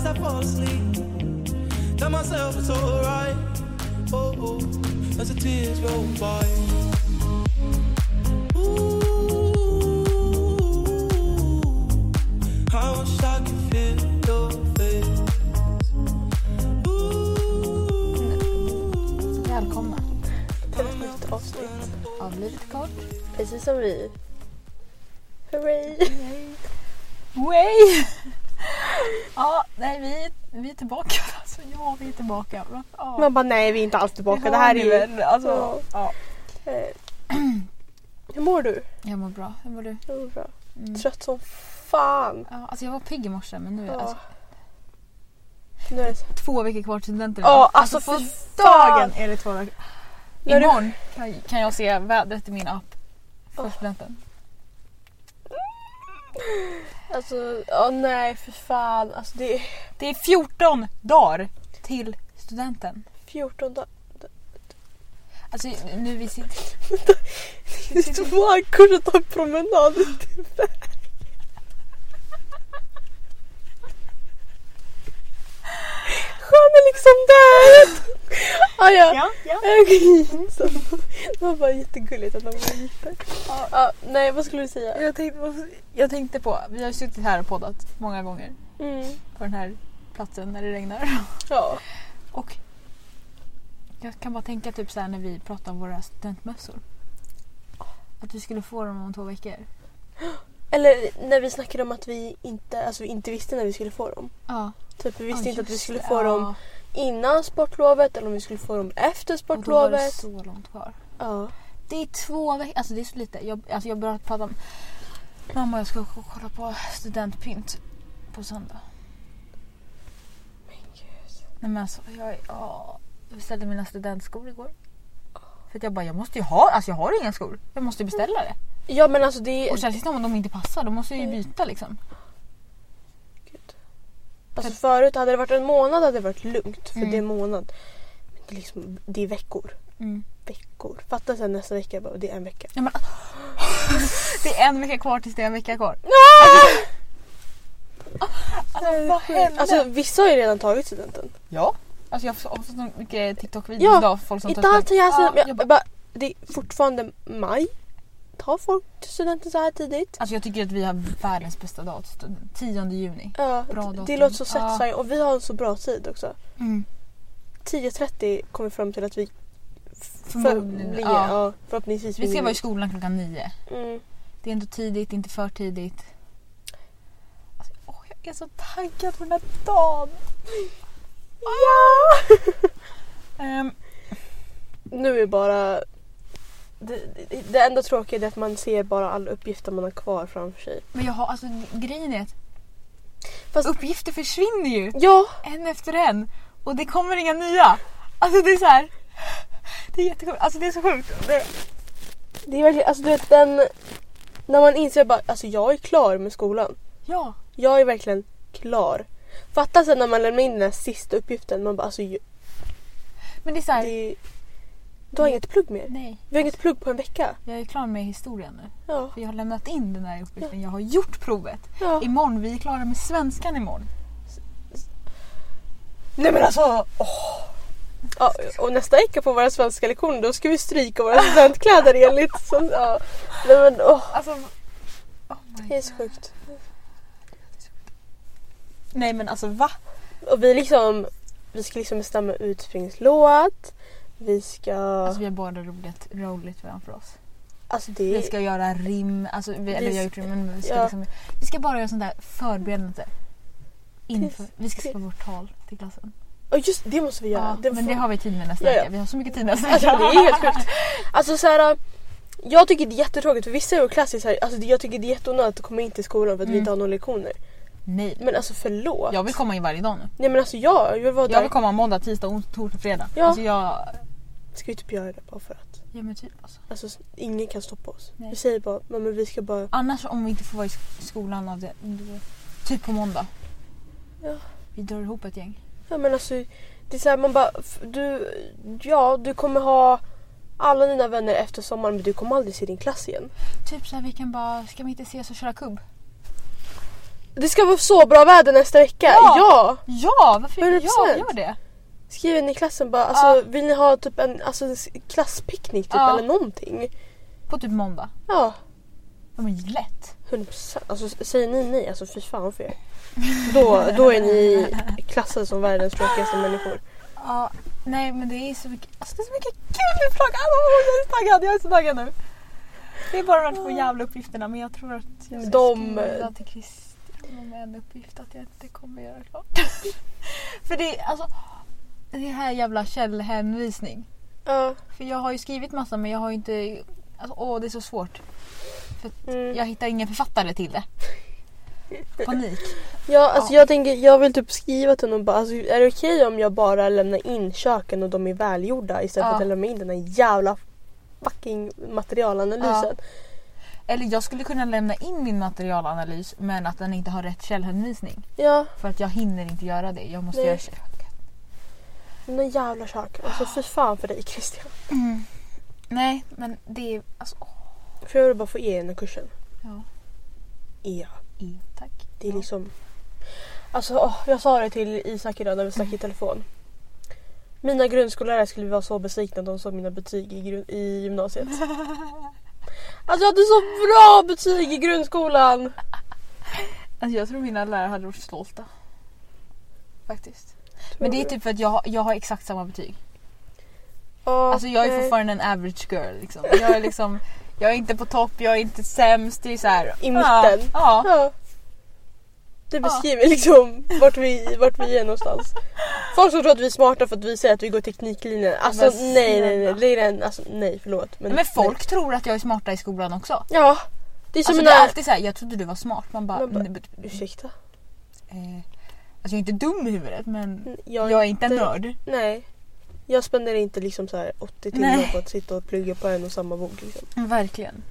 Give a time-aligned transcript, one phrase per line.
[0.00, 0.94] as I fall asleep.
[1.98, 3.36] Tell myself it's alright.
[4.12, 4.58] Oh, oh,
[5.20, 6.44] as the tears roll by.
[8.56, 9.00] Ooh,
[12.72, 15.20] I wish I could feel your face.
[16.88, 18.22] Ooh,
[19.48, 19.98] Välkomna
[20.76, 21.90] till ett nytt avsnitt.
[22.20, 22.90] av Livet Kort.
[23.36, 24.10] Precis som vi.
[25.52, 25.96] Hurray!
[27.34, 28.06] Way!
[29.80, 30.28] Nej vi,
[30.60, 31.14] vi är tillbaka.
[31.40, 32.64] Alltså, ja, vi är tillbaka.
[32.96, 34.50] Ja, Man bara nej vi är inte alls tillbaka.
[34.50, 35.22] det här är ju...
[35.22, 36.12] alltså, Ja.
[36.64, 36.72] ja.
[38.34, 38.82] Hur mår du?
[39.02, 39.52] Jag mår bra.
[39.62, 39.96] Hur mår du?
[40.06, 40.46] Jag mår bra.
[40.76, 40.94] Mm.
[40.94, 41.38] Trött som
[41.84, 42.46] fan.
[42.50, 44.00] Ja, alltså jag var pigg i morse men nu Ja.
[44.00, 44.16] alltså,
[45.90, 47.44] Nu är det två veckor kvar till studenten.
[47.44, 48.26] Ja, alltså, på fy
[48.56, 49.74] dagen är det två veckor.
[50.44, 50.92] När du- Imorgon
[51.48, 52.94] kan, jag se vädret i min app
[53.54, 53.70] för Åh.
[53.72, 54.16] studenten.
[57.14, 59.12] Alltså, ja nej för fan.
[59.14, 59.62] Alltså det är
[59.98, 61.48] Det är 14 dagar
[61.82, 63.04] till studenten.
[63.26, 63.88] 14 dagar.
[65.52, 66.50] Alltså nu vi sitter...
[67.92, 69.94] Det är två veckor att ta en promenad
[76.50, 78.10] Sjön är liksom där!
[78.78, 79.14] Ah, ja.
[79.14, 79.58] Ja, ja.
[80.50, 80.64] Så
[81.38, 83.14] Det var bara jättegulligt att de gick där.
[83.70, 85.02] Ja, nej vad skulle du säga?
[85.02, 89.06] Jag tänkte, jag tänkte på, vi har suttit här och poddat många gånger Mm.
[89.38, 89.76] på den här
[90.14, 91.08] platsen när det regnar.
[91.48, 91.78] Ja.
[92.32, 92.56] Och
[94.00, 96.74] jag kan bara tänka typ så här när vi pratar om våra studentmössor.
[98.22, 99.56] Att vi skulle få dem om två veckor.
[100.70, 100.94] Eller
[101.28, 104.10] när vi snackade om att vi inte, alltså, vi inte visste när vi skulle få
[104.10, 104.30] dem.
[104.46, 104.72] Ja.
[104.98, 106.54] Typ vi visste Ja, inte att vi skulle få dem
[106.94, 110.42] innan sportlovet eller om vi skulle få dem efter Och då var det sportlovet.
[110.44, 110.92] så långt kvar.
[111.18, 111.48] Ja.
[111.88, 113.46] Det är två veckor, alltså det är så lite.
[113.46, 114.54] Jag, alltså jag började prata om
[115.54, 117.78] mamma jag ska kolla på studentpynt
[118.32, 118.80] på söndag.
[120.66, 121.46] Men gud.
[121.60, 122.98] Nej men alltså jag, ja,
[123.28, 124.70] jag beställde mina studentskor igår.
[125.70, 127.58] För att jag bara, jag måste ju ha, alltså jag har inga skor.
[127.74, 128.54] Jag måste beställa det.
[128.92, 129.80] Ja men alltså det Och är...
[129.80, 131.98] särskilt om de inte passar, då måste ju byta liksom.
[133.50, 133.60] Gud.
[134.54, 136.88] Alltså förut hade det varit en månad hade det varit lugnt.
[136.88, 137.10] För Mm.
[137.10, 137.72] det är en månad.
[138.34, 139.70] Men det är, liksom, det är veckor.
[139.98, 140.24] Mm.
[140.46, 141.00] Veckor.
[141.08, 142.68] Fatta sen nästa vecka bara, det är en vecka.
[142.72, 142.92] Ja, men,
[144.42, 145.96] det är en vecka kvar tills det är en vecka kvar.
[148.72, 149.60] Alltså, vad hände?
[149.60, 151.28] Alltså vissa har ju redan tagit studenten.
[151.48, 151.74] ja.
[152.12, 154.18] Alltså jag har fått så mycket TikTok-videos Ja, idag.
[154.28, 157.66] Folk som Idag tar jag, Ja, jag, bara, Det är fortfarande maj.
[158.44, 160.16] Tar folk studenten så här tidigt?
[160.20, 162.04] Alltså jag tycker att vi har världens bästa dag.
[162.54, 163.32] 10 juni.
[163.38, 164.16] Ja, Bra det, det datum.
[164.20, 164.46] låter så Ja.
[164.46, 166.34] satisfying och vi har en så bra tid också.
[166.58, 166.84] Mm.
[167.64, 169.28] 10.30 kom vi fram till att vi
[170.24, 171.28] Förmodligen, för, ja.
[171.28, 171.52] ja.
[171.68, 173.52] förhoppningsvis Vi ska vara i skolan klockan nio.
[173.70, 174.00] Mm.
[174.42, 176.04] Det är ändå tidigt, inte för tidigt.
[177.58, 180.08] Alltså, åh, jag är så taggad på den här dagen.
[181.40, 182.38] Ja!
[183.44, 183.70] Ehm,
[184.82, 185.80] Nu är bara...
[186.82, 187.00] Det,
[187.52, 190.80] det, enda tråkiga är att man ser bara alla uppgifter man har kvar framför sig.
[190.92, 192.34] men jag har alltså grejen är att
[193.52, 194.92] Fast, uppgifter försvinner ju.
[194.94, 195.26] ja!
[195.44, 196.30] En efter en.
[196.64, 197.78] Och det kommer inga nya.
[198.18, 198.88] Alltså det är så här.
[199.94, 200.38] Det är jättesjukt.
[200.40, 201.26] Alltså det är så sjukt.
[201.26, 201.42] Det,
[202.46, 203.60] Det är verkligen, alltså du vet den...
[204.46, 206.74] När man inser bara, alltså jag är klar med skolan.
[207.06, 207.34] ja.
[207.56, 209.06] Jag är verkligen klar.
[209.52, 212.18] Fatta sen när man lämnar in den här sista uppgiften, man bara alltså ju-
[213.44, 213.84] Men det är så här.
[213.84, 214.14] det,
[215.10, 215.86] Du har inget plugg mer?
[215.88, 216.16] Nej.
[216.28, 217.36] Vi har inget plugg på en vecka.
[217.44, 218.70] Jag är klar med historien nu.
[218.86, 219.10] Ja.
[219.14, 220.60] För jag har lämnat in den här uppgiften.
[220.60, 221.60] Jag har gjort provet.
[221.80, 222.02] ja.
[222.02, 223.86] Imorgon, vi är klara med svenskan imorgon.
[226.16, 226.86] Nej men alltså!
[226.98, 227.46] åh.
[228.18, 232.40] Ja, och nästa vecka på våra svenska lektioner då ska vi stryka våra studentkläder enligt
[232.40, 232.98] som, ja.
[233.48, 234.30] Nej men åh, Alltså.
[235.28, 235.36] Oh
[235.68, 236.32] det är så sjukt.
[238.92, 239.70] Nej men alltså va?
[240.30, 241.06] Och vi liksom,
[241.52, 243.72] vi ska liksom bestämma utspringslåt.
[244.24, 247.14] Vi ska, Alltså vi har bara roligt, roligt framför oss.
[247.68, 250.62] alltså det Vi ska göra rim, alltså vi, eller vi har gjort rim men vi
[250.62, 250.82] ska, ja.
[250.82, 251.04] liksom,
[251.40, 253.04] vi ska bara göra sånt där förberedelse.
[254.06, 256.12] Inför, Tills- vi ska till- skriva vårt tal till klassen.
[256.50, 257.56] Ja just det måste vi göra.
[257.62, 258.90] Ja, men det har vi tid med nästa Ja, vecka.
[258.90, 259.98] Vi har så mycket tid nästa Alltså vecka.
[259.98, 260.68] det är helt sjukt.
[261.12, 261.76] Alltså så här,
[262.44, 264.80] jag tycker det är jättetråkigt för vissa i vår klass är så här, alltså jag
[264.80, 266.58] tycker det är jätteonödigt att komma in till skolan för att vi Mm.
[266.58, 267.32] inte har några lektioner.
[267.84, 268.16] Nej.
[268.20, 269.12] Men alltså förlåt.
[269.12, 270.08] Jag vill komma in varje dag nu.
[270.16, 271.40] Nej men alltså jag, jag vill vara Jag där.
[271.42, 273.06] vill komma måndag, tisdag, onsdag, torsdag, fredag.
[273.14, 273.24] Ja.
[273.24, 273.88] Alltså jag...
[274.60, 275.80] Ska vi typ göra det bara för att.
[275.92, 276.60] Ja men typ alltså.
[276.68, 278.12] Alltså ingen kan stoppa oss.
[278.16, 278.30] Nej.
[278.30, 279.68] Vi säger bara, "Nej, men vi ska bara.
[279.70, 281.72] Annars om vi inte får vara i sk- skolan av det,
[282.66, 283.26] typ på måndag.
[284.22, 284.34] Ja.
[284.74, 285.60] Vi drar ihop ett gäng.
[285.88, 286.34] Ja men alltså
[286.90, 287.50] det är så här, man bara,
[287.84, 288.32] du,
[288.82, 290.00] ja du kommer ha
[290.56, 293.30] alla dina vänner efter sommaren men du kommer aldrig se din klass igen.
[293.70, 295.80] Typ så här, vi kan bara, ska vi inte ses och köra kubb?
[297.34, 299.06] Det ska vara så bra väder nästa vecka.
[299.06, 299.34] Ja.
[299.38, 299.76] Ja!
[299.86, 300.80] Ja, varför 100%.
[300.82, 301.56] ja, gör det?
[302.10, 303.42] Skriv in i klassen bara, alltså Ja.
[303.46, 304.76] vill ni ha typ en alltså, en
[305.08, 306.18] klasspicknick typ Ja.
[306.18, 306.88] eller någonting?
[307.48, 308.08] På typ måndag.
[308.28, 308.54] Ja,
[309.36, 310.16] Ja men lätt.
[310.30, 310.76] 100%.
[310.86, 312.74] Alltså säger ni nej, alltså fy fan för er.
[313.54, 314.66] Då, då är ni
[315.08, 316.80] klassade som världens tråkigaste människor.
[317.14, 317.50] Ja,
[317.84, 320.34] nej men det är så mycket, alltså det är så mycket kul i plugg.
[320.34, 322.12] Alltså, jag är så taggad, jag är så taggad nu.
[323.12, 325.98] Det är bara de här två jävla uppgifterna men jag tror att jag ska De-
[325.98, 329.46] skriva till Christian om en uppgift att jag inte kommer göra klart.
[330.68, 331.26] För det är alltså,
[332.10, 334.04] det här jävla källhänvisning.
[334.44, 334.74] Ja.
[334.96, 336.78] För jag har ju skrivit massa men jag har ju inte,
[337.18, 338.20] alltså, åh det är så svårt.
[339.02, 339.54] För Mm.
[339.56, 340.82] jag hittar ingen författare till det.
[342.26, 342.58] Panik.
[343.08, 343.58] Ja, alltså Ja.
[343.58, 346.52] jag tänker, jag vill typ skriva till någon bara, alltså, är det okej om jag
[346.52, 349.36] bara lämnar in köken och de är välgjorda istället Ja.
[349.38, 350.56] för att lämna in den här jävla
[351.22, 352.96] fucking materialanalysen?
[353.86, 358.22] Eller jag skulle kunna lämna in min materialanalys men att den inte har rätt källhänvisning.
[358.36, 360.02] Ja, För att jag hinner inte göra det.
[360.04, 360.48] Jag måste Nej.
[360.48, 360.58] göra
[362.36, 363.24] där jävla köken.
[363.24, 364.66] Alltså fy fan för dig Christian.
[365.88, 367.02] Nej, men det är...
[367.18, 367.48] Alltså, åh,
[368.08, 369.24] För jag vill bara få E i den här kursen.
[369.62, 369.82] ja.
[370.82, 371.06] E.
[371.38, 371.90] E, tack.
[372.18, 372.36] Det är Ja.
[372.36, 372.70] liksom...
[373.72, 376.44] Alltså åh, jag sa det till Isak idag när vi snackade i telefon.
[377.60, 381.48] Mina grundskollärare skulle vara så besvikna när de såg mina betyg i, grund- i gymnasiet.
[383.06, 385.72] Alltså jag hade så bra betyg i grundskolan!
[387.00, 388.64] Alltså, jag tror mina lärare hade varit stolta.
[390.06, 390.54] Faktiskt.
[391.00, 392.94] Men det är typ för att jag, jag har exakt samma betyg.
[394.24, 395.00] Ja, Alltså jag är nej.
[395.00, 396.20] fortfarande en average girl.
[396.20, 396.42] Liksom.
[396.52, 397.18] Jag är liksom...
[397.58, 399.42] Jag är inte på topp, jag är inte sämst.
[399.42, 400.68] Det är så här, I ja, mitten.
[400.72, 401.02] Ja.
[401.06, 401.32] Ja.
[402.70, 405.52] Det beskriver liksom vart vi, vart vi är någonstans.
[406.14, 408.54] Folk som tror att vi är smarta för att vi säger att vi går tekniklinjen.
[408.60, 409.98] Alltså Men nej nej nej.
[409.98, 411.20] en, alltså, nej förlåt.
[411.20, 413.44] Men folk tror att jag är smarta i skolan också.
[413.50, 413.60] Nej.
[413.60, 413.78] Ja.
[414.32, 416.04] Det är som Alltså, en det är alltid så här, jag trodde du var smart.
[416.10, 416.38] Man bara...
[416.40, 417.50] Man bara, "Nej, men- Ursäkta?
[418.28, 418.60] Eh,
[419.22, 421.94] alltså jag är inte dum i huvudet men Jag, jag är inte en nörd.
[422.04, 422.42] Nej.
[423.06, 425.08] Jag spenderar inte liksom så här 80 timmar Nej.
[425.12, 426.82] på att sitta och plugga på en och samma bok.
[426.82, 427.08] Liksom.
[427.28, 427.82] Verkligen.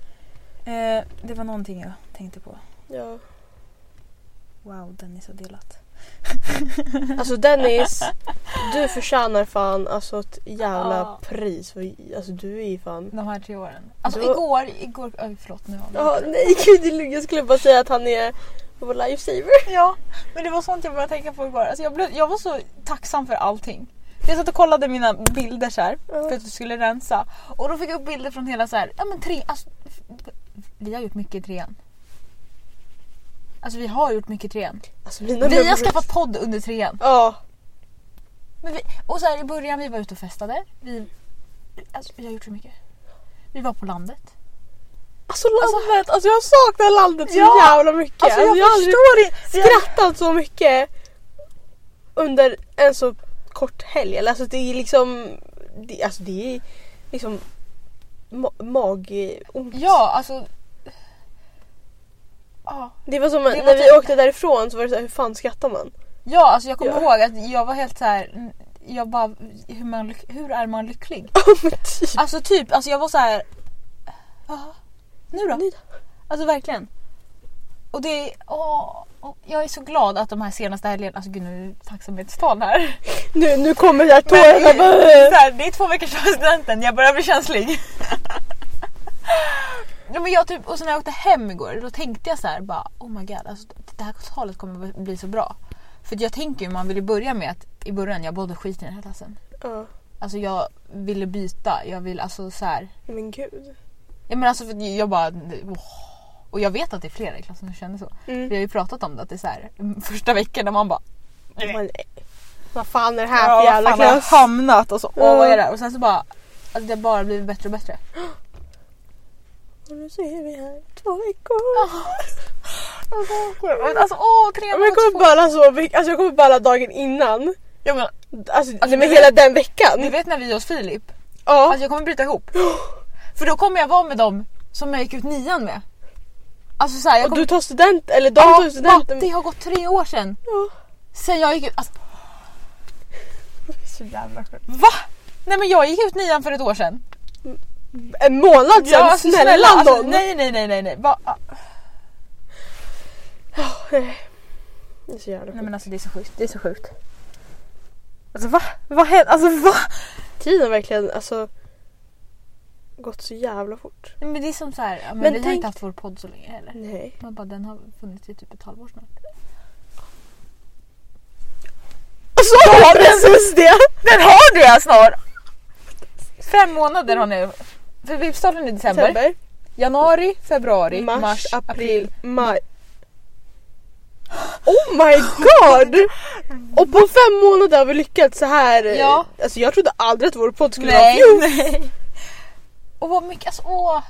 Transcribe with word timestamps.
Eh, 0.66 1.04
det 1.22 1.34
var 1.34 1.44
någonting 1.44 1.82
jag 1.82 1.92
tänkte 2.18 2.40
på. 2.40 2.56
Ja. 2.88 3.18
Wow, 4.64 4.96
Dennis 4.96 5.28
har 5.28 5.34
delat. 5.34 5.78
Alltså 7.20 7.36
Dennis, 7.38 8.04
du 8.74 8.88
förtjänar 8.88 9.46
fan 9.46 9.88
alltså 9.88 10.20
ett 10.20 10.40
jävla 10.46 10.98
Ja. 10.98 11.20
pris. 11.22 11.72
För, 11.72 11.92
alltså 12.16 12.32
du 12.32 12.60
är 12.62 12.68
ju 12.68 12.80
fan... 12.80 13.10
De 13.12 13.28
här 13.28 13.40
tre 13.40 13.56
åren. 13.56 13.84
Alltså 14.02 14.20
Då- 14.20 14.32
igår, 14.32 14.70
igår, 14.80 15.12
oj 15.24 15.36
förlåt 15.42 15.68
nu 15.68 15.78
har 15.78 15.88
Ja, 15.94 16.20
nej 16.26 16.56
gud 16.66 16.82
det 16.82 16.88
är 16.88 16.98
lugnt. 16.98 17.14
jag 17.14 17.24
skulle 17.24 17.44
bara 17.44 17.58
säga 17.58 17.80
att 17.80 17.90
han 17.90 18.08
är 18.08 18.34
vår 18.86 18.94
lifesaver. 18.94 19.52
Ja, 19.74 19.96
men 20.36 20.44
det 20.44 20.50
var 20.50 20.62
sånt 20.62 20.84
jag 20.84 20.94
började 20.94 21.14
tänka 21.14 21.34
på 21.34 21.48
igår. 21.48 21.66
Alltså 21.66 21.84
jag, 21.84 21.94
blev, 21.94 22.12
jag 22.12 22.28
var 22.28 22.38
så 22.38 22.60
tacksam 22.86 23.28
för 23.28 23.34
allting. 23.34 23.88
Jag 24.28 24.38
satt 24.38 24.48
och 24.48 24.56
kollade 24.56 24.88
mina 24.88 25.14
bilder 25.14 25.70
så 25.70 25.82
här 25.82 25.98
för 26.08 26.26
att 26.26 26.32
jag 26.32 26.42
skulle 26.42 26.78
rensa. 26.78 27.26
Och 27.58 27.70
då 27.70 27.78
fick 27.78 27.90
jag 27.90 28.02
upp 28.02 28.08
bilder 28.08 28.32
från 28.32 28.48
hela 28.48 28.68
så 28.68 28.76
här, 28.76 28.92
ja 28.98 29.06
men 29.06 29.20
tre, 29.20 29.44
alltså, 29.46 29.70
vi 30.78 30.94
har 30.94 31.02
gjort 31.02 31.14
mycket 31.14 31.36
i 31.36 31.42
trean. 31.42 31.76
Alltså 33.62 33.80
vi 33.80 33.88
har 33.88 34.12
gjort 34.12 34.28
mycket 34.28 34.46
i 34.46 34.50
trean. 34.50 34.82
Alltså 35.04 35.24
Vi 35.24 35.68
har 35.68 35.76
skaffat 35.76 36.08
podd 36.08 36.38
under 36.38 36.60
trean. 36.60 36.98
Ja. 37.02 37.36
Men 38.64 38.74
vi, 38.74 38.80
och 39.08 39.20
så 39.20 39.26
här, 39.26 39.40
i 39.40 39.44
början 39.44 39.80
vi 39.80 39.88
var 39.88 40.00
ute 40.00 40.14
och 40.14 40.20
festade. 40.20 40.64
Vi, 40.82 41.08
alltså, 41.92 42.14
vi 42.16 42.26
har 42.26 42.32
gjort 42.34 42.44
så 42.44 42.52
mycket. 42.52 42.74
Vi 43.54 43.62
var 43.62 43.74
på 43.74 43.86
landet. 43.86 44.34
Alltså 45.30 45.48
landet, 45.48 46.10
alltså, 46.10 46.28
jag 46.30 46.44
saknar 46.44 47.02
landet 47.02 47.32
så 47.32 47.38
Ja. 47.38 47.58
jävla 47.78 47.92
mycket. 47.92 48.24
Alltså, 48.24 48.40
jag 48.40 48.48
har 48.48 48.74
aldrig 48.74 48.94
förstår 48.96 49.60
har- 49.60 49.82
skrattat 49.86 50.18
så 50.18 50.34
mycket 50.34 50.90
under 52.14 52.56
en 52.76 52.96
så 52.96 53.16
kort 53.50 53.84
helg. 53.84 54.28
Alltså 54.28 54.46
det 54.46 54.58
är 54.58 54.74
liksom, 54.74 55.28
det, 55.78 56.04
alltså 56.04 56.24
det 56.24 56.56
är 56.56 56.62
liksom 57.12 57.40
ma- 58.30 58.64
magont. 58.64 59.74
Ja, 59.76 60.12
alltså. 60.16 60.46
Ja, 62.66 62.92
Det 63.06 63.20
var 63.20 63.30
som 63.30 63.44
Det 63.44 63.50
när 63.50 63.66
var 63.66 63.74
vi 63.74 63.84
typ- 63.84 63.98
åkte 63.98 64.16
därifrån 64.16 64.72
så 64.72 64.78
var 64.78 64.84
det 64.84 64.90
så 64.90 64.96
här, 64.96 65.02
hur 65.02 65.10
fan 65.10 65.36
skrattar 65.36 65.70
man? 65.70 65.92
ja 66.24 66.52
alltså 66.52 66.70
jag 66.70 66.78
kommer 66.78 66.92
Ja. 66.92 67.02
ihåg 67.02 67.22
att 67.22 67.50
jag 67.52 67.66
var 67.66 67.74
helt 67.74 67.98
så 67.98 68.06
här. 68.06 68.52
Jag 68.88 69.10
bara, 69.10 69.28
hur, 69.68 69.86
man, 69.86 70.14
hur 70.28 70.52
är 70.52 70.68
man 70.68 70.86
lycklig? 70.88 71.30
Men 71.64 71.72
typ. 71.72 72.10
Alltså 72.18 72.42
typ, 72.42 72.72
alltså 72.72 72.90
jag 72.90 73.00
var 73.00 73.08
så 73.08 73.18
här. 73.18 73.44
"Ja, 74.48 74.60
Nu 75.32 75.40
då? 75.48 75.56
Nu 75.56 75.70
då? 75.70 75.78
Alltså 76.28 76.46
verkligen. 76.48 76.88
Och 77.92 78.02
det, 78.02 78.34
åh, 78.48 79.04
åh, 79.22 79.34
jag 79.46 79.64
är 79.64 79.68
så 79.68 79.82
glad 79.82 80.18
att 80.18 80.30
de 80.30 80.42
här 80.42 80.52
senaste 80.52 80.88
helgerna, 80.88 81.16
alltså 81.16 81.32
gud 81.32 81.44
nu 81.44 81.64
är 81.64 81.68
det 81.68 81.84
tacksamhetstal 81.86 82.62
här. 82.62 83.00
Nu, 83.34 83.58
nu 83.58 83.74
kommer 83.76 84.06
det 84.06 84.14
här 84.14 84.22
tårarna. 84.22 84.78
bara- 84.78 85.12
är 85.12 85.30
så 85.30 85.36
här, 85.36 85.52
det 85.52 85.68
är 85.68 85.72
två 85.72 85.88
veckor 85.88 86.08
kvar 86.08 86.32
studenten, 86.34 86.82
jag 86.82 86.96
börjar 86.96 87.14
bli 87.14 87.24
känslig. 87.24 87.68
ja, 90.14 90.20
men 90.20 90.32
jag 90.32 90.48
typ, 90.48 90.68
och 90.68 90.78
så 90.80 90.86
när 90.86 90.92
jag 90.92 91.00
åkte 91.00 91.12
hem 91.12 91.52
igår 91.52 91.80
då 91.82 91.90
tänkte 91.90 92.30
jag 92.30 92.40
så 92.40 92.48
här 92.48 92.62
bara 92.62 92.88
oh 93.00 93.10
my 93.10 93.26
god, 93.26 93.48
alltså, 93.48 93.68
det 93.98 94.04
här 94.04 94.16
talet 94.36 94.58
kommer 94.58 94.94
bli 95.04 95.18
så 95.18 95.28
bra. 95.28 95.56
För 96.04 96.22
jag 96.22 96.34
tänker 96.34 96.66
ju, 96.66 96.72
man 96.72 96.88
vill 96.88 96.98
ju 96.98 97.04
börja 97.04 97.34
med 97.34 97.52
att 97.52 97.66
i 97.88 97.92
början 97.92 98.24
jag 98.24 98.34
bodde 98.34 98.56
skit 98.56 98.82
i 98.82 98.86
den 98.86 98.94
här 98.94 99.02
klassen. 99.02 99.38
Ja, 99.64 99.86
Alltså 100.20 100.38
jag 100.38 100.68
ville 100.94 101.26
byta, 101.26 101.86
jag 101.86 102.02
vill 102.02 102.20
alltså 102.20 102.52
så 102.52 102.66
här. 102.66 102.88
men 103.06 103.32
gud. 103.32 103.76
Ja 104.30 104.36
men 104.36 104.50
alltså 104.50 104.66
för 104.66 104.74
jag 104.98 105.10
bara 105.10 105.28
åh. 105.70 105.78
Och 106.52 106.60
jag 106.60 106.72
vet 106.72 106.94
att 106.94 107.02
det 107.02 107.08
är 107.08 107.10
flera 107.10 107.38
i 107.38 107.42
klassen 107.42 107.68
som 107.68 107.74
känner 107.76 107.98
så. 107.98 108.10
Vi 108.26 108.34
Mm. 108.34 108.50
har 108.50 108.58
ju 108.58 108.68
pratat 108.68 109.04
om 109.04 109.16
det 109.16 109.22
att 109.22 109.30
det 109.30 109.36
är 109.36 109.40
så 109.40 109.48
här 109.48 109.70
första 110.02 110.34
veckan 110.34 110.66
när 110.66 110.72
man 110.72 110.88
bara 110.88 111.00
Man, 111.74 111.90
vad 112.74 112.88
fan 112.88 113.20
är 113.20 113.24
det 113.24 113.28
här 113.34 113.50
Ja, 113.50 113.60
för 113.60 113.66
jävla 113.66 113.90
fan, 113.90 114.00
har 114.00 114.06
jag 114.06 114.14
klass? 114.14 114.32
hamnat 114.32 114.92
och 114.92 115.02
så 115.02 115.12
åh 115.16 115.38
vad 115.38 115.48
är 115.48 115.58
det? 115.58 115.70
Och 115.70 115.80
sen 115.80 115.92
så 115.92 116.00
bara 116.00 116.16
alltså, 116.74 116.80
det 116.88 116.94
har 116.94 117.02
bara 117.02 117.24
blivit 117.24 117.46
bättre 117.46 117.68
och 117.68 117.72
bättre. 117.72 117.98
Och 119.90 119.96
nu 119.96 120.10
så 120.10 120.22
är 120.22 120.44
vi 120.44 120.56
här 120.62 120.82
två 121.04 121.12
veckor. 121.28 121.60
Alltså 124.00 124.16
åh 124.20 124.52
tre 124.56 124.66
Men 124.72 124.82
jag 124.82 124.96
kommer 124.96 125.20
balla 125.20 125.50
så 125.50 125.72
mycket, 125.72 125.98
alltså 125.98 126.12
jag 126.12 126.18
kommer 126.18 126.32
balla 126.32 126.60
dagen 126.60 126.92
innan. 126.92 127.56
ja, 127.84 127.96
men, 127.96 128.08
Alltså, 128.48 128.74
Alltså, 128.82 128.98
men 128.98 129.02
hela 129.10 129.28
vet- 129.28 129.36
den 129.36 129.54
veckan. 129.54 130.02
Du 130.02 130.10
vet 130.10 130.28
när 130.28 130.38
vi 130.38 130.50
är 130.50 130.54
hos 130.54 130.66
Filip? 130.66 131.12
Ja. 131.46 131.66
Alltså 131.68 131.82
jag 131.82 131.90
kommer 131.90 132.04
bryta 132.06 132.24
ihop. 132.24 132.52
För 133.40 133.46
då 133.46 133.58
kommer 133.58 133.80
jag 133.80 133.88
vara 133.88 134.04
med 134.04 134.18
dem 134.18 134.46
som 134.72 134.94
jag 134.94 135.02
gick 135.04 135.14
ut 135.14 135.24
nian 135.24 135.64
med. 135.66 135.82
Alltså 136.78 137.00
såhär, 137.02 137.18
jag 137.18 137.26
och 137.26 137.30
kommer... 137.30 137.42
du 137.42 137.48
tar 137.48 137.62
student, 137.62 138.10
eller 138.10 138.30
de 138.32 138.42
Ja, 138.42 138.58
tar 138.58 138.70
studenten. 138.70 139.18
va? 139.20 139.26
Det 139.26 139.30
har 139.30 139.42
gått 139.42 139.60
tre 139.60 139.88
år 139.88 140.06
sedan. 140.06 140.36
Ja. 140.46 140.68
Sen 141.14 141.40
jag 141.40 141.56
gick 141.56 141.68
ut. 141.68 141.74
Alltså, 141.76 141.94
Så 143.98 144.04
jävla 144.04 144.44
sjukt. 144.44 144.64
va? 144.68 144.88
Nej 145.46 145.58
men 145.58 145.68
jag 145.70 145.90
gick 145.90 146.00
ut 146.08 146.16
nian 146.16 146.44
för 146.44 146.52
ett 146.52 146.62
år 146.62 146.74
sedan. 146.74 147.04
En 148.20 148.40
månad 148.40 148.88
sen, 148.88 149.02
alltså, 149.04 149.30
snälla, 149.32 149.68
alltså, 149.68 149.96
någon. 149.96 150.10
nej 150.10 150.36
nej 150.36 150.52
nej 150.52 150.68
nej 150.68 150.82
nej. 150.82 150.96
Va? 151.00 151.20
ah. 151.24 151.36
Det 155.06 155.14
är 155.16 155.20
så 155.20 155.30
jävla 155.30 155.46
Nej 155.46 155.54
sjukt. 155.54 155.64
men 155.66 155.74
alltså 155.74 155.90
det 155.90 155.96
är 155.96 156.00
så 156.00 156.10
sjukt. 156.10 156.32
Det 156.38 156.44
är 156.44 156.48
så 156.48 156.60
sjukt. 156.60 156.88
Alltså 158.34 158.48
va? 158.50 158.62
Vad 158.88 159.08
hände? 159.08 159.32
Alltså 159.32 159.50
va? 159.50 159.74
Tiden 160.40 160.72
verkligen, 160.72 161.12
alltså. 161.12 161.48
Gått 163.00 163.22
så 163.22 163.34
jävla 163.34 163.78
fort. 163.78 164.14
Men 164.20 164.34
det 164.42 164.48
är 164.50 164.54
som 164.54 164.72
så 164.74 164.82
här, 164.82 164.96
ja, 165.08 165.14
men, 165.14 165.18
Men 165.24 165.34
vi 165.34 165.40
har 165.40 165.44
tänk- 165.44 165.56
inte 165.56 165.68
haft 165.68 165.84
vår 165.84 165.92
podd 165.92 166.20
så 166.20 166.28
länge 166.28 166.48
heller. 166.50 166.72
Nej. 166.76 167.16
Man 167.20 167.34
bara, 167.34 167.46
den 167.46 167.66
har 167.66 167.78
funnits 168.00 168.30
i 168.30 168.36
typ 168.36 168.54
ett 168.54 168.64
halvår 168.64 168.88
snart. 168.88 169.10
Så 172.36 172.72
har 172.72 172.96
precis 172.96 173.56
det! 173.56 173.74
Den 174.12 174.22
har 174.22 174.54
du 174.54 174.60
ja 174.60 174.80
snart! 174.82 175.14
Fem 176.52 176.74
månader 176.74 177.16
har 177.18 177.26
ni. 177.26 177.48
För 178.08 178.18
vi 178.18 178.34
startade 178.34 178.68
i 178.68 178.72
december. 178.72 179.02
December, 179.08 179.34
Januari, 179.76 180.36
februari, 180.48 181.02
mars, 181.02 181.22
mars, 181.22 181.46
april, 181.54 182.12
maj. 182.22 182.60
Oh 184.66 184.96
my 185.06 185.16
god! 185.38 185.96
Och 186.80 186.92
på 186.92 187.00
fem 187.00 187.34
månader 187.44 187.78
har 187.78 187.86
vi 187.86 187.94
lyckats 187.94 188.40
så 188.40 188.46
här. 188.46 188.84
Ja. 188.84 189.26
Alltså 189.44 189.60
jag 189.60 189.74
trodde 189.74 189.92
aldrig 189.98 190.28
att 190.28 190.36
vår 190.36 190.52
podd 190.52 190.74
skulle 190.74 190.92
Nej, 190.92 191.22
vara 191.22 191.48
nej. 191.48 191.92
Och 193.00 193.10
vad 193.10 193.24
mycket, 193.24 193.46
alltså 193.46 193.62
åh. 193.66 194.04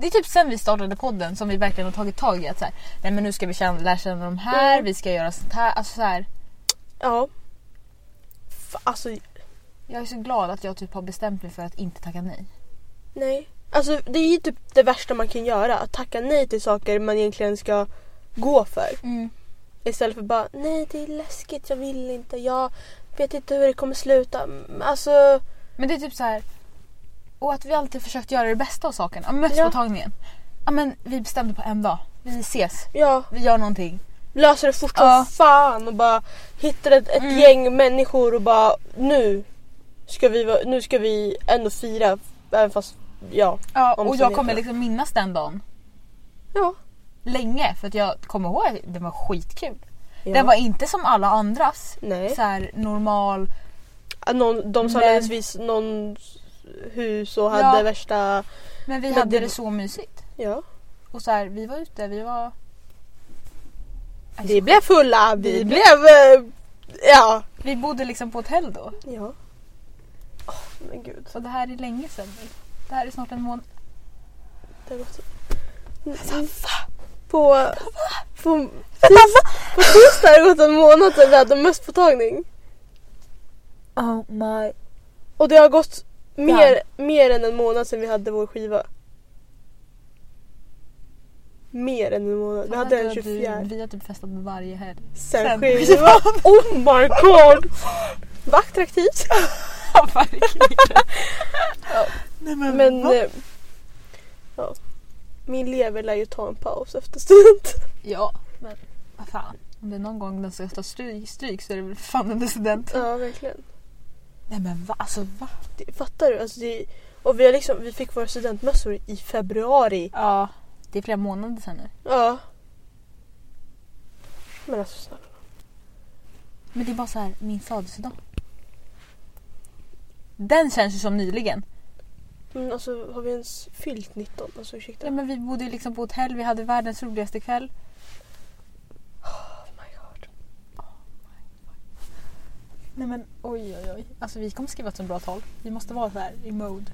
Det 0.00 0.06
är 0.06 0.10
typ 0.10 0.26
sen 0.26 0.48
vi 0.50 0.58
startade 0.58 0.96
podden 0.96 1.36
som 1.36 1.48
vi 1.48 1.56
verkligen 1.56 1.84
har 1.86 1.92
tagit 1.92 2.16
tag 2.16 2.42
i 2.44 2.48
att 2.48 2.58
så 2.58 2.64
här, 2.64 2.74
nej 3.02 3.12
men 3.12 3.24
nu 3.24 3.32
ska 3.32 3.46
vi 3.46 3.54
känna, 3.54 3.78
lära 3.78 3.96
känna 3.98 4.24
de 4.24 4.38
här, 4.38 4.72
Mm. 4.72 4.84
vi 4.84 4.94
ska 4.94 5.12
göra 5.12 5.32
sånt 5.32 5.52
här. 5.52 5.72
Alltså 5.72 5.94
så 5.94 6.02
här, 6.02 6.26
Ja. 7.00 7.28
Fa- 8.72 8.80
Alltså 8.84 9.10
jag 9.86 10.02
är 10.02 10.06
så 10.06 10.16
glad 10.16 10.50
att 10.50 10.64
jag 10.64 10.76
typ 10.76 10.94
har 10.94 11.02
bestämt 11.02 11.42
mig 11.42 11.52
för 11.52 11.62
att 11.62 11.74
inte 11.74 12.00
tacka 12.02 12.22
nej. 12.22 12.44
nej. 13.14 13.48
Alltså 13.70 14.00
det 14.06 14.18
är 14.18 14.28
ju 14.32 14.36
typ 14.38 14.74
det 14.74 14.82
värsta 14.82 15.14
man 15.14 15.28
kan 15.28 15.44
göra. 15.44 15.78
Att 15.78 15.92
tacka 15.92 16.20
nej 16.20 16.48
till 16.48 16.60
saker 16.62 16.98
man 17.00 17.16
egentligen 17.18 17.56
ska 17.56 17.86
gå 18.34 18.64
för. 18.64 18.88
Istället 19.84 20.14
för 20.16 20.22
bara 20.22 20.48
nej 20.52 20.86
det 20.90 21.02
är 21.02 21.06
läskigt, 21.06 21.70
jag 21.70 21.76
vill 21.76 22.10
inte, 22.10 22.36
jag 22.36 22.72
vet 23.16 23.34
inte 23.34 23.54
hur 23.54 23.66
det 23.66 23.72
kommer 23.72 23.94
sluta. 23.94 24.42
Mm, 24.42 24.82
Alltså 24.82 25.40
Men 25.76 25.88
det 25.88 25.94
är 25.94 25.98
typ 25.98 26.14
så 26.14 26.24
här. 26.24 26.42
Och 27.38 27.52
att 27.54 27.64
vi 27.64 27.74
alltid 27.74 28.02
försökt 28.02 28.30
göra 28.30 28.48
det 28.48 28.56
bästa 28.56 28.88
av 28.88 28.92
saken. 28.92 29.22
Ja, 29.26 29.32
Mösspåtagningen. 29.32 30.12
Ja 30.64 30.70
men 30.70 30.94
vi 31.04 31.20
bestämde 31.20 31.54
på 31.54 31.62
en 31.66 31.82
dag. 31.82 31.98
Vi 32.22 32.40
ses. 32.40 32.72
ja, 32.92 33.22
Vi 33.30 33.40
gör 33.40 33.58
någonting. 33.58 33.98
löser 34.32 34.66
det 34.66 34.72
fort 34.72 34.92
Ja. 34.96 35.24
som 35.24 35.32
fan 35.36 35.88
och 35.88 35.94
bara 35.94 36.22
hittar 36.60 36.90
ett, 36.90 37.08
ett 37.08 37.22
Mm. 37.22 37.38
gäng 37.38 37.76
människor 37.76 38.34
och 38.34 38.42
bara 38.42 38.72
nu 38.96 39.44
ska 40.06 40.28
vi, 40.28 40.62
nu 40.66 40.82
ska 40.82 40.98
vi 40.98 41.36
ändå 41.46 41.70
fira 41.70 42.18
även 42.50 42.70
fast 42.70 42.94
ja. 43.30 43.58
Ja, 43.74 43.94
och 43.94 44.16
jag 44.16 44.34
kommer 44.34 44.54
liksom 44.54 44.78
minnas 44.78 45.12
den 45.12 45.32
dagen 45.32 45.60
Ja. 46.54 46.74
länge. 47.22 47.74
För 47.80 47.88
att 47.88 47.94
jag 47.94 48.14
kommer 48.20 48.48
ihåg 48.48 48.66
att 48.66 48.74
den 48.94 49.04
var 49.04 49.10
skitkul. 49.10 49.78
ja. 50.24 50.32
Den 50.32 50.46
var 50.46 50.54
inte 50.54 50.86
som 50.86 51.04
alla 51.04 51.26
andras. 51.26 51.96
Nej. 52.00 52.34
Så 52.34 52.42
här 52.42 52.70
normal. 52.74 53.46
Någon, 54.34 54.72
de 54.72 54.90
sa 54.90 54.98
Men- 54.98 55.66
någon 55.66 56.16
hus 56.92 57.36
och 57.36 57.44
Ja. 57.44 57.48
hade 57.50 57.82
värsta... 57.82 58.44
Men 58.86 59.00
vi 59.00 59.08
Men 59.08 59.18
hade 59.18 59.30
det- 59.30 59.44
det... 59.44 59.48
så 59.50 59.70
mysigt. 59.70 60.22
Ja. 60.36 60.62
Och 61.10 61.22
så 61.22 61.30
här, 61.30 61.46
vi 61.46 61.66
var 61.66 61.76
ute, 61.76 62.06
vi 62.08 62.20
var... 62.20 62.52
Vi 64.42 64.60
blev 64.62 64.80
fulla, 64.80 65.34
vi 65.36 65.52
Vi 65.58 65.64
blev... 65.64 65.82
eh, 66.06 66.44
Ja. 67.08 67.42
Vi 67.56 67.76
bodde 67.76 68.04
liksom 68.04 68.30
på 68.30 68.38
hotell 68.38 68.72
då. 68.72 68.92
Ja. 69.04 69.32
Åh, 70.46 70.54
men 70.90 71.02
gud. 71.02 71.26
Så 71.32 71.38
det 71.38 71.48
här 71.48 71.72
är 71.72 71.76
länge 71.76 72.08
sedan 72.08 72.26
nu. 72.42 72.48
Det 72.88 72.94
här 72.94 73.06
är 73.06 73.10
snart 73.10 73.32
en 73.32 73.42
månad. 73.42 73.64
Det 74.88 74.94
har 74.94 74.98
gått... 74.98 75.20
Mm. 76.06 76.48
På... 77.28 77.66
På, 78.42 78.68
på 79.74 79.82
tisdag 79.82 80.28
har 80.28 80.38
det 80.38 80.48
gått 80.48 80.60
en 80.60 80.74
månad 80.74 81.14
sedan 81.14 81.30
vi 81.30 81.36
hade 81.36 81.56
mösspåtagning. 81.56 82.44
Oh 83.96 84.22
my. 84.28 84.72
Och 85.36 85.48
det 85.48 85.56
har 85.56 85.68
gått 85.68 86.04
mer, 86.44 86.80
mer 86.96 87.30
än 87.30 87.44
en 87.44 87.56
månad 87.56 87.86
sedan 87.86 88.00
vi 88.00 88.06
hade 88.06 88.30
vår 88.30 88.46
skiva. 88.46 88.82
Mer 91.70 92.12
än 92.12 92.22
en 92.26 92.34
månad. 92.38 92.70
Vi 92.70 92.76
hade 92.76 93.02
den 93.02 93.14
24. 93.14 93.60
Vi 93.64 93.80
har 93.80 93.86
typ 93.88 94.02
festat 94.06 94.30
varje 94.32 94.76
helg. 94.76 94.98
Sen 95.14 95.46
sen 95.46 95.60
skivan. 95.60 96.20
Oh 96.44 96.74
my 96.74 97.08
god! 97.08 97.70
Vad 98.44 98.60
attraktivt. 98.60 99.26
Ja, 99.94 100.08
verkligen. 100.14 100.68
Nej, 102.38 102.56
Men... 102.56 103.02
va? 103.02 103.14
eh, 103.14 103.30
Ja. 104.56 104.74
Min 105.46 105.70
lever 105.70 106.02
lär 106.02 106.14
ju 106.14 106.26
ta 106.26 106.48
en 106.48 106.54
paus 106.54 106.94
efter 106.94 107.20
student. 107.20 107.74
Ja, 108.02 108.32
men 108.60 108.76
vad 109.16 109.28
fan. 109.28 109.56
Om 109.82 109.90
det 109.90 109.96
är 109.96 110.00
någon 110.00 110.18
gång 110.18 110.42
den 110.42 110.52
ska 110.52 110.68
ta 110.68 110.82
stryk, 110.82 111.28
stryk 111.28 111.62
så 111.62 111.72
är 111.72 111.76
det 111.76 111.82
väl 111.82 111.96
fan 111.96 112.32
under 112.32 112.46
student. 112.46 112.90
Ja, 112.94 113.16
verkligen. 113.16 113.62
Nej 114.48 114.60
men 114.60 114.84
va? 114.84 114.94
Alltså 114.98 115.26
va? 115.38 115.48
Det, 115.76 115.92
fattar 115.92 116.30
du? 116.30 116.38
Alltså 116.38 116.60
det, 116.60 116.84
och 117.22 117.40
vi, 117.40 117.44
har 117.46 117.52
liksom, 117.52 117.80
vi 117.80 117.92
fick 117.92 118.16
våra 118.16 118.26
studentmössor 118.26 118.98
i 119.06 119.16
februari. 119.16 120.10
Ja. 120.12 120.48
Det 120.92 120.98
är 120.98 121.02
flera 121.02 121.16
månader 121.16 121.62
sedan 121.62 121.76
nu. 121.76 122.10
Ja. 122.10 122.38
Men 124.66 124.78
alltså 124.80 124.98
snälla. 124.98 125.22
Men 126.72 126.84
det 126.84 126.92
är 126.92 126.94
bara 126.94 127.06
så 127.06 127.18
här, 127.18 127.34
min 127.38 127.60
födelsedag. 127.60 128.12
Den 130.36 130.70
känns 130.70 130.94
ju 130.94 130.98
som 130.98 131.16
nyligen. 131.16 131.64
Men 132.52 132.72
alltså 132.72 133.12
har 133.12 133.22
vi 133.22 133.30
ens 133.30 133.68
fyllt 133.72 134.14
19? 134.14 134.50
Alltså 134.58 134.76
ursäkta. 134.76 135.06
Ja, 135.06 135.10
men 135.10 135.26
vi 135.26 135.36
bodde 135.36 135.64
ju 135.64 135.70
liksom 135.70 135.94
på 135.94 136.02
hotell, 136.02 136.34
vi 136.34 136.42
hade 136.42 136.64
världens 136.64 137.02
roligaste 137.02 137.40
kväll. 137.40 137.72
Oh 139.22 139.68
my 139.76 139.96
god. 139.96 140.28
Nej 142.98 143.06
men 143.06 143.24
oj 143.42 143.76
oj 143.76 143.90
oj. 143.96 144.04
Alltså 144.18 144.38
vi 144.38 144.50
kommer 144.50 144.68
skriva 144.68 144.88
ett 144.88 144.96
så 144.96 145.02
bra 145.02 145.20
tal. 145.20 145.42
Vi 145.62 145.70
måste 145.70 145.94
vara 145.94 146.10
så 146.10 146.18
här 146.18 146.32
i 146.44 146.52
mode. 146.52 146.90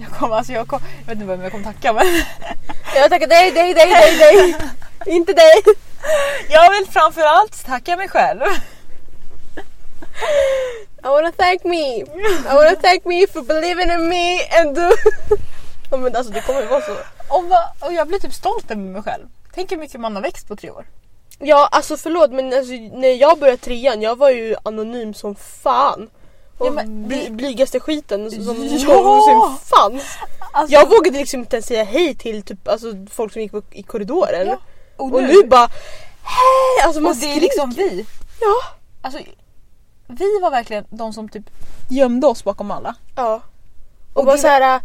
Jag 0.00 0.10
kommer, 0.10 0.36
alltså 0.36 0.52
jag 0.52 0.68
kommer, 0.68 0.88
jag 0.98 1.06
vet 1.06 1.14
inte 1.14 1.24
vem 1.24 1.40
jag 1.40 1.52
kommer 1.52 1.64
tacka 1.64 1.92
men. 1.92 2.06
Jag 2.94 3.10
tackar 3.10 3.26
dig, 3.26 3.50
dig, 3.50 3.74
dig, 3.74 3.86
dig, 3.86 4.18
dig. 4.18 4.56
Inte 5.06 5.32
dig. 5.32 5.62
Jag 6.48 6.70
vill 6.70 6.90
framförallt 6.90 7.64
tacka 7.64 7.96
mig 7.96 8.08
själv. 8.08 8.40
I 11.04 11.06
wanna 11.06 11.32
thank 11.32 11.64
me. 11.64 11.96
I 11.96 12.54
wanna 12.54 12.76
thank 12.82 13.04
me 13.04 13.26
for 13.26 13.42
believing 13.42 13.90
in 13.90 14.08
me 14.08 14.46
and 14.60 14.74
do... 14.74 14.90
ja 15.90 15.96
men 15.96 16.16
alltså 16.16 16.32
det 16.32 16.40
kommer 16.40 16.60
ju 16.60 16.66
vara 16.66 16.80
så. 16.80 16.96
Och, 17.28 17.44
va, 17.44 17.72
och 17.80 17.92
jag 17.92 18.08
blir 18.08 18.18
typ 18.18 18.34
stolt 18.34 18.70
över 18.70 18.82
mig 18.82 19.02
själv. 19.02 19.26
Tänk 19.54 19.72
hur 19.72 19.76
mycket 19.76 20.00
man 20.00 20.14
har 20.16 20.22
växt 20.22 20.48
på 20.48 20.56
tre 20.56 20.70
år. 20.70 20.86
Ja 21.44 21.68
alltså 21.72 21.96
förlåt 21.96 22.30
men 22.30 22.52
alltså, 22.52 22.72
när 22.72 23.08
jag 23.14 23.38
började 23.38 23.58
trean 23.58 24.02
jag 24.02 24.18
var 24.18 24.30
ju 24.30 24.56
anonym 24.62 25.14
som 25.14 25.34
fan. 25.34 26.10
Och 26.58 26.66
Ja, 26.66 26.70
men 26.70 27.08
bly, 27.08 27.30
blygaste 27.30 27.80
skiten 27.80 28.30
som 28.30 28.40
Ja! 28.78 28.94
någonsin 28.94 29.64
fanns. 29.66 30.02
Alltså, 30.52 30.72
Jag 30.74 30.90
vågade 30.90 31.18
liksom 31.18 31.40
inte 31.40 31.56
ens 31.56 31.66
säga 31.66 31.84
hej 31.84 32.14
till 32.14 32.42
typ, 32.42 32.68
alltså, 32.68 32.86
folk 33.10 33.32
som 33.32 33.42
gick 33.42 33.50
på, 33.52 33.62
i 33.70 33.82
korridoren. 33.82 34.46
Ja, 34.46 34.56
och, 34.96 35.12
Och 35.14 35.22
nu, 35.22 35.28
nu 35.28 35.42
bara 35.48 35.66
hej! 36.22 36.86
Alltså 36.86 37.00
man 37.00 37.10
och 37.12 37.16
det 37.18 37.26
är 37.26 37.30
skriker. 37.30 37.40
liksom 37.40 37.70
vi. 37.70 38.06
Ja. 38.40 38.54
Alltså, 39.02 39.18
vi 40.06 40.38
var 40.42 40.50
verkligen 40.50 40.84
de 40.90 41.12
som 41.12 41.28
typ 41.28 41.44
gömde 41.90 42.26
oss 42.26 42.44
bakom 42.44 42.70
alla. 42.70 42.94
ja. 43.16 43.40
Och, 44.12 44.20
Och 44.20 44.26
bara 44.26 44.38
så 44.38 44.46
här, 44.46 44.80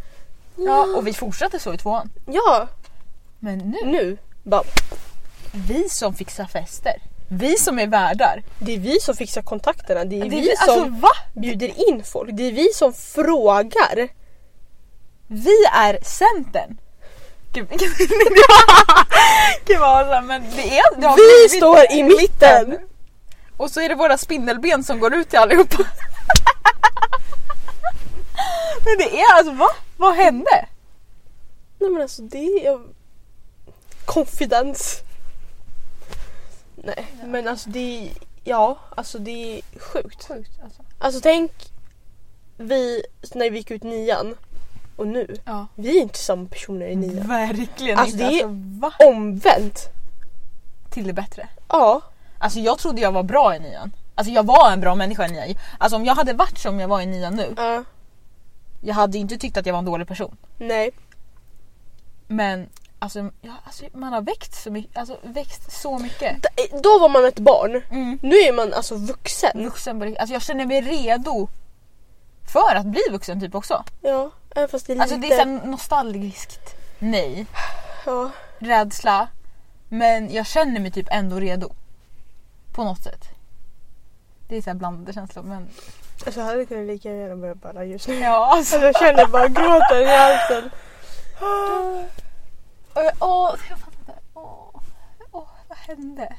Ja, 0.56 0.88
och 0.96 1.08
vi 1.08 1.14
fortsatte 1.14 1.60
så 1.60 1.74
i 1.74 1.78
tvåan. 1.78 2.10
ja 2.26 2.68
Men 3.40 3.58
nu, 3.58 3.78
nu. 3.86 4.18
Bara, 4.44 4.64
vi 5.68 5.90
som 5.90 6.14
fixar 6.14 6.46
fester. 6.46 7.02
Vi 7.30 7.58
som 7.58 7.80
är 7.80 7.88
värdar. 7.88 8.44
det 8.60 8.76
är 8.76 8.80
vi 8.80 9.00
som 9.00 9.16
fixar 9.16 9.42
kontakterna. 9.42 10.06
Det 10.06 10.16
är, 10.16 10.20
Det 10.22 10.28
är 10.28 10.30
vi 10.30 10.42
vi, 10.42 10.56
som 10.58 10.70
alltså 10.70 11.02
va? 11.02 11.10
bjuder 11.34 11.90
in 11.90 12.04
folk. 12.04 12.30
Det 12.34 12.44
är 12.44 12.52
vi 12.52 12.70
som 12.74 12.94
frågar. 12.94 14.10
Vi 15.28 15.66
är 15.74 16.00
Centern. 16.04 16.78
Gud, 17.54 17.68
Gud, 17.70 17.80
Gud 19.66 19.80
vad 19.80 20.24
men 20.24 20.42
det 20.56 20.78
är... 20.80 21.02
det 21.02 21.08
Vi 21.08 21.16
blivit 21.16 21.52
står 21.58 21.92
i 21.92 22.04
mitten. 22.04 22.80
Och 23.58 23.72
så 23.72 23.82
är 23.82 23.90
det 23.90 23.96
våra 23.96 24.18
spindelben 24.18 24.84
som 24.84 25.00
går 25.00 25.14
ut 25.14 25.30
till 25.30 25.40
allihopa. 25.40 25.78
Men 28.86 28.98
det 28.98 29.20
är 29.20 29.38
alltså 29.38 29.54
va? 29.54 29.68
Vad 29.98 30.16
hände? 30.16 30.66
Nej 31.80 31.90
men 31.90 32.02
alltså 32.02 32.22
det 32.22 32.68
är... 32.68 32.80
Confidence. 34.06 35.07
Nej 36.88 37.06
men 37.26 37.48
alltså 37.48 37.70
det 37.70 38.08
är... 38.08 38.12
Ja, 38.44 38.78
alltså 38.96 39.20
det 39.20 39.58
är 39.58 39.62
sjukt. 39.80 40.28
Sjukt 40.28 40.60
alltså. 40.64 40.82
Alltså 41.00 41.22
tänk 41.22 41.52
vi 42.58 43.04
när 43.36 43.50
vi 43.50 43.58
gick 43.58 43.72
ut 43.72 43.84
nian 43.84 44.36
och 44.96 45.08
nu. 45.08 45.36
Ja. 45.46 45.68
Vi 45.76 45.98
är 45.98 46.02
inte 46.02 46.18
samma 46.20 46.46
personer 46.48 46.88
i 46.88 46.96
nian. 46.96 47.28
Verkligen 47.28 47.98
Alltså, 48.00 48.14
inte. 48.18 48.28
det 48.30 48.40
är- 48.42 48.84
Alltså? 48.86 49.08
Omvänt. 49.08 49.80
Till 50.90 51.08
det 51.08 51.14
bättre. 51.14 51.48
Ja. 51.70 52.02
Alltså 52.40 52.60
jag 52.60 52.80
trodde 52.80 53.02
jag 53.02 53.12
var 53.12 53.24
bra 53.24 53.56
i 53.56 53.60
nian. 53.60 53.92
Alltså 54.16 54.34
jag 54.34 54.46
var 54.46 54.72
en 54.72 54.82
bra 54.82 54.96
människa 54.96 55.26
i 55.28 55.32
nian. 55.32 55.56
Alltså 55.78 55.96
om 55.96 56.06
jag 56.06 56.16
hade 56.16 56.34
varit 56.34 56.58
som 56.58 56.80
jag 56.80 56.88
var 56.88 57.02
i 57.02 57.06
nian 57.06 57.36
nu. 57.36 57.54
ja. 57.58 57.84
Jag 58.82 58.96
hade 58.96 59.18
inte 59.18 59.38
tyckt 59.38 59.58
att 59.58 59.66
jag 59.66 59.74
var 59.74 59.80
en 59.80 59.86
dålig 59.86 60.08
person. 60.08 60.38
Nej. 60.58 60.92
Men 62.28 62.70
alltså, 63.00 63.20
ja, 63.42 63.54
alltså 63.64 63.86
man 63.94 64.14
har 64.14 64.22
växt 64.22 64.64
så 64.64 64.72
mycket. 64.72 64.98
Alltså 64.98 65.18
växt 65.24 65.72
så 65.82 66.00
mycket. 66.00 66.42
D- 66.44 66.50
Då 66.84 67.00
var 67.00 67.10
man 67.10 67.26
ett 67.26 67.40
barn. 67.40 67.82
Mm. 67.92 68.20
Nu 68.22 68.36
är 68.36 68.54
man 68.54 68.74
alltså 68.74 68.96
vuxen. 68.96 69.64
Vuxen 69.64 70.00
på. 70.00 70.06
Alltså 70.06 70.34
jag 70.34 70.42
känner 70.42 70.66
mig 70.66 70.82
redo 70.82 71.48
För 72.54 72.76
att 72.76 72.86
bli 72.86 73.02
vuxen 73.12 73.40
typ 73.42 73.56
också. 73.56 73.84
Ja, 74.02 74.32
även 74.56 74.70
fast 74.70 74.88
det 74.88 74.94
är 74.94 75.00
Alltså 75.02 75.16
lite... 75.16 75.28
det 75.36 75.42
är 75.42 75.60
så 75.60 75.68
nostalgiskt 75.68 76.76
nej. 77.00 77.46
ja. 78.06 78.30
Rädsla. 78.60 79.28
Men 79.90 80.34
jag 80.34 80.48
känner 80.48 80.80
mig 80.80 80.92
typ 80.92 81.08
ändå 81.12 81.40
redo. 81.40 81.72
På 82.74 82.84
något 82.84 83.04
sätt. 83.04 83.22
Det 84.48 84.58
är 84.58 84.62
så 84.62 84.70
här 84.70 84.76
blandade 84.78 85.14
känslor 85.14 85.44
men 85.44 85.70
Alltså 86.26 86.40
jag 86.40 86.48
hade 86.48 86.66
kunnat 86.66 86.88
lika 86.88 87.10
gärna 87.14 87.36
börja 87.36 87.56
balla 87.56 87.84
just 87.84 88.08
nu. 88.08 88.20
ja 88.20 88.46
alltså. 88.46 88.76
Alltså 88.76 88.86
jag 88.88 88.96
känner 89.00 89.26
bara 89.26 89.48
gråten 89.48 90.02
i 90.02 90.06
halsen. 90.18 90.70
Och 92.98 93.04
jag, 93.04 93.14
åh, 93.20 93.56
jag 93.70 93.80
fattar 93.80 94.00
inte. 94.00 94.14
Åh, 94.34 94.70
åh, 95.32 95.48
vad 95.68 95.78
hände? 95.78 96.36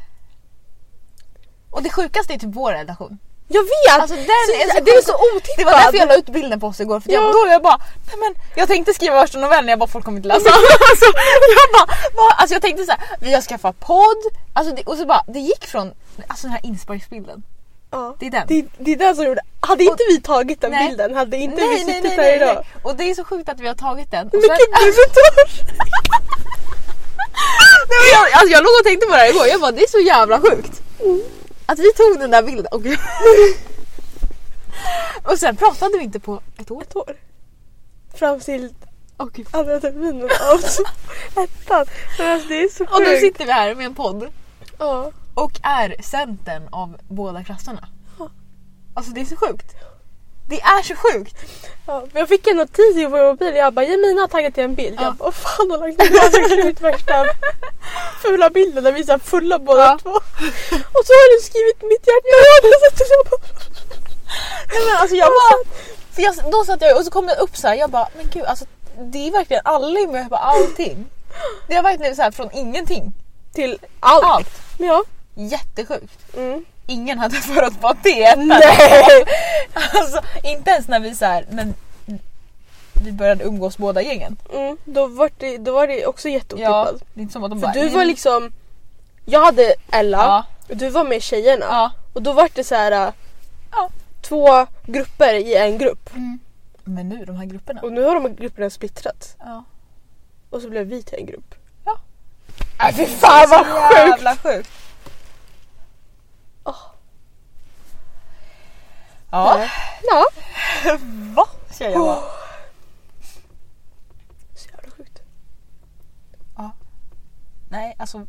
Och 1.71 1.83
det 1.83 1.91
sjukaste 1.91 2.35
är 2.35 2.39
typ 2.39 2.55
vår 2.55 2.73
relation. 2.73 3.19
Jag 3.49 3.63
vet! 3.63 4.01
Alltså 4.01 4.17
den 4.17 4.25
Så- 4.27 4.53
är 4.53 4.75
så 4.79 4.85
det 4.85 4.91
är 4.91 5.03
så 5.03 5.13
otippat! 5.37 5.57
Det 5.57 5.65
var 5.65 5.73
därför 5.73 5.99
jag 5.99 6.09
la 6.09 6.15
ut 6.17 6.27
bilden 6.29 6.61
på 6.61 6.67
oss 6.67 6.81
igår. 6.81 7.01
För 7.01 7.13
Ja. 7.13 7.21
jag, 7.21 7.33
då 7.33 7.53
jag 7.53 7.63
bara, 7.63 7.77
nej 8.07 8.17
men 8.19 8.35
jag 8.57 8.69
tänkte 8.69 8.95
skriva 8.95 9.15
värsta 9.15 9.39
novellen, 9.39 9.69
jag 9.69 9.79
bara 9.79 9.89
folk 9.89 10.05
kommer 10.05 10.17
inte 10.19 10.29
läsa. 10.29 10.41
alltså, 10.91 11.05
jag, 11.59 11.73
bara, 11.73 11.97
vad- 12.17 12.33
alltså 12.39 12.55
jag 12.55 12.63
tänkte 12.63 12.85
så 12.85 12.91
här, 12.93 13.01
vi 13.21 13.35
har 13.35 13.41
skaffat 13.41 13.81
podd. 13.81 14.17
Alltså 14.53 14.75
det, 14.75 14.83
och 14.83 14.97
så 14.97 15.07
bara, 15.07 15.23
det 15.27 15.39
gick 15.39 15.67
från 15.67 15.95
alltså 16.27 16.47
den 16.47 16.53
här 16.53 16.61
inspelningsbilden. 16.67 17.43
Ja. 17.91 18.17
Det 18.19 18.27
är 18.27 18.31
den. 18.31 18.47
Det, 18.47 18.67
det 18.79 18.93
är 18.93 18.97
den 18.97 19.17
som 19.17 19.25
gjorde... 19.25 19.41
Hade 19.61 19.85
inte 19.85 20.05
vi 20.09 20.21
tagit 20.21 20.61
den 20.61 20.71
Nej. 20.71 20.89
bilden 20.89 21.15
hade 21.15 21.37
inte 21.37 21.57
nej, 21.57 21.69
vi 21.69 21.79
suttit 21.93 22.03
nej, 22.03 22.17
här 22.17 22.37
idag. 22.37 22.65
Och 22.83 22.97
det 22.97 23.11
är 23.11 23.15
så 23.15 23.25
sjukt 23.25 23.49
att 23.49 23.61
vi 23.61 23.67
har 23.69 23.75
tagit 23.75 24.11
den. 24.11 24.27
Och 24.27 24.35
Men 24.35 24.43
sen! 24.43 24.57
Nej, 27.89 27.99
men 28.01 28.09
jag, 28.13 28.33
alltså 28.33 28.53
jag 28.53 28.63
låg 28.63 28.73
och 28.81 28.85
tänkte 28.85 29.07
på 29.07 29.13
det 29.13 29.19
här 29.19 29.31
igår, 29.31 29.47
jag 29.47 29.61
bara 29.61 29.73
det 29.73 29.83
är 29.83 29.89
så 29.89 29.99
jävla 29.99 30.41
sjukt. 30.41 30.83
Att 31.67 31.79
vi 31.79 31.93
tog 31.93 32.19
den 32.19 32.31
där 32.31 32.43
bilden 32.43 32.67
och, 32.73 32.83
och 35.33 35.39
sen 35.39 35.57
pratade 35.57 35.99
vi 35.99 36.05
inte 36.05 36.21
på 36.21 36.41
ett 36.59 36.71
år. 36.71 36.83
Ett 36.83 36.97
år. 36.97 37.17
Fram 38.15 38.41
till 38.41 38.75
gud. 39.33 39.47
andra 39.51 39.81
terminen 39.81 40.23
av 40.23 40.59
ettan. 41.45 41.87
Alltså 42.19 42.49
det 42.49 42.63
är 42.63 42.69
så 42.69 42.79
sjukt. 42.79 42.93
Och 42.93 43.01
nu 43.01 43.17
sitter 43.17 43.47
vi 43.47 43.53
här 43.53 43.75
med 43.75 43.87
en 43.87 43.95
podd 43.95 44.29
Ja. 44.79 45.13
Och 45.45 45.53
är 45.63 46.03
centern 46.03 46.69
av 46.73 46.97
båda 47.09 47.45
klasserna. 47.45 47.89
Alltså 48.95 49.13
det 49.13 49.21
är 49.21 49.25
så 49.25 49.37
sjukt. 49.37 49.73
Det 50.49 50.61
är 50.61 50.83
så 50.83 50.95
sjukt. 50.97 51.37
Ja, 51.87 52.05
jag 52.13 52.29
fick 52.29 52.47
en 52.47 52.57
notis 52.57 52.97
i 52.97 53.07
vår 53.07 53.25
mobil. 53.33 53.55
Jag 53.57 53.75
bara 53.75 53.85
Jemina 53.87 54.21
har 54.21 54.29
taggat 54.29 54.55
till 54.55 54.65
en 54.65 54.75
bild. 54.75 54.97
Ja. 54.99 55.03
Jag 55.05 55.15
bara 55.15 55.33
fan 55.33 55.71
har 55.71 55.79
lagt 55.79 56.67
ut 56.67 56.81
värsta 56.81 57.25
fula 58.23 58.51
bilden 58.51 58.85
där 58.85 58.93
vi 58.93 59.01
är 59.01 59.05
så 59.05 59.19
fulla 59.19 59.59
båda 59.59 59.83
Ja. 59.85 59.99
två. 60.03 60.11
Och 60.97 61.05
så 61.07 61.13
har 61.19 61.37
du 61.37 61.43
skrivit 61.45 61.83
mitt 61.83 62.07
hjärta. 62.07 62.29
Ja. 62.35 62.69
Och 62.69 62.99
så 62.99 63.15
jag 63.15 63.27
bara, 63.31 63.41
Nej, 64.73 64.81
men 64.87 64.97
alltså 65.01 65.17
jag 65.17 65.29
bara, 65.29 65.75
för 66.15 66.23
jag, 66.23 66.53
då 66.53 66.65
satt 66.65 66.83
jag 66.83 66.99
och 66.99 67.05
så 67.05 67.11
kom 67.11 67.27
det 67.27 67.35
upp 67.35 67.57
så 67.57 67.69
här, 67.69 67.75
jag 67.75 67.91
bara 67.91 68.09
men 68.17 68.27
gud 68.33 68.45
alltså 68.45 68.65
det 69.01 69.29
är 69.29 69.33
verkligen 69.33 69.63
alla 69.65 70.07
med 70.13 70.29
på 70.29 70.37
allting. 70.37 71.07
Det 71.69 71.75
är 71.75 71.83
verkligen 71.83 72.17
så 72.17 72.23
här 72.23 72.31
från 72.31 72.51
ingenting. 72.53 73.13
till 73.55 73.79
allt. 74.01 74.25
Allt. 74.25 74.51
Ja. 74.79 75.05
Jättesjukt. 75.47 76.35
Mm. 76.37 76.65
Ingen 76.87 77.19
hade 77.19 77.37
förutspått 77.41 77.97
det. 78.03 78.37
Nej. 78.37 79.25
Alltså 79.95 80.21
inte 80.45 80.71
ens 80.71 80.89
när 80.89 81.01
vi 81.01 81.15
så 81.15 81.25
här, 81.25 81.47
men 81.51 81.75
vi 83.05 83.13
började 83.13 83.45
umgås 83.45 83.79
båda 83.79 84.03
gängen. 84.03 84.37
Mm. 84.55 84.77
Då, 84.85 85.07
var 85.07 85.31
det, 85.39 85.57
då 85.59 85.73
var 85.73 85.87
det 85.87 86.07
också 86.07 86.29
Ja, 86.29 86.35
jätteotippat. 86.35 86.95
det 87.15 87.21
är 87.21 87.23
inte 87.23 87.33
som 87.33 87.45
att 87.45 87.51
de 87.51 87.61
För 87.61 87.67
bara... 87.67 87.73
du 87.73 87.89
var 87.89 88.05
liksom, 88.05 88.53
jag 89.25 89.45
hade 89.45 89.75
Ella 89.93 90.19
Ja, 90.19 90.45
och 90.69 90.77
du 90.77 90.89
var 90.91 91.05
med 91.05 91.23
tjejerna. 91.23 91.67
ja. 91.69 91.91
Och 92.13 92.23
då 92.23 92.33
var 92.33 92.49
det 92.55 92.65
så 92.65 92.75
här 92.75 93.13
Ja. 93.73 93.91
två 94.23 94.67
grupper 94.87 95.35
i 95.35 95.55
en 95.57 95.79
grupp. 95.79 96.11
Mm. 96.15 96.39
Men 96.85 97.09
nu 97.09 97.25
de 97.25 97.37
här 97.37 97.45
grupperna. 97.47 97.81
Och 97.81 97.93
nu 97.93 98.03
har 98.05 98.15
de 98.15 98.23
här 98.25 98.33
grupperna 98.33 98.71
splittrats. 98.71 99.37
Ja. 99.39 99.65
Och 100.51 100.63
så 100.63 100.71
blev 100.71 100.87
vi 100.87 101.03
till 101.03 101.19
en 101.19 101.27
grupp. 101.27 101.55
Ja. 101.85 101.99
Äh, 102.89 102.95
fy 102.97 103.07
fan 103.07 103.51
vad 103.51 103.67
sjukt! 103.67 103.93
Jävla 103.97 104.37
sjukt. 104.37 104.71
Åh. 106.65 106.75
Ja. 109.31 109.69
Ja. 110.03 110.25
Va? 111.37 111.49
Säger 111.71 111.91
jag 111.91 112.01
bara. 112.01 112.21
Så 114.55 114.69
jävla 114.71 114.91
sjukt. 114.91 115.23
Nej 117.71 117.97
alltså. 117.99 118.27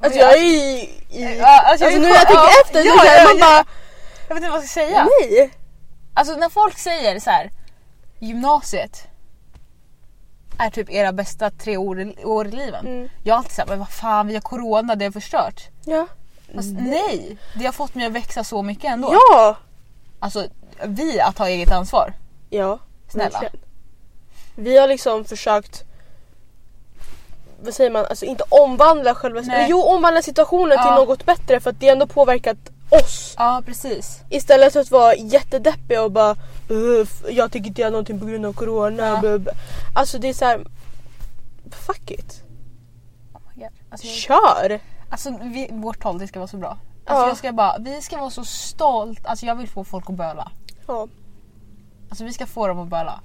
Alltså 0.00 0.18
jag 0.20 0.32
är 0.38 0.42
i... 0.42 0.80
i 1.10 1.38
Ja, 1.38 1.60
alltså, 1.62 1.84
alltså, 1.84 1.98
är 1.98 2.00
nu 2.00 2.06
när 2.08 2.14
jag 2.14 2.26
tänker 2.26 2.34
ja, 2.42 2.50
efter 2.64 2.84
ja, 2.84 2.92
så 2.92 3.04
känner 3.06 3.18
ja, 3.18 3.24
man 3.24 3.38
ja. 3.38 3.46
bara 3.46 3.64
Jag 4.28 4.34
vet 4.34 4.42
inte 4.42 4.50
vad 4.50 4.60
jag 4.62 4.68
ska 4.68 4.80
säga. 4.80 5.08
nej. 5.20 5.50
Alltså 6.14 6.34
när 6.36 6.48
folk 6.48 6.78
säger 6.78 7.20
så 7.20 7.30
här. 7.30 7.50
Gymnasiet 8.18 9.08
är 10.58 10.70
typ 10.70 10.90
era 10.90 11.12
bästa 11.12 11.50
tre 11.50 11.76
år, 11.76 12.00
i- 12.00 12.24
år 12.24 12.46
i 12.46 12.50
livet. 12.50 12.82
Mm. 12.84 13.08
Jag 13.24 13.34
är 13.34 13.38
alltid 13.38 13.52
såhär, 13.52 13.68
men 13.68 13.78
vad 13.78 13.88
fan 13.90 14.26
vi 14.26 14.34
har 14.34 14.40
corona, 14.40 14.94
det 14.94 15.04
har 15.04 15.12
förstört. 15.12 15.68
Ja. 15.84 16.06
Fast 16.54 16.72
nej, 16.78 17.36
det 17.58 17.64
har 17.64 17.72
fått 17.72 17.94
mig 17.94 18.06
att 18.06 18.12
växa 18.12 18.44
så 18.44 18.62
mycket 18.62 18.84
ändå. 18.84 19.12
Ja! 19.12 19.56
Alltså 20.18 20.46
vi 20.84 21.20
att 21.20 21.36
ta 21.36 21.48
eget 21.48 21.72
ansvar. 21.72 22.12
Ja. 22.50 22.78
Snälla. 23.08 23.30
verkligen. 23.40 23.64
Vi 24.54 24.78
har 24.78 24.88
liksom 24.88 25.24
försökt 25.24 25.84
vad 27.60 27.74
säger 27.74 27.90
man, 27.90 28.06
alltså 28.06 28.24
inte 28.24 28.44
omvandla 28.48 29.14
själva 29.14 29.40
Nej. 29.40 29.66
Jo 29.70 29.82
omvandla 29.82 30.22
situationen 30.22 30.78
till 30.78 30.86
Ja. 30.86 30.96
något 30.96 31.26
bättre 31.26 31.60
för 31.60 31.70
att 31.70 31.80
det 31.80 31.88
ändå 31.88 32.06
påverkat 32.06 32.56
oss. 32.90 33.34
Ja 33.38 33.62
precis. 33.66 34.20
Istället 34.30 34.72
för 34.72 34.80
att 34.80 34.90
vara 34.90 35.14
jättedeppiga 35.14 36.02
och 36.02 36.10
bara 36.12 36.36
"Uff, 36.68 37.22
jag 37.28 37.52
tänker 37.52 37.68
inte 37.68 37.80
göra 37.80 37.90
någonting 37.90 38.20
på 38.20 38.26
grund 38.26 38.46
av 38.46 38.52
corona. 38.52 39.06
Ja. 39.06 39.20
blah, 39.20 39.38
blah." 39.38 39.54
Alltså 39.94 40.18
det 40.18 40.28
är 40.28 40.34
så 40.34 40.44
här. 40.44 40.66
Fuck 41.86 42.10
it. 42.10 42.42
Oh. 43.34 43.66
Alltså, 43.90 44.06
Kör! 44.06 44.80
Alltså 45.10 45.30
vi, 45.42 45.68
vårt 45.72 46.02
tal 46.02 46.18
det 46.18 46.26
ska 46.26 46.38
vara 46.38 46.48
så 46.48 46.56
bra. 46.56 46.68
Alltså 47.04 47.24
Ja. 47.24 47.28
jag 47.28 47.36
ska 47.36 47.52
bara, 47.52 47.78
vi 47.78 48.02
ska 48.02 48.18
vara 48.18 48.30
så 48.30 48.44
stolt. 48.44 49.26
Alltså 49.26 49.46
jag 49.46 49.54
vill 49.54 49.68
få 49.68 49.84
folk 49.84 50.10
att 50.10 50.16
böla. 50.16 50.50
Ja. 50.86 51.08
Alltså 52.08 52.24
vi 52.24 52.32
ska 52.32 52.46
få 52.46 52.66
dem 52.68 52.78
att 52.78 52.88
böla. 52.88 53.20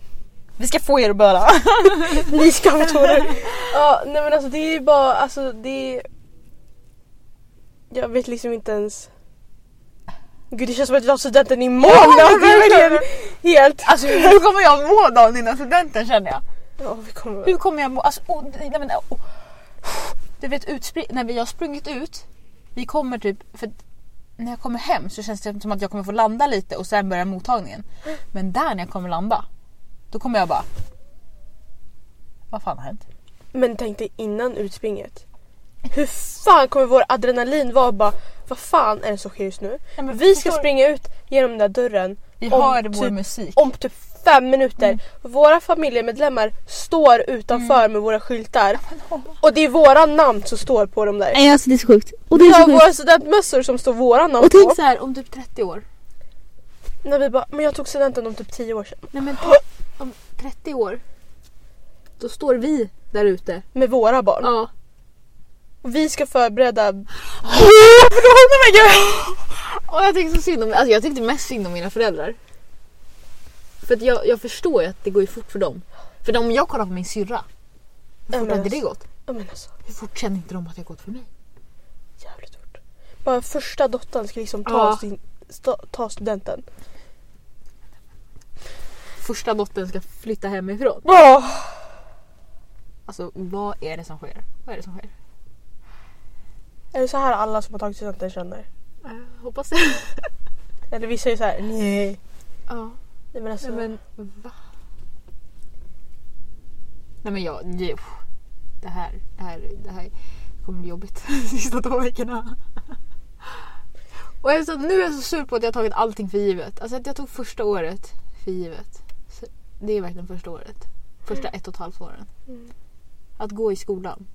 Vi 0.58 0.68
ska 0.68 0.80
få 0.80 1.00
er 1.00 1.10
att 1.10 1.16
böla. 1.16 1.50
Ni 2.32 2.52
ska 2.52 2.72
få 2.72 2.86
tårar. 2.86 3.26
ja 3.74 4.04
nej 4.06 4.22
men 4.24 4.34
alltså 4.34 4.50
det 4.50 4.58
är 4.58 4.72
ju 4.74 4.80
bara 4.82 5.14
alltså 5.14 5.52
det 5.52 5.98
är... 5.98 6.02
Jag 7.94 8.08
vet 8.10 8.28
liksom 8.28 8.54
inte 8.54 8.72
ens. 8.72 9.10
Gud 10.50 10.70
det 10.70 10.74
känns 10.74 10.88
som 10.88 10.98
att 10.98 11.04
jag 11.04 11.14
har 11.14 11.18
studenten 11.18 11.62
imorgon. 11.62 12.16
Ja, 12.18 12.26
det 12.42 12.46
är 12.46 12.70
verkligen 12.70 13.00
helt... 13.44 13.84
Alltså 13.86 14.08
hur 14.08 14.40
kommer 14.40 14.62
jag 14.62 14.90
må 14.90 15.16
dagen 15.16 15.38
innan 15.38 15.56
studenten 15.56 16.06
känner 16.08 16.32
jag? 16.32 16.42
Ja, 16.84 16.94
vi 17.06 17.12
kommer... 17.12 17.46
Hur 17.46 17.58
kommer 17.58 17.82
jag 17.82 17.92
må? 17.92 18.02
Alltså, 18.02 18.22
oh, 18.28 18.44
nej, 18.60 18.72
men, 18.80 18.92
oh. 18.92 19.18
Du 20.42 20.48
vet 20.48 20.66
när 21.12 21.24
vi 21.24 21.38
har 21.40 21.46
sprungit 21.46 21.88
ut. 21.88 22.26
Vi 22.74 22.86
kommer 22.86 23.18
typ, 23.18 23.58
för 23.58 23.72
när 24.38 24.52
jag 24.52 24.60
kommer 24.60 24.80
hem 24.80 25.10
så 25.10 25.24
känns 25.24 25.42
det 25.42 25.62
som 25.62 25.72
att 25.72 25.82
jag 25.82 25.92
kommer 25.92 26.04
få 26.04 26.12
landa 26.12 26.48
lite 26.48 26.76
och 26.78 26.88
sen 26.88 27.10
börja 27.10 27.26
mottagningen. 27.26 27.84
Men 28.32 28.52
där 28.52 28.76
när 28.76 28.84
jag 28.84 28.90
kommer 28.90 29.10
landa. 29.10 29.46
Då 30.12 30.20
kommer 30.20 30.40
jag 30.40 30.48
bara. 30.48 30.64
Vad 32.50 32.64
fan 32.64 32.78
har 32.78 32.86
hänt? 32.86 33.06
Men 33.52 33.76
tänk 33.78 33.98
dig 33.98 34.12
innan 34.16 34.58
utspringet. 34.58 35.26
Hur 35.96 36.06
fan 36.46 36.68
kommer 36.68 36.86
vår 36.86 37.04
adrenalin 37.10 37.74
vara 37.74 37.92
bara 37.92 38.14
vad 38.48 38.58
fan 38.60 39.04
är 39.04 39.12
det 39.12 39.18
som 39.18 39.32
sker 39.32 39.44
just 39.44 39.62
nu? 39.62 39.78
Ja, 39.98 40.04
Vi 40.14 40.36
ska 40.36 40.52
springa 40.52 40.88
ut 40.88 41.08
genom 41.30 41.50
den 41.50 41.60
där 41.60 41.70
dörren 41.70 42.18
Vi 42.40 42.52
om 42.52 42.62
hör 42.62 42.84
vår 42.84 43.04
typ- 43.04 43.12
musik. 43.14 43.54
om 43.60 43.72
typ 43.72 43.94
fem 44.24 44.50
minuter. 44.50 44.88
Mm. 44.88 45.00
Våra 45.22 45.60
familjemedlemmar 45.60 46.52
står 46.68 47.30
utanför 47.30 47.90
med 47.90 48.02
våra 48.02 48.20
skyltar. 48.20 48.80
Och 49.42 49.54
det 49.54 49.62
är 49.62 49.70
våra 49.70 50.06
namn 50.06 50.44
som 50.46 50.58
står 50.58 50.86
på 50.86 51.06
dem 51.06 51.20
där. 51.20 51.32
Nej 51.34 51.50
alltså 51.52 51.70
det 51.70 51.76
är 51.76 51.78
så 51.78 51.88
sjukt. 51.88 52.14
Och 52.30 52.40
det 52.40 52.46
är 52.46 52.54
så 52.54 52.66
sjukt. 52.66 52.82
våra 52.82 52.94
studentmössor 52.94 53.62
som 53.62 53.78
står 53.78 53.94
våra 53.94 54.28
namn 54.28 54.46
Och 54.46 54.52
på. 54.52 54.58
tänk 54.58 54.76
så 54.76 54.82
här 54.82 55.04
om 55.04 55.16
typ 55.16 55.32
30 55.32 55.64
år. 55.64 55.84
När 57.04 57.20
vi 57.20 57.30
bara, 57.30 57.46
men 57.50 57.66
jag 57.66 57.76
tog 57.76 57.88
studenten 57.88 58.28
om 58.28 58.36
typ 58.36 58.52
10 58.52 58.74
år 58.74 58.84
sedan. 58.84 58.98
Nej 59.12 59.24
men 59.24 59.36
om 59.98 60.12
30 60.42 60.74
år. 60.74 61.00
Då 62.20 62.30
står 62.30 62.56
vi 62.56 62.90
där 63.12 63.26
ute. 63.26 63.62
Med 63.74 63.90
våra 63.90 64.22
barn. 64.24 64.44
Ja. 64.44 64.70
Och 65.82 65.96
vi 65.96 66.10
ska 66.10 66.26
förbereda... 66.26 66.92
Men 66.92 67.04
gud! 68.74 68.92
Och 69.92 70.04
jag 70.04 70.16
tyckte 70.16 70.36
så 70.36 70.42
synd 70.42 70.64
om, 70.64 70.74
alltså 70.74 70.92
jag 70.92 71.04
tyckte 71.04 71.22
mest 71.22 71.48
synd 71.48 71.68
om 71.68 71.74
mina 71.74 71.90
föräldrar. 71.90 72.34
För 73.92 73.96
att 73.96 74.02
jag, 74.04 74.28
jag 74.28 74.42
förstår 74.42 74.84
ju 74.84 74.90
att 74.90 75.04
det 75.04 75.10
går 75.10 75.22
ju 75.24 75.28
fort 75.28 75.52
för 75.52 75.60
dem. 75.60 75.82
För 76.26 76.38
om 76.38 76.52
jag 76.52 76.68
kollar 76.68 76.86
på 76.86 76.92
min 76.92 77.06
syrra. 77.06 77.44
Hur 78.28 78.34
Ja, 78.34 78.40
fort 78.40 78.48
men 78.48 78.58
hade 78.58 78.70
det 78.70 78.76
alltså- 78.76 78.90
gått? 78.90 79.08
Ja 79.26 79.34
men 79.34 79.50
alltså, 79.50 79.70
Hur 79.86 79.94
fort 79.94 80.18
känner 80.18 80.36
inte 80.36 80.54
de 80.54 80.68
att 80.68 80.76
det 80.76 80.80
har 80.82 80.86
gått 80.86 81.02
för 81.02 81.12
mig? 81.12 81.24
jävligt 82.18 82.56
fort. 82.56 82.78
Bara 83.24 83.42
första 83.42 83.88
dottern 83.88 84.28
ska 84.28 84.40
liksom 84.40 84.64
ta, 84.64 84.72
Ja. 84.90 84.98
sin, 84.98 85.20
sta, 85.50 85.76
ta 85.92 86.10
studenten. 86.10 86.64
Första 89.28 89.54
dottern 89.54 89.88
ska 89.88 90.02
flytta 90.02 90.48
hemifrån. 90.48 91.02
Oh. 91.04 91.46
Alltså 93.06 93.32
vad 93.34 93.84
är 93.84 93.98
det 93.98 94.04
som 94.04 94.18
sker? 94.18 94.44
Vad 94.66 94.74
är 94.74 94.78
det 94.78 94.84
som 94.84 94.98
sker? 94.98 95.10
Är 96.94 97.02
det 97.02 97.08
så 97.08 97.18
här 97.18 97.34
alla 97.34 97.62
som 97.62 97.74
har 97.74 97.80
tagit 97.80 97.96
studenten 97.98 98.30
känner? 98.30 98.66
Jag 99.04 99.44
hoppas 99.44 99.70
det. 99.70 99.78
Eller 100.96 101.08
vissa 101.08 101.30
är 101.30 101.32
ju 101.32 101.38
såhär 101.38 101.62
nej. 101.62 102.20
Ja. 102.70 102.92
Nej 103.34 103.44
men 103.44 103.52
alltså. 103.52 103.70
Nej 103.70 103.98
men 104.16 104.32
va? 104.44 104.52
Nej 107.24 107.34
men 107.34 107.44
jag. 107.44 107.66
Det 108.82 108.88
här, 108.90 109.12
det 109.38 109.44
här, 109.44 109.72
det 109.84 109.90
här 109.92 110.10
kommer 110.66 110.80
bli 110.80 110.90
jobbigt 110.90 111.24
de 111.28 111.34
sista 111.34 111.82
två 111.82 112.00
veckorna. 112.00 112.56
Och 114.42 114.52
jag 114.52 114.66
så, 114.66 114.78
nu 114.78 114.94
är 114.94 115.00
jag 115.04 115.14
så 115.14 115.22
sur 115.22 115.46
på 115.46 115.56
att 115.56 115.64
jag 115.64 115.74
tagit 115.74 115.94
allting 115.94 116.30
för 116.30 116.38
givet. 116.38 116.82
Alltså 116.82 116.98
att 116.98 117.06
jag 117.06 117.16
tog 117.16 117.30
första 117.30 117.64
året 117.66 118.12
för 118.44 118.52
givet. 118.52 119.04
Så 119.30 119.46
det 119.80 119.94
är 119.94 120.02
verkligen 120.02 120.28
första 120.28 120.52
året. 120.52 120.88
Första 121.28 121.48
ett 121.48 121.68
och 121.68 121.74
ett 121.74 121.80
halvt 121.80 122.02
åren. 122.02 122.26
Mm. 122.48 122.72
Att 123.38 123.52
gå 123.52 123.72
i 123.72 123.76
skolan. 123.76 124.28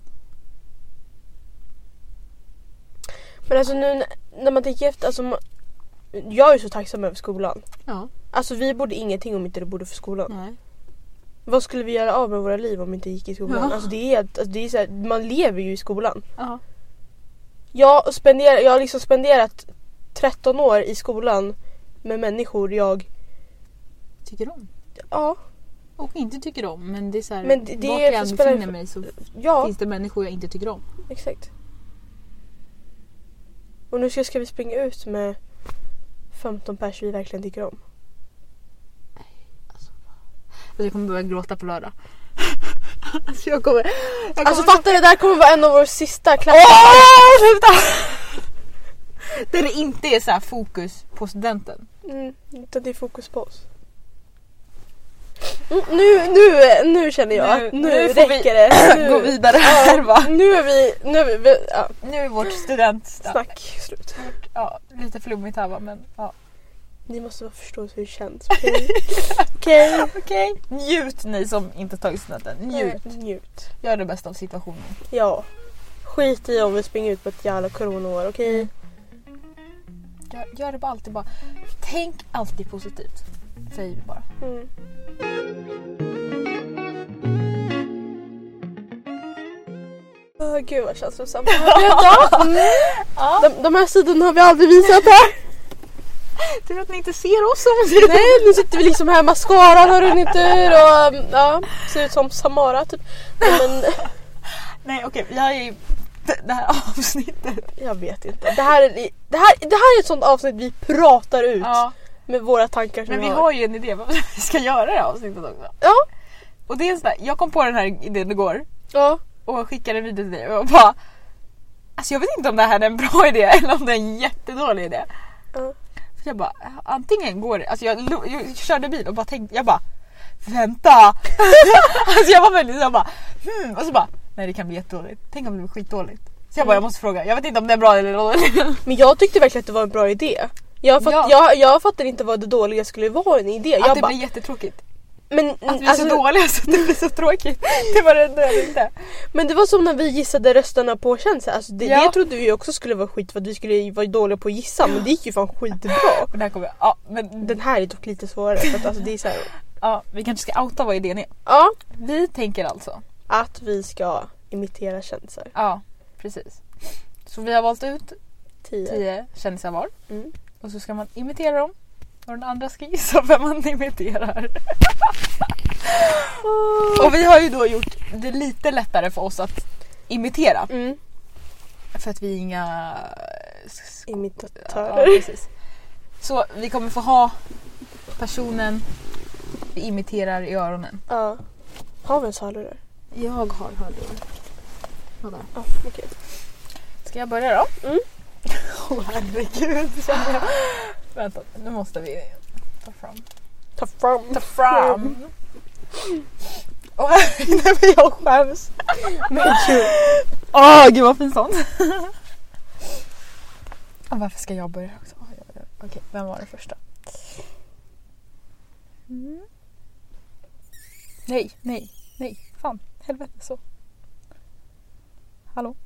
Men 3.49 3.59
alltså 3.59 3.75
nu 3.75 4.03
när- 4.45 4.51
man 4.51 4.63
tänker 4.63 4.89
efter. 4.89 5.07
Alltså, 5.07 5.39
jag 6.29 6.55
är 6.55 6.59
så 6.59 6.69
tacksam 6.69 7.05
över 7.05 7.15
skolan. 7.17 7.63
Ja. 7.85 8.09
Alltså 8.31 8.55
vi 8.55 8.75
borde 8.75 8.95
ingenting 8.95 9.37
om 9.37 9.47
inte 9.47 9.61
det 9.61 9.67
borde 9.67 9.85
för 9.87 9.95
skolan. 9.95 10.27
Nej. 10.31 10.55
Vad 11.45 11.63
skulle 11.63 11.83
vi 11.85 11.93
göra 11.93 12.15
av 12.17 12.31
med 12.31 12.41
våra 12.43 12.57
liv 12.57 12.83
om 12.83 12.91
vi 12.91 12.95
inte 12.95 13.11
gick 13.11 13.29
i 13.29 13.35
skolan? 13.35 13.59
Ja. 13.69 13.75
Alltså 13.75 13.89
det 13.91 14.15
är, 14.15 14.19
alltså 14.19 14.45
det 14.45 14.65
är 14.65 14.69
så 14.69 14.77
här, 14.77 14.89
man 14.89 15.29
lever 15.29 15.61
ju 15.61 15.73
i 15.73 15.77
skolan. 15.77 16.23
Ja. 16.37 16.59
Jag, 17.73 18.15
spenderar, 18.15 18.59
jag 18.59 18.71
har 18.73 18.81
liksom 18.81 19.01
spenderat 19.01 19.67
13 20.15 20.61
år 20.61 20.81
i 20.81 20.95
skolan 20.95 21.55
med 22.03 22.21
människor 22.21 22.73
jag... 22.75 23.09
Tycker 24.25 24.49
om. 24.53 24.69
Ja, 25.11 25.37
Och 25.97 26.11
inte 26.17 26.39
tycker 26.39 26.65
om. 26.67 26.93
Men 26.93 27.11
det 27.11 27.19
är 27.19 27.23
så 27.23 27.35
här, 27.35 27.45
Men 27.45 27.65
det- 27.65 27.75
det 27.77 27.89
vart 27.89 28.01
är- 28.01 28.13
jag 28.13 28.29
än 28.31 28.37
befinner 28.37 28.67
mig 28.73 28.87
så 28.87 29.05
ja 29.41 29.65
finns 29.67 29.79
det 29.79 29.87
människor 29.87 30.25
jag 30.25 30.33
inte 30.33 30.49
tycker 30.49 30.69
om. 30.69 30.83
exakt. 31.11 31.51
Och 33.91 34.01
nu 34.01 34.11
ska, 34.11 34.25
ska 34.25 34.39
vi 34.39 34.47
springa 34.47 34.83
ut 34.85 35.07
med 35.07 35.35
15 36.37 36.77
pers 36.77 37.03
vi 37.03 37.11
verkligen 37.11 37.43
tycker 37.43 37.65
om. 37.65 37.79
Alltså, 39.69 39.91
jag 40.77 40.93
kommer 40.93 41.09
börja 41.09 41.23
gråta 41.23 41.57
på 41.57 41.67
lördag. 41.67 41.93
alltså 43.27 43.51
jag 43.51 43.63
kommer... 43.63 43.85
Jag 44.27 44.35
kommer 44.35 44.49
Alltså 44.49 44.63
fattar 44.63 44.93
du? 44.93 45.01
Det 45.01 45.07
här 45.07 45.17
kommer 45.17 45.37
vara 45.37 45.53
en 45.53 45.65
av 45.65 45.73
våra 45.73 45.87
sista 45.87 46.37
klappar. 46.37 46.61
Sluta! 47.39 47.73
Där 49.51 49.63
det 49.63 49.73
inte 49.73 50.09
är 50.09 50.21
så 50.21 50.31
här 50.31 50.41
fokus 50.41 51.05
på 51.15 51.27
studenten. 51.27 51.89
Mm, 52.05 52.35
utan 52.53 52.83
det 52.83 52.91
är 52.91 52.95
fokus 52.95 53.29
på 53.29 53.43
oss. 53.43 53.63
Mm, 55.71 55.83
nu, 55.91 56.27
nu, 56.33 56.93
nu 56.93 57.11
känner 57.13 57.37
jag 57.37 57.59
Nu- 57.59 57.67
att 57.67 57.73
nu, 57.73 57.81
nu 57.81 58.09
får 58.15 58.29
vi 58.29 58.39
räcker 58.39 58.55
det. 58.55 58.95
Nu, 58.97 59.09
Gå 59.13 59.19
vidare 59.19 59.57
här 59.57 60.01
va. 60.01 60.25
nu 60.29 60.45
är 60.53 60.63
vi, 60.63 60.95
nu 61.11 61.19
är 61.19 61.39
vi, 61.39 61.57
ja, 61.71 61.89
Nu 62.11 62.17
är 62.17 62.29
vårt 62.29 62.53
studentsnack 62.53 63.33
snack 63.33 63.59
slut. 63.87 64.15
ja, 64.55 64.79
lite 65.03 65.21
flummigt 65.21 65.57
här 65.57 65.69
va 65.69 65.79
men 65.79 66.05
ja. 66.17 66.33
Ni 67.09 67.21
måste 67.21 67.45
bara 67.45 67.51
förstå 67.51 67.81
hur 67.81 67.91
det 67.95 68.07
känns. 68.07 68.47
Okej? 68.51 68.89
Okej? 69.57 70.03
Okej. 70.17 70.55
Njut 70.69 71.25
ni 71.25 71.49
som 71.49 71.71
inte 71.77 71.97
tagit 71.97 72.21
studenten. 72.23 72.57
Njut. 72.61 73.05
Njut. 73.05 73.61
Gör 73.83 73.97
det 73.97 74.05
bästa 74.05 74.29
av 74.29 74.33
situationen. 74.35 74.83
Ja. 75.11 75.45
Skit 76.05 76.49
i 76.49 76.61
om 76.61 76.75
vi 76.75 76.83
springer 76.83 77.13
ut 77.13 77.23
på 77.23 77.29
ett 77.29 77.45
jävla 77.45 77.69
coronaår, 77.69 78.29
okej? 78.29 78.69
Gör, 80.33 80.45
gör 80.59 80.73
det 80.73 80.79
bara 80.79 80.91
alltid 80.91 81.13
bara. 81.13 81.25
Tänk 81.81 82.15
alltid 82.33 82.71
positivt. 82.71 83.23
Säger 83.75 83.95
vi 83.97 84.03
bara. 84.07 84.23
Mm. 84.43 84.69
Åh 90.39 90.59
gud 90.59 90.85
vad 90.85 90.97
känslosamt. 90.97 91.49
Mm. 92.41 92.57
Ja. 93.17 93.41
de, 93.43 93.63
de 93.63 93.75
här 93.75 93.87
sidorna 93.87 94.25
har 94.25 94.33
vi 94.33 94.41
aldrig 94.41 94.69
visat 94.69 95.05
här. 95.05 95.47
Tur 96.69 96.81
att 96.81 96.89
ni 96.89 96.97
inte 96.97 97.13
ser 97.13 97.53
oss 97.53 97.65
Nej, 98.09 98.47
nu 98.47 98.53
sitter 98.55 98.79
vi 98.79 98.85
liksom 98.85 99.09
här, 99.09 99.23
mascaran 99.23 99.91
har 99.91 100.03
runnit 100.03 100.29
ur 100.35 100.71
och 100.71 101.25
ja, 101.33 101.63
ser 101.93 102.05
ut 102.05 102.13
som 102.13 102.31
Samara 102.31 102.85
typ. 102.85 103.01
Nej, 103.41 103.51
Men 103.69 103.85
Nej 104.85 105.05
okej, 105.05 105.27
har 105.37 105.53
ju 105.53 105.75
det 106.27 106.41
det 106.47 106.53
här 106.53 106.67
avsnittet. 106.69 107.73
jag 107.77 107.95
vet 107.95 108.25
inte. 108.25 108.51
Det 108.57 108.63
här, 108.63 108.83
är, 108.83 108.89
det, 109.29 109.39
här, 109.39 109.55
det 109.61 109.77
här 109.77 109.97
är 109.99 110.01
ett 110.01 110.07
sånt 110.07 110.25
avsnitt 110.25 110.55
vi 110.55 110.73
pratar 110.87 111.43
ut 111.43 111.63
Ja, 111.65 111.93
med 112.27 112.43
våra 112.43 112.69
tankar 112.69 113.05
som 113.05 113.15
men 113.15 113.21
vi 113.21 113.29
vi 113.29 113.35
har 113.35 113.53
ju 113.53 113.65
en 113.65 113.75
idé 113.75 113.95
vad 113.95 114.09
vi 114.09 114.41
ska 114.41 114.59
göra 114.59 114.87
det 114.87 114.93
här 114.93 115.03
avsnittet 115.03 115.45
också. 115.45 115.67
Ja, 115.81 115.95
Och 116.67 116.79
det 116.79 116.89
är 116.89 116.93
en 116.93 117.01
sån 117.01 117.11
där, 117.11 117.27
jag 117.27 117.39
kom 117.39 117.51
på 117.51 117.65
den 117.65 117.75
här 117.75 118.05
idén 118.05 118.31
igår 118.31 118.65
ja. 118.93 119.19
och 119.45 119.69
skickade 119.69 119.99
en 119.99 120.05
video 120.05 120.25
till 120.25 120.31
dig 120.31 120.49
och 120.49 120.67
bara 120.67 120.95
Alltså 121.95 122.15
jag 122.15 122.21
vet 122.21 122.29
inte 122.39 122.49
om 122.49 122.57
det 122.57 122.63
här 122.63 122.81
är 122.81 122.87
en 122.87 122.97
bra 122.97 123.27
idé 123.29 123.43
eller 123.43 123.75
om 123.75 123.87
det 123.87 123.93
är 123.93 123.97
en 123.97 124.19
jättedålig 124.19 124.85
idé. 124.85 125.05
Ja. 125.55 125.73
För 126.23 126.31
jag 126.31 126.37
bara, 126.37 126.53
antingen 126.85 127.41
går 127.41 127.59
det, 127.59 127.67
alltså 127.67 127.85
jag, 127.85 128.01
jag 128.27 128.57
körde 128.57 128.89
bil 128.89 129.09
och 129.09 129.15
bara 129.15 129.27
tänkte, 129.27 129.57
jag 129.57 129.65
bara 129.65 129.81
Vänta! 130.47 130.91
alltså 132.07 132.33
jag 132.33 132.41
var 132.41 132.53
väldigt 132.53 132.81
jag 132.81 132.93
bara 132.93 133.07
hmm, 133.45 133.77
och 133.77 133.83
så 133.83 133.93
bara 133.93 134.09
Nej 134.37 134.47
det 134.47 134.53
kan 134.53 134.67
bli 134.67 134.77
jättedåligt, 134.77 135.21
tänk 135.31 135.49
om 135.49 135.55
det 135.55 135.59
blir 135.59 135.69
skitdåligt. 135.69 136.23
Så 136.51 136.61
jag 136.61 136.67
bara 136.67 136.75
jag 136.75 136.83
måste 136.83 137.01
fråga, 137.01 137.25
jag 137.25 137.37
vet 137.37 137.45
inte 137.45 137.61
om 137.61 137.67
det 137.67 137.73
är 137.73 137.79
bra 137.79 137.99
eller 137.99 138.13
dåligt. 138.13 138.87
Men 138.87 138.97
jag 138.97 139.19
tyckte 139.19 139.41
verkligen 139.41 139.61
att 139.61 139.67
det 139.67 139.73
var 139.73 139.83
en 139.83 139.89
bra 139.89 140.11
idé. 140.11 140.41
Jag, 140.87 141.03
fatt, 141.05 141.13
Ja. 141.13 141.27
jag, 141.31 141.57
jag 141.57 141.83
fattar 141.83 142.05
inte 142.05 142.25
vad 142.25 142.41
det 142.41 142.47
dåliga 142.47 142.85
skulle 142.85 143.09
vara 143.09 143.41
en 143.41 143.49
idé. 143.49 143.75
Att 143.77 143.87
Jag 143.87 143.97
det 143.97 144.01
bara, 144.01 144.09
blir 144.09 144.21
jättetråkigt. 144.21 144.83
men, 145.29 145.51
Att 145.51 145.81
vi 145.81 145.87
är 145.87 145.91
alltså, 145.91 146.09
så 146.09 146.17
dåliga 146.17 146.49
så 146.49 146.61
att 146.63 146.67
det 146.77 146.85
blir 146.85 146.95
så 146.95 147.09
tråkigt. 147.11 147.61
Det 147.95 148.03
var 148.03 148.15
det 148.15 148.25
enda 148.25 148.47
ville. 148.49 148.91
men 149.33 149.47
det 149.49 149.55
var 149.55 149.67
som 149.67 149.85
när 149.85 149.95
vi 149.95 150.09
gissade 150.09 150.55
rösterna 150.55 150.97
på 150.97 151.17
känsla. 151.17 151.53
Alltså 151.53 151.73
det, 151.73 151.85
Ja. 151.85 152.07
det 152.07 152.13
trodde 152.13 152.37
vi 152.37 152.53
också 152.53 152.73
skulle 152.73 152.95
vara 152.95 153.09
skit 153.09 153.33
för 153.33 153.41
att 153.41 153.47
vi 153.47 153.55
skulle 153.55 153.91
vara 153.91 154.07
dåliga 154.07 154.37
på 154.37 154.49
att 154.49 154.55
gissa 154.55 154.87
men 154.87 155.05
det 155.05 155.11
gick 155.11 155.27
ju 155.27 155.33
fan 155.33 155.49
skitbra. 155.49 155.93
Det 156.33 156.39
här 156.39 156.49
kommer, 156.51 156.71
ja 156.81 156.97
men 157.09 157.47
Den 157.47 157.61
här 157.61 157.81
är 157.81 157.87
dock 157.87 158.07
lite 158.07 158.27
svårare 158.27 158.57
för 158.59 158.79
att 158.79 158.87
alltså 158.87 159.03
det 159.03 159.15
är 159.15 159.19
så 159.19 159.29
här, 159.29 159.37
ja, 159.81 160.03
vi 160.13 160.25
kanske 160.25 160.51
ska 160.53 160.63
outa 160.63 160.85
vad 160.85 160.97
idén 160.97 161.19
är. 161.19 161.27
ja, 161.45 161.71
Vi 161.99 162.29
tänker 162.29 162.65
alltså, 162.65 163.03
att 163.27 163.63
vi 163.63 163.83
ska 163.83 164.23
imitera 164.51 165.03
kändisar. 165.03 165.49
ja 165.55 165.81
precis. 166.19 166.61
Så 167.27 167.41
vi 167.41 167.53
har 167.53 167.63
valt 167.63 167.83
ut 167.83 168.13
10. 168.63 168.87
tio 168.87 169.27
kändisar 169.35 169.71
var. 169.71 169.89
Mm. 170.11 170.33
Och 170.61 170.71
så 170.71 170.81
ska 170.81 170.95
man 170.95 171.07
imitera 171.15 171.59
dem. 171.59 171.71
Och 172.27 172.33
den 172.33 172.43
andra 172.43 172.69
ska 172.69 172.85
gissa 172.85 173.21
vem 173.23 173.43
man 173.43 173.69
imiterar. 173.69 174.49
och 177.07 177.15
vi 177.15 177.25
har 177.25 177.39
ju 177.41 177.49
då 177.49 177.67
gjort 177.67 177.97
det 178.15 178.31
lite 178.33 178.71
lättare 178.71 179.11
för 179.11 179.23
oss 179.23 179.41
att 179.41 179.65
imitera. 180.09 180.67
Mm. 180.71 180.97
För 181.99 182.11
att 182.11 182.23
vi 182.23 182.33
är 182.35 182.39
inga... 182.39 182.95
Ja, 184.07 184.13
Imitatörer. 184.13 185.05
precis. 185.19 185.49
Så 186.21 186.45
vi 186.57 186.71
kommer 186.71 186.91
få 186.91 187.01
ha 187.01 187.31
personen 188.19 188.83
vi 189.75 189.81
imiterar 189.81 190.43
i 190.43 190.55
öronen. 190.55 191.01
Ja. 191.09 191.37
Har 192.05 192.21
vi 192.21 192.25
ens 192.25 192.39
hörlurar? 192.39 192.77
Jag 193.15 193.31
har 193.31 193.47
hörlurar. 193.47 194.17
Vadå? 195.21 195.37
Ja, 195.55 195.65
okej. 195.87 196.05
Ska 197.05 197.19
jag 197.19 197.29
börja 197.29 197.55
då? 197.83 197.89
Mm. 197.89 198.01
Åh 198.91 199.03
herregud 199.07 200.05
känner 200.07 200.33
jag. 200.33 200.43
Vänta, 201.15 201.41
nu 201.65 201.71
måste 201.71 202.01
vi 202.01 202.21
ta 202.85 202.93
fram. 202.93 203.17
Ta 203.77 203.87
fram. 203.87 204.35
Ta 204.35 204.41
fram. 204.41 205.17
Åh 206.97 207.11
nej 207.39 207.77
men 207.81 207.95
jag 207.97 208.13
skäms. 208.13 208.71
Men 209.31 209.55
gud. 209.67 209.85
Åh 210.53 210.89
gud 210.89 211.05
vad 211.05 211.19
pinsamt. 211.19 211.55
Och 214.09 214.19
varför 214.19 214.39
ska 214.39 214.55
jag 214.55 214.71
börja 214.71 214.91
också? 215.03 215.17
Okej, 215.81 216.03
vem 216.13 216.27
var 216.27 216.39
den 216.39 216.47
första? 216.47 216.77
Mm. 219.09 219.41
Nej, 221.27 221.51
nej, 221.63 221.93
nej. 222.19 222.39
Fan, 222.57 222.79
helvete 223.01 223.33
så. 223.41 223.59
Hallå? 225.55 225.77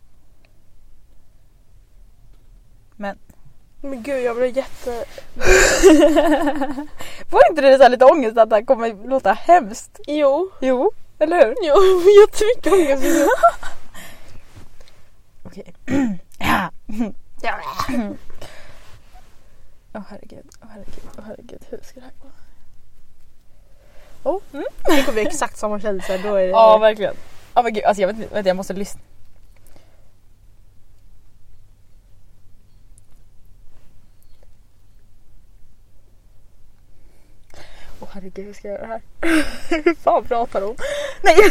Men 3.00 3.18
Men 3.80 4.02
gud 4.02 4.22
jag 4.22 4.36
blev 4.36 4.56
jätte... 4.56 5.04
Får 7.30 7.40
inte 7.50 7.62
du 7.62 7.78
så 7.78 7.88
lite 7.88 8.04
ångest 8.04 8.38
att 8.38 8.50
det 8.50 8.56
här 8.56 8.64
kommer 8.64 9.08
låta 9.08 9.32
hemskt? 9.32 10.00
Jo. 10.06 10.50
Jo, 10.60 10.92
eller 11.18 11.36
hur? 11.36 11.54
Jo, 11.62 11.74
jättemycket 12.20 12.72
ångest. 12.72 13.30
Okej. 15.46 15.74
Ja. 16.38 16.70
Åh 19.94 20.02
herregud, 20.08 20.46
åh 20.62 20.68
herregud, 20.70 21.04
åh 21.18 21.24
herregud. 21.26 21.66
Hur 21.70 21.80
ska 21.82 22.00
det 22.00 22.06
här 22.06 22.14
gå? 22.22 22.28
Oh. 24.30 24.40
Mm. 24.52 24.64
Tänk 24.82 25.08
om 25.08 25.14
vi 25.14 25.20
har 25.20 25.28
exakt 25.28 25.56
samma 25.58 25.80
kändisar. 25.80 26.18
Då 26.18 26.34
är 26.34 26.42
det... 26.42 26.48
Ja 26.48 26.78
verkligen. 26.78 27.14
Ja 27.54 27.62
men 27.62 27.72
gud, 27.74 27.84
alltså 27.84 28.00
jag 28.00 28.08
vet 28.08 28.16
inte, 28.16 28.34
vet, 28.34 28.46
jag 28.46 28.56
måste 28.56 28.72
lyssna. 28.72 29.00
Herregud, 38.20 38.46
hur 38.46 38.52
ska 38.52 38.68
jag 38.68 38.78
göra 38.78 38.86
det 38.86 38.92
här? 38.92 39.02
Hur 39.84 39.94
fan 39.94 40.24
pratar 40.24 40.62
hon? 40.62 40.76
Nej! 41.22 41.36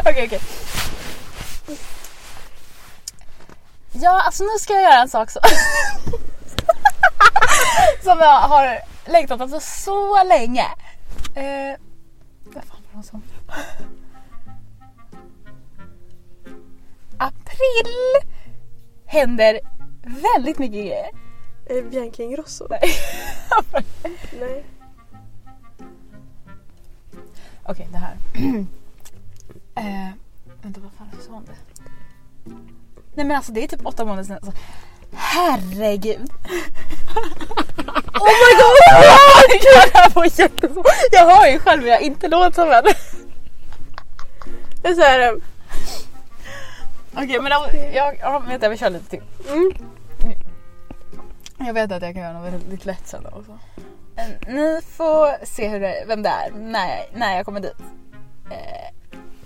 Okej, 0.00 0.26
okej. 0.26 0.40
Ja, 3.92 4.22
alltså 4.22 4.44
nu 4.44 4.58
ska 4.60 4.72
jag 4.72 4.82
göra 4.82 5.02
en 5.02 5.08
sak 5.08 5.30
så. 5.30 5.40
som 8.02 8.18
jag 8.18 8.40
har 8.40 8.78
längtat 9.06 9.40
efter 9.40 9.58
så 9.58 10.24
länge. 10.24 10.66
Eh, 11.34 11.76
vad 12.44 12.64
fan 12.64 12.82
var 12.92 13.02
det 13.02 13.08
som? 13.08 13.22
April 17.18 18.30
händer 19.06 19.60
väldigt 20.02 20.58
mycket 20.58 20.76
grejer. 20.76 21.10
Är 21.66 21.74
det 21.74 21.82
Bianca 21.82 22.22
Ingrosso? 22.22 22.66
Nej. 22.70 22.80
Nej. 24.40 24.64
Okej, 27.68 27.88
det 27.92 27.98
här. 27.98 28.16
eh, 29.74 30.12
vänta, 30.62 30.80
vad 30.80 30.92
fan 30.92 31.08
sa 31.26 31.32
hon 31.32 31.44
det? 31.44 31.82
Nej 33.14 33.26
men 33.26 33.36
alltså 33.36 33.52
det 33.52 33.64
är 33.64 33.68
typ 33.68 33.86
åtta 33.86 34.04
månader 34.04 34.24
sedan. 34.24 34.38
Alltså, 34.42 34.52
herregud! 35.12 36.30
Oh 38.14 38.32
my 38.42 38.52
god! 38.60 38.76
det 39.92 39.98
här 39.98 40.14
var 40.14 40.24
jättesvårt. 40.24 40.86
Jag 41.12 41.36
hör 41.36 41.46
ju 41.46 41.58
själv 41.58 41.82
hur 41.82 41.88
jag 41.88 42.00
inte 42.02 42.28
låter 42.28 42.54
som 42.54 42.68
henne. 42.68 42.94
Det 44.82 44.88
är 44.88 45.32
eh, 45.32 45.38
Okej 47.12 47.40
men 47.40 47.50
då, 47.50 47.78
jag, 47.94 48.18
ja, 48.20 48.38
vänta 48.38 48.68
vi 48.68 48.76
kör 48.76 48.90
lite 48.90 49.10
till. 49.10 49.22
mm. 49.48 49.72
Jag 51.58 51.74
vet 51.74 51.92
att 51.92 52.02
jag 52.02 52.14
kan 52.14 52.22
göra 52.22 52.32
något 52.32 52.52
väldigt 52.52 52.84
lätt 52.84 53.08
sen 53.08 53.26
också. 53.26 53.58
Ni 54.46 54.80
får 54.96 55.44
se 55.44 55.68
hur 55.68 55.80
det, 55.80 56.04
vem 56.06 56.22
det 56.22 56.28
är 56.28 56.50
när 56.50 56.96
jag, 56.96 57.06
när 57.14 57.36
jag 57.36 57.44
kommer 57.44 57.60
dit. 57.60 57.80
Eh, 58.50 58.92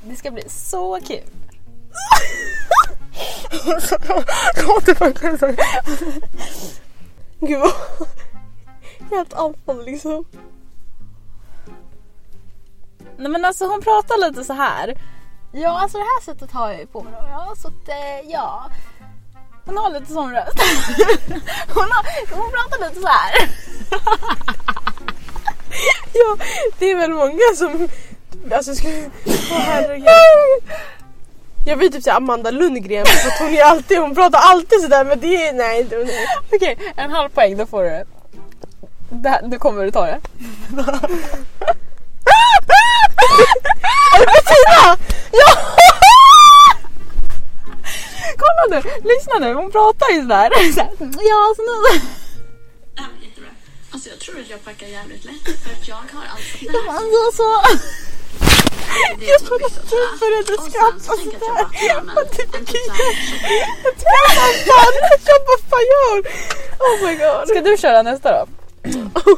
det 0.03 0.17
ska 0.17 0.31
bli 0.31 0.49
så 0.49 1.01
kul. 1.01 1.31
Gud 7.41 7.61
vad... 7.61 7.73
Helt 9.11 9.33
andfådd 9.33 9.85
liksom. 9.85 10.25
Nej 13.17 13.31
men 13.31 13.45
alltså 13.45 13.67
hon 13.67 13.81
pratar 13.81 14.29
lite 14.29 14.45
så 14.45 14.53
här. 14.53 14.95
Ja 15.53 15.81
alltså 15.81 15.99
det 15.99 16.05
här 16.05 16.23
sättet 16.25 16.53
har 16.53 16.71
jag 16.71 16.81
ju 16.81 16.87
på 16.87 17.03
då. 17.03 17.27
Ja 17.31 17.55
så 17.57 17.69
att 17.69 17.89
ja. 18.25 18.71
Hon 19.65 19.77
har 19.77 19.91
lite 19.91 20.13
sån 20.13 20.35
röst. 20.35 20.53
Hon, 21.75 21.83
har, 21.91 22.35
hon 22.37 22.51
pratar 22.51 22.89
lite 22.89 23.01
så 23.01 23.07
här. 23.07 23.49
Ja, 26.13 26.37
det 26.79 26.91
är 26.91 26.97
väl 26.97 27.11
många 27.11 27.41
som... 27.57 27.89
Alltså 28.57 28.75
skulle... 28.75 29.11
Åh 29.27 29.59
herregud. 29.59 30.07
Jag 31.67 31.77
vill 31.77 31.93
typ 31.93 32.03
säga 32.05 32.17
Amanda 32.17 32.51
Lundgren 32.51 33.07
för 33.07 33.29
att 33.29 33.39
hon 33.39 33.49
är 33.49 33.63
alltid, 33.65 33.99
hon 33.99 34.15
pratar 34.15 34.39
alltid 34.39 34.81
sådär 34.81 35.05
men 35.05 35.21
det 35.21 35.47
är, 35.49 35.53
nej, 35.53 35.85
det- 35.85 36.05
nej. 36.05 36.27
Okej, 36.53 36.93
en 36.97 37.11
halv 37.11 37.29
poäng 37.29 37.57
då 37.57 37.67
får 37.67 37.83
du 37.85 37.89
det. 37.91 38.05
det 39.11 39.29
här, 39.29 39.43
nu 39.43 39.59
kommer 39.59 39.85
du 39.85 39.91
ta 39.91 40.07
det. 40.07 40.21
Är 44.15 44.21
det 44.21 44.27
Bettina? 44.27 44.97
Ja! 45.33 45.77
Nu, 48.71 48.83
lyssna 49.13 49.35
nu, 49.41 49.55
hon 49.55 49.71
pratar 49.71 50.11
ju 50.15 50.21
sådär. 50.23 50.51
Ja, 51.31 51.55
så 51.57 51.63
nu. 51.63 52.01
Ja. 52.97 53.05
Alltså 53.93 54.09
jag 54.09 54.19
tror 54.19 54.41
att 54.41 54.51
jag 54.51 54.65
packar 54.65 54.87
jävligt 54.87 55.25
lätt 55.25 55.45
för 55.63 55.71
att 55.73 55.89
jag 55.89 55.95
har 55.95 56.25
alltså 56.35 56.59
det 56.61 56.91
här 56.91 56.97
Alltså, 56.97 57.33
så. 57.43 57.63
det 59.19 59.25
Jag 59.27 59.41
trodde 59.41 59.67
att 59.67 59.91
du 59.91 59.97
började 60.21 60.55
Och 60.55 60.63
sen 60.63 60.71
skratta 60.71 60.99
så 61.01 61.17
tänker 61.17 61.39
jag 61.47 61.69
jag 61.97 62.05
bara 62.05 62.15
sådär. 62.15 62.59
en 62.59 62.65
typ 62.67 62.87
såhär 62.87 63.15
Jag 65.27 65.41
bara 65.47 65.61
fan 65.71 65.87
gör? 65.95 66.19
Oh 66.87 67.07
my 67.07 67.15
god. 67.17 67.49
Ska 67.49 67.61
du 67.61 67.77
köra 67.77 68.03
nästa 68.03 68.33
då? 68.33 68.47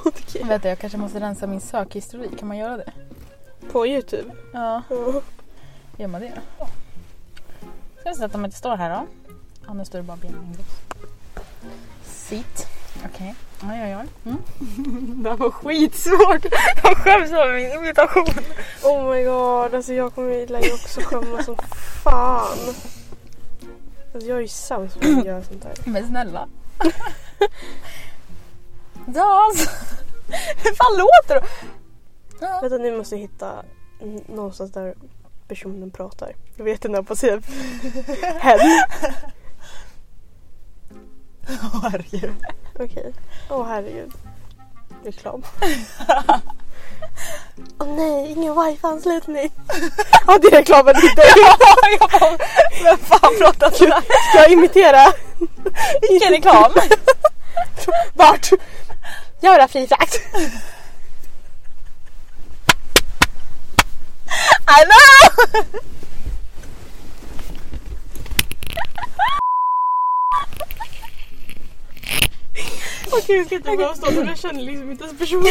Okej. 0.05 0.45
Vänta, 0.45 0.69
jag 0.69 0.79
kanske 0.79 0.99
måste 0.99 1.21
rensa 1.21 1.47
min 1.47 1.61
sökhistorik. 1.61 2.39
Kan 2.39 2.49
man 2.49 2.57
göra 2.59 2.77
det? 2.77 2.93
På 3.73 3.87
youtube? 3.87 4.31
Ja, 4.53 4.83
Ja. 4.89 4.97
gör 5.97 6.09
man 6.09 6.21
det? 6.21 6.33
Ska 8.01 8.09
vi 8.11 8.15
se 8.17 8.25
att 8.25 8.33
de 8.33 8.45
inte 8.45 8.57
står 8.57 8.77
här 8.77 8.91
då? 8.91 9.07
Ja, 9.67 9.73
nu 9.75 9.85
står 9.85 9.99
det 9.99 10.03
bara 10.03 10.17
beningros. 10.17 10.67
Sit. 12.05 12.67
Okej. 13.07 13.35
Oj, 13.63 13.81
oj, 13.83 13.97
oj. 13.97 14.09
Mm. 14.25 14.43
det 15.23 15.31
här 15.31 15.37
var 15.37 15.51
skitsvårt. 15.51 16.45
Jag 16.83 16.97
skäms 16.97 17.31
över 17.31 17.55
min 17.55 17.85
imitation. 17.85 18.45
Oh 18.83 19.11
my 19.11 19.25
god, 19.25 19.75
alltså 19.75 19.93
jag 19.93 20.15
kommer 20.15 20.47
lär 20.47 20.63
ju 20.63 20.73
också 20.73 21.01
skämmas 21.01 21.45
som 21.45 21.57
fan. 22.05 22.59
Alltså 24.15 24.29
jag 24.29 24.39
är 24.39 24.43
ju 24.43 24.49
sämst 24.49 25.01
på 25.01 25.09
att 25.09 25.25
göra 25.25 25.43
sånt 25.43 25.65
här. 25.65 25.75
Men 25.85 26.09
snälla. 26.09 26.49
ja, 29.15 29.47
alltså. 29.51 29.71
Hur 30.57 30.75
fan 30.75 30.99
låter 30.99 31.35
det? 31.41 31.47
Ja. 32.41 32.59
Vänta 32.63 32.79
nu 32.79 32.97
måste 32.97 33.15
jag 33.15 33.21
hitta 33.21 33.65
någonstans 34.27 34.73
där 34.73 34.95
personen 35.49 35.91
pratar. 35.91 36.33
Jag 36.57 36.65
vet 36.65 36.85
inte 36.85 37.03
på 37.03 37.17
sidan. 37.17 37.43
Hen. 38.41 38.61
Herregud. 41.83 42.35
Okej. 42.79 43.15
Åh 43.51 43.67
herregud. 43.67 44.13
Reklam. 45.05 45.43
Åh 47.79 47.87
nej, 47.87 48.33
ingen 48.33 48.55
wifi-anslutning. 48.55 49.51
Ja 50.27 50.39
det 50.39 50.47
är 50.47 50.51
reklamen 50.51 50.95
till 50.95 51.15
dig. 51.17 51.33
jag 51.37 51.59
bara, 52.11 52.39
vem 52.85 52.99
fan 52.99 53.35
pratar 53.39 53.71
sådär? 53.71 54.01
Ska 54.29 54.39
jag 54.39 54.51
imitera? 54.51 55.13
Vilken 56.11 56.31
reklam? 56.31 56.73
Vart? 58.15 58.51
Göra 59.41 59.69
fri 59.69 59.87
frakt. 59.87 60.21
I 64.69 64.85
know! 64.85 65.65
Okej 73.13 73.37
jag 73.37 73.47
ska 73.47 73.55
inte 73.55 73.77
behöva 73.77 73.95
stå 73.95 74.07
för 74.07 74.25
jag 74.25 74.39
känner 74.39 74.63
liksom 74.63 74.91
inte 74.91 75.05
ens 75.05 75.19
personen. 75.19 75.47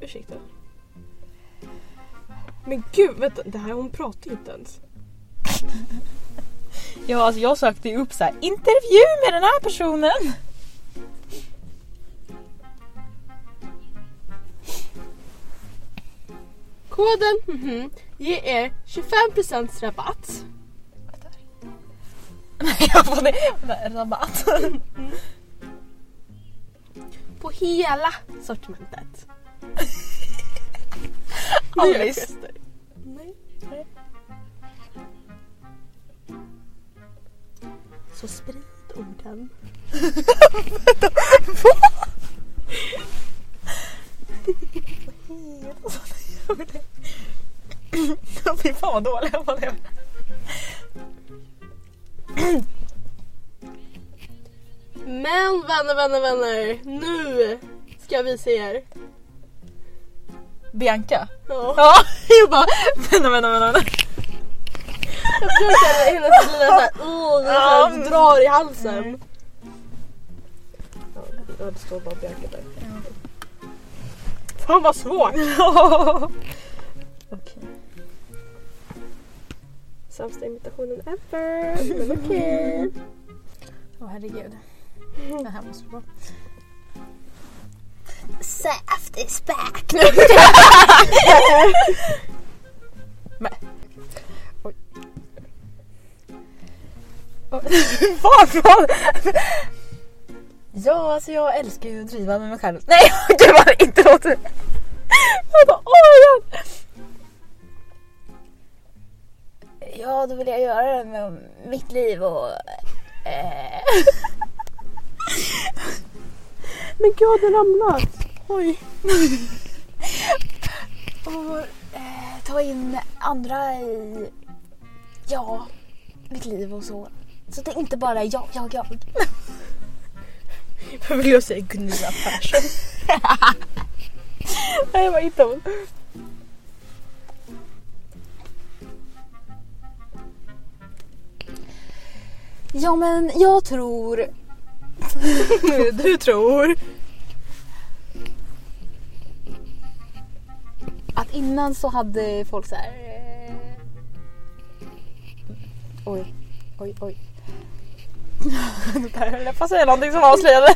Ursäkta. 0.00 0.34
Men 2.66 2.84
gud, 2.92 3.18
vänta, 3.18 3.42
det 3.42 3.58
här 3.58 3.72
hon 3.72 3.90
pratar 3.90 4.30
ju 4.30 4.36
inte 4.36 4.50
ens. 4.50 4.80
Ja, 7.06 7.22
alltså 7.22 7.40
jag 7.40 7.58
sökte 7.58 7.88
ju 7.88 7.96
upp 7.96 8.12
så 8.12 8.24
här, 8.24 8.34
intervju 8.40 9.02
med 9.24 9.34
den 9.34 9.42
här 9.42 9.60
personen. 9.60 10.32
Koden 16.90 17.38
mhm, 17.46 17.90
ger 18.18 18.40
er 18.44 18.70
25% 18.86 19.82
rabatt. 19.82 20.44
jag 22.94 23.06
får 23.06 23.24
det. 23.24 23.34
Rabatt. 23.94 24.44
På 27.40 27.50
hela 27.50 28.14
sortimentet. 28.42 29.26
Alice. 31.76 32.20
gester. 32.20 32.50
Nej. 33.04 33.34
Så 38.14 38.28
sprid 38.28 38.62
orden. 38.96 39.50
fan 48.90 49.02
vad 49.02 49.04
dålig 49.04 49.30
jag 49.32 49.44
var. 49.44 49.58
Men 55.04 55.62
vänner, 55.66 55.94
vänner, 55.94 56.20
vänner. 56.20 56.78
Nu 56.84 57.58
ska 58.04 58.14
jag 58.14 58.22
visa 58.22 58.50
er. 58.50 58.82
Bianca. 60.72 61.28
Ja. 61.48 61.74
Ja, 61.76 61.94
jag 62.42 62.50
bara 62.50 62.66
vänta, 63.10 63.30
vänta, 63.30 63.50
vänta. 63.50 63.72
vänta. 63.72 63.90
Jag 65.40 65.50
försöker 65.50 66.12
hennes 66.12 66.52
lilla 66.52 66.66
såhär, 66.66 66.90
oh, 67.00 67.44
Ja. 67.44 67.90
ja. 67.94 68.08
drar 68.10 68.42
i 68.42 68.46
halsen. 68.46 69.22
Ja, 71.58 71.64
det 71.64 71.78
står 71.78 72.00
bara 72.00 72.14
Bianca 72.14 72.46
där. 72.50 72.60
Fan 74.66 74.82
vad 74.82 74.96
svårt! 74.96 75.34
Sämsta 80.20 80.46
imitationen 80.46 81.00
ever. 81.00 81.76
Men 81.98 82.12
okej. 82.12 82.90
Åh 84.00 84.08
herregud. 84.08 84.56
Det 85.42 85.48
här 85.48 85.62
måste 85.62 85.88
vara... 85.88 86.02
Saft 88.40 89.18
is 89.18 89.44
back. 89.46 89.92
Men. 93.38 93.52
Oj. 94.62 94.74
Varför? 98.22 98.86
Ja, 100.72 101.12
alltså 101.14 101.32
jag 101.32 101.58
älskar 101.58 101.88
ju 101.88 102.00
att 102.00 102.10
driva 102.10 102.38
med 102.38 102.48
mig 102.48 102.58
själv. 102.58 102.80
Nej, 102.86 103.12
gud 103.28 103.52
vad 103.52 103.66
det 103.66 103.84
inte 103.84 104.02
låter. 104.02 104.38
Jag 105.52 105.66
bara, 105.66 105.78
oh 105.78 105.82
my 105.84 106.50
Ja, 110.00 110.26
då 110.26 110.34
vill 110.34 110.46
jag 110.46 110.60
göra 110.60 110.96
det 110.96 111.04
med 111.04 111.38
mitt 111.66 111.92
liv 111.92 112.22
och... 112.22 112.48
Eh. 113.24 113.80
Men 116.98 117.12
gud, 117.16 117.40
den 117.40 117.52
ramlat. 117.52 118.26
Oj. 118.48 118.78
och 121.24 121.58
eh, 121.94 122.44
ta 122.44 122.60
in 122.60 122.98
andra 123.18 123.74
i... 123.74 124.28
Ja, 125.28 125.66
mitt 126.28 126.44
liv 126.44 126.74
och 126.74 126.84
så. 126.84 127.08
Så 127.48 127.62
det 127.62 127.72
inte 127.76 127.96
bara 127.96 128.20
är 128.20 128.28
jag, 128.32 128.48
jag, 128.52 128.74
jag. 128.74 128.98
Vad 131.08 131.18
vill 131.18 131.30
jag 131.30 131.42
säga? 131.42 131.66
Gunilla 131.68 132.10
Persson. 132.24 132.60
Nej, 134.92 135.10
vad 135.10 135.22
hittar 135.22 135.44
hon? 135.44 135.62
Ja, 142.72 142.96
men 142.96 143.30
jag 143.34 143.64
tror... 143.64 144.26
Du 145.92 146.16
tror? 146.16 146.76
Att 151.14 151.34
innan 151.34 151.74
så 151.74 151.88
hade 151.88 152.44
folk 152.44 152.66
så 152.66 152.74
här... 152.74 152.88
eh, 152.88 153.54
Oj, 156.04 156.34
oj, 156.78 156.94
oj. 157.00 157.16
Där 159.14 159.30
höll 159.30 159.44
jag 159.44 159.58
på 159.58 159.64
att 159.64 159.70
säga 159.70 159.84
någonting 159.84 160.12
som 160.12 160.22
avslöjade. 160.22 160.74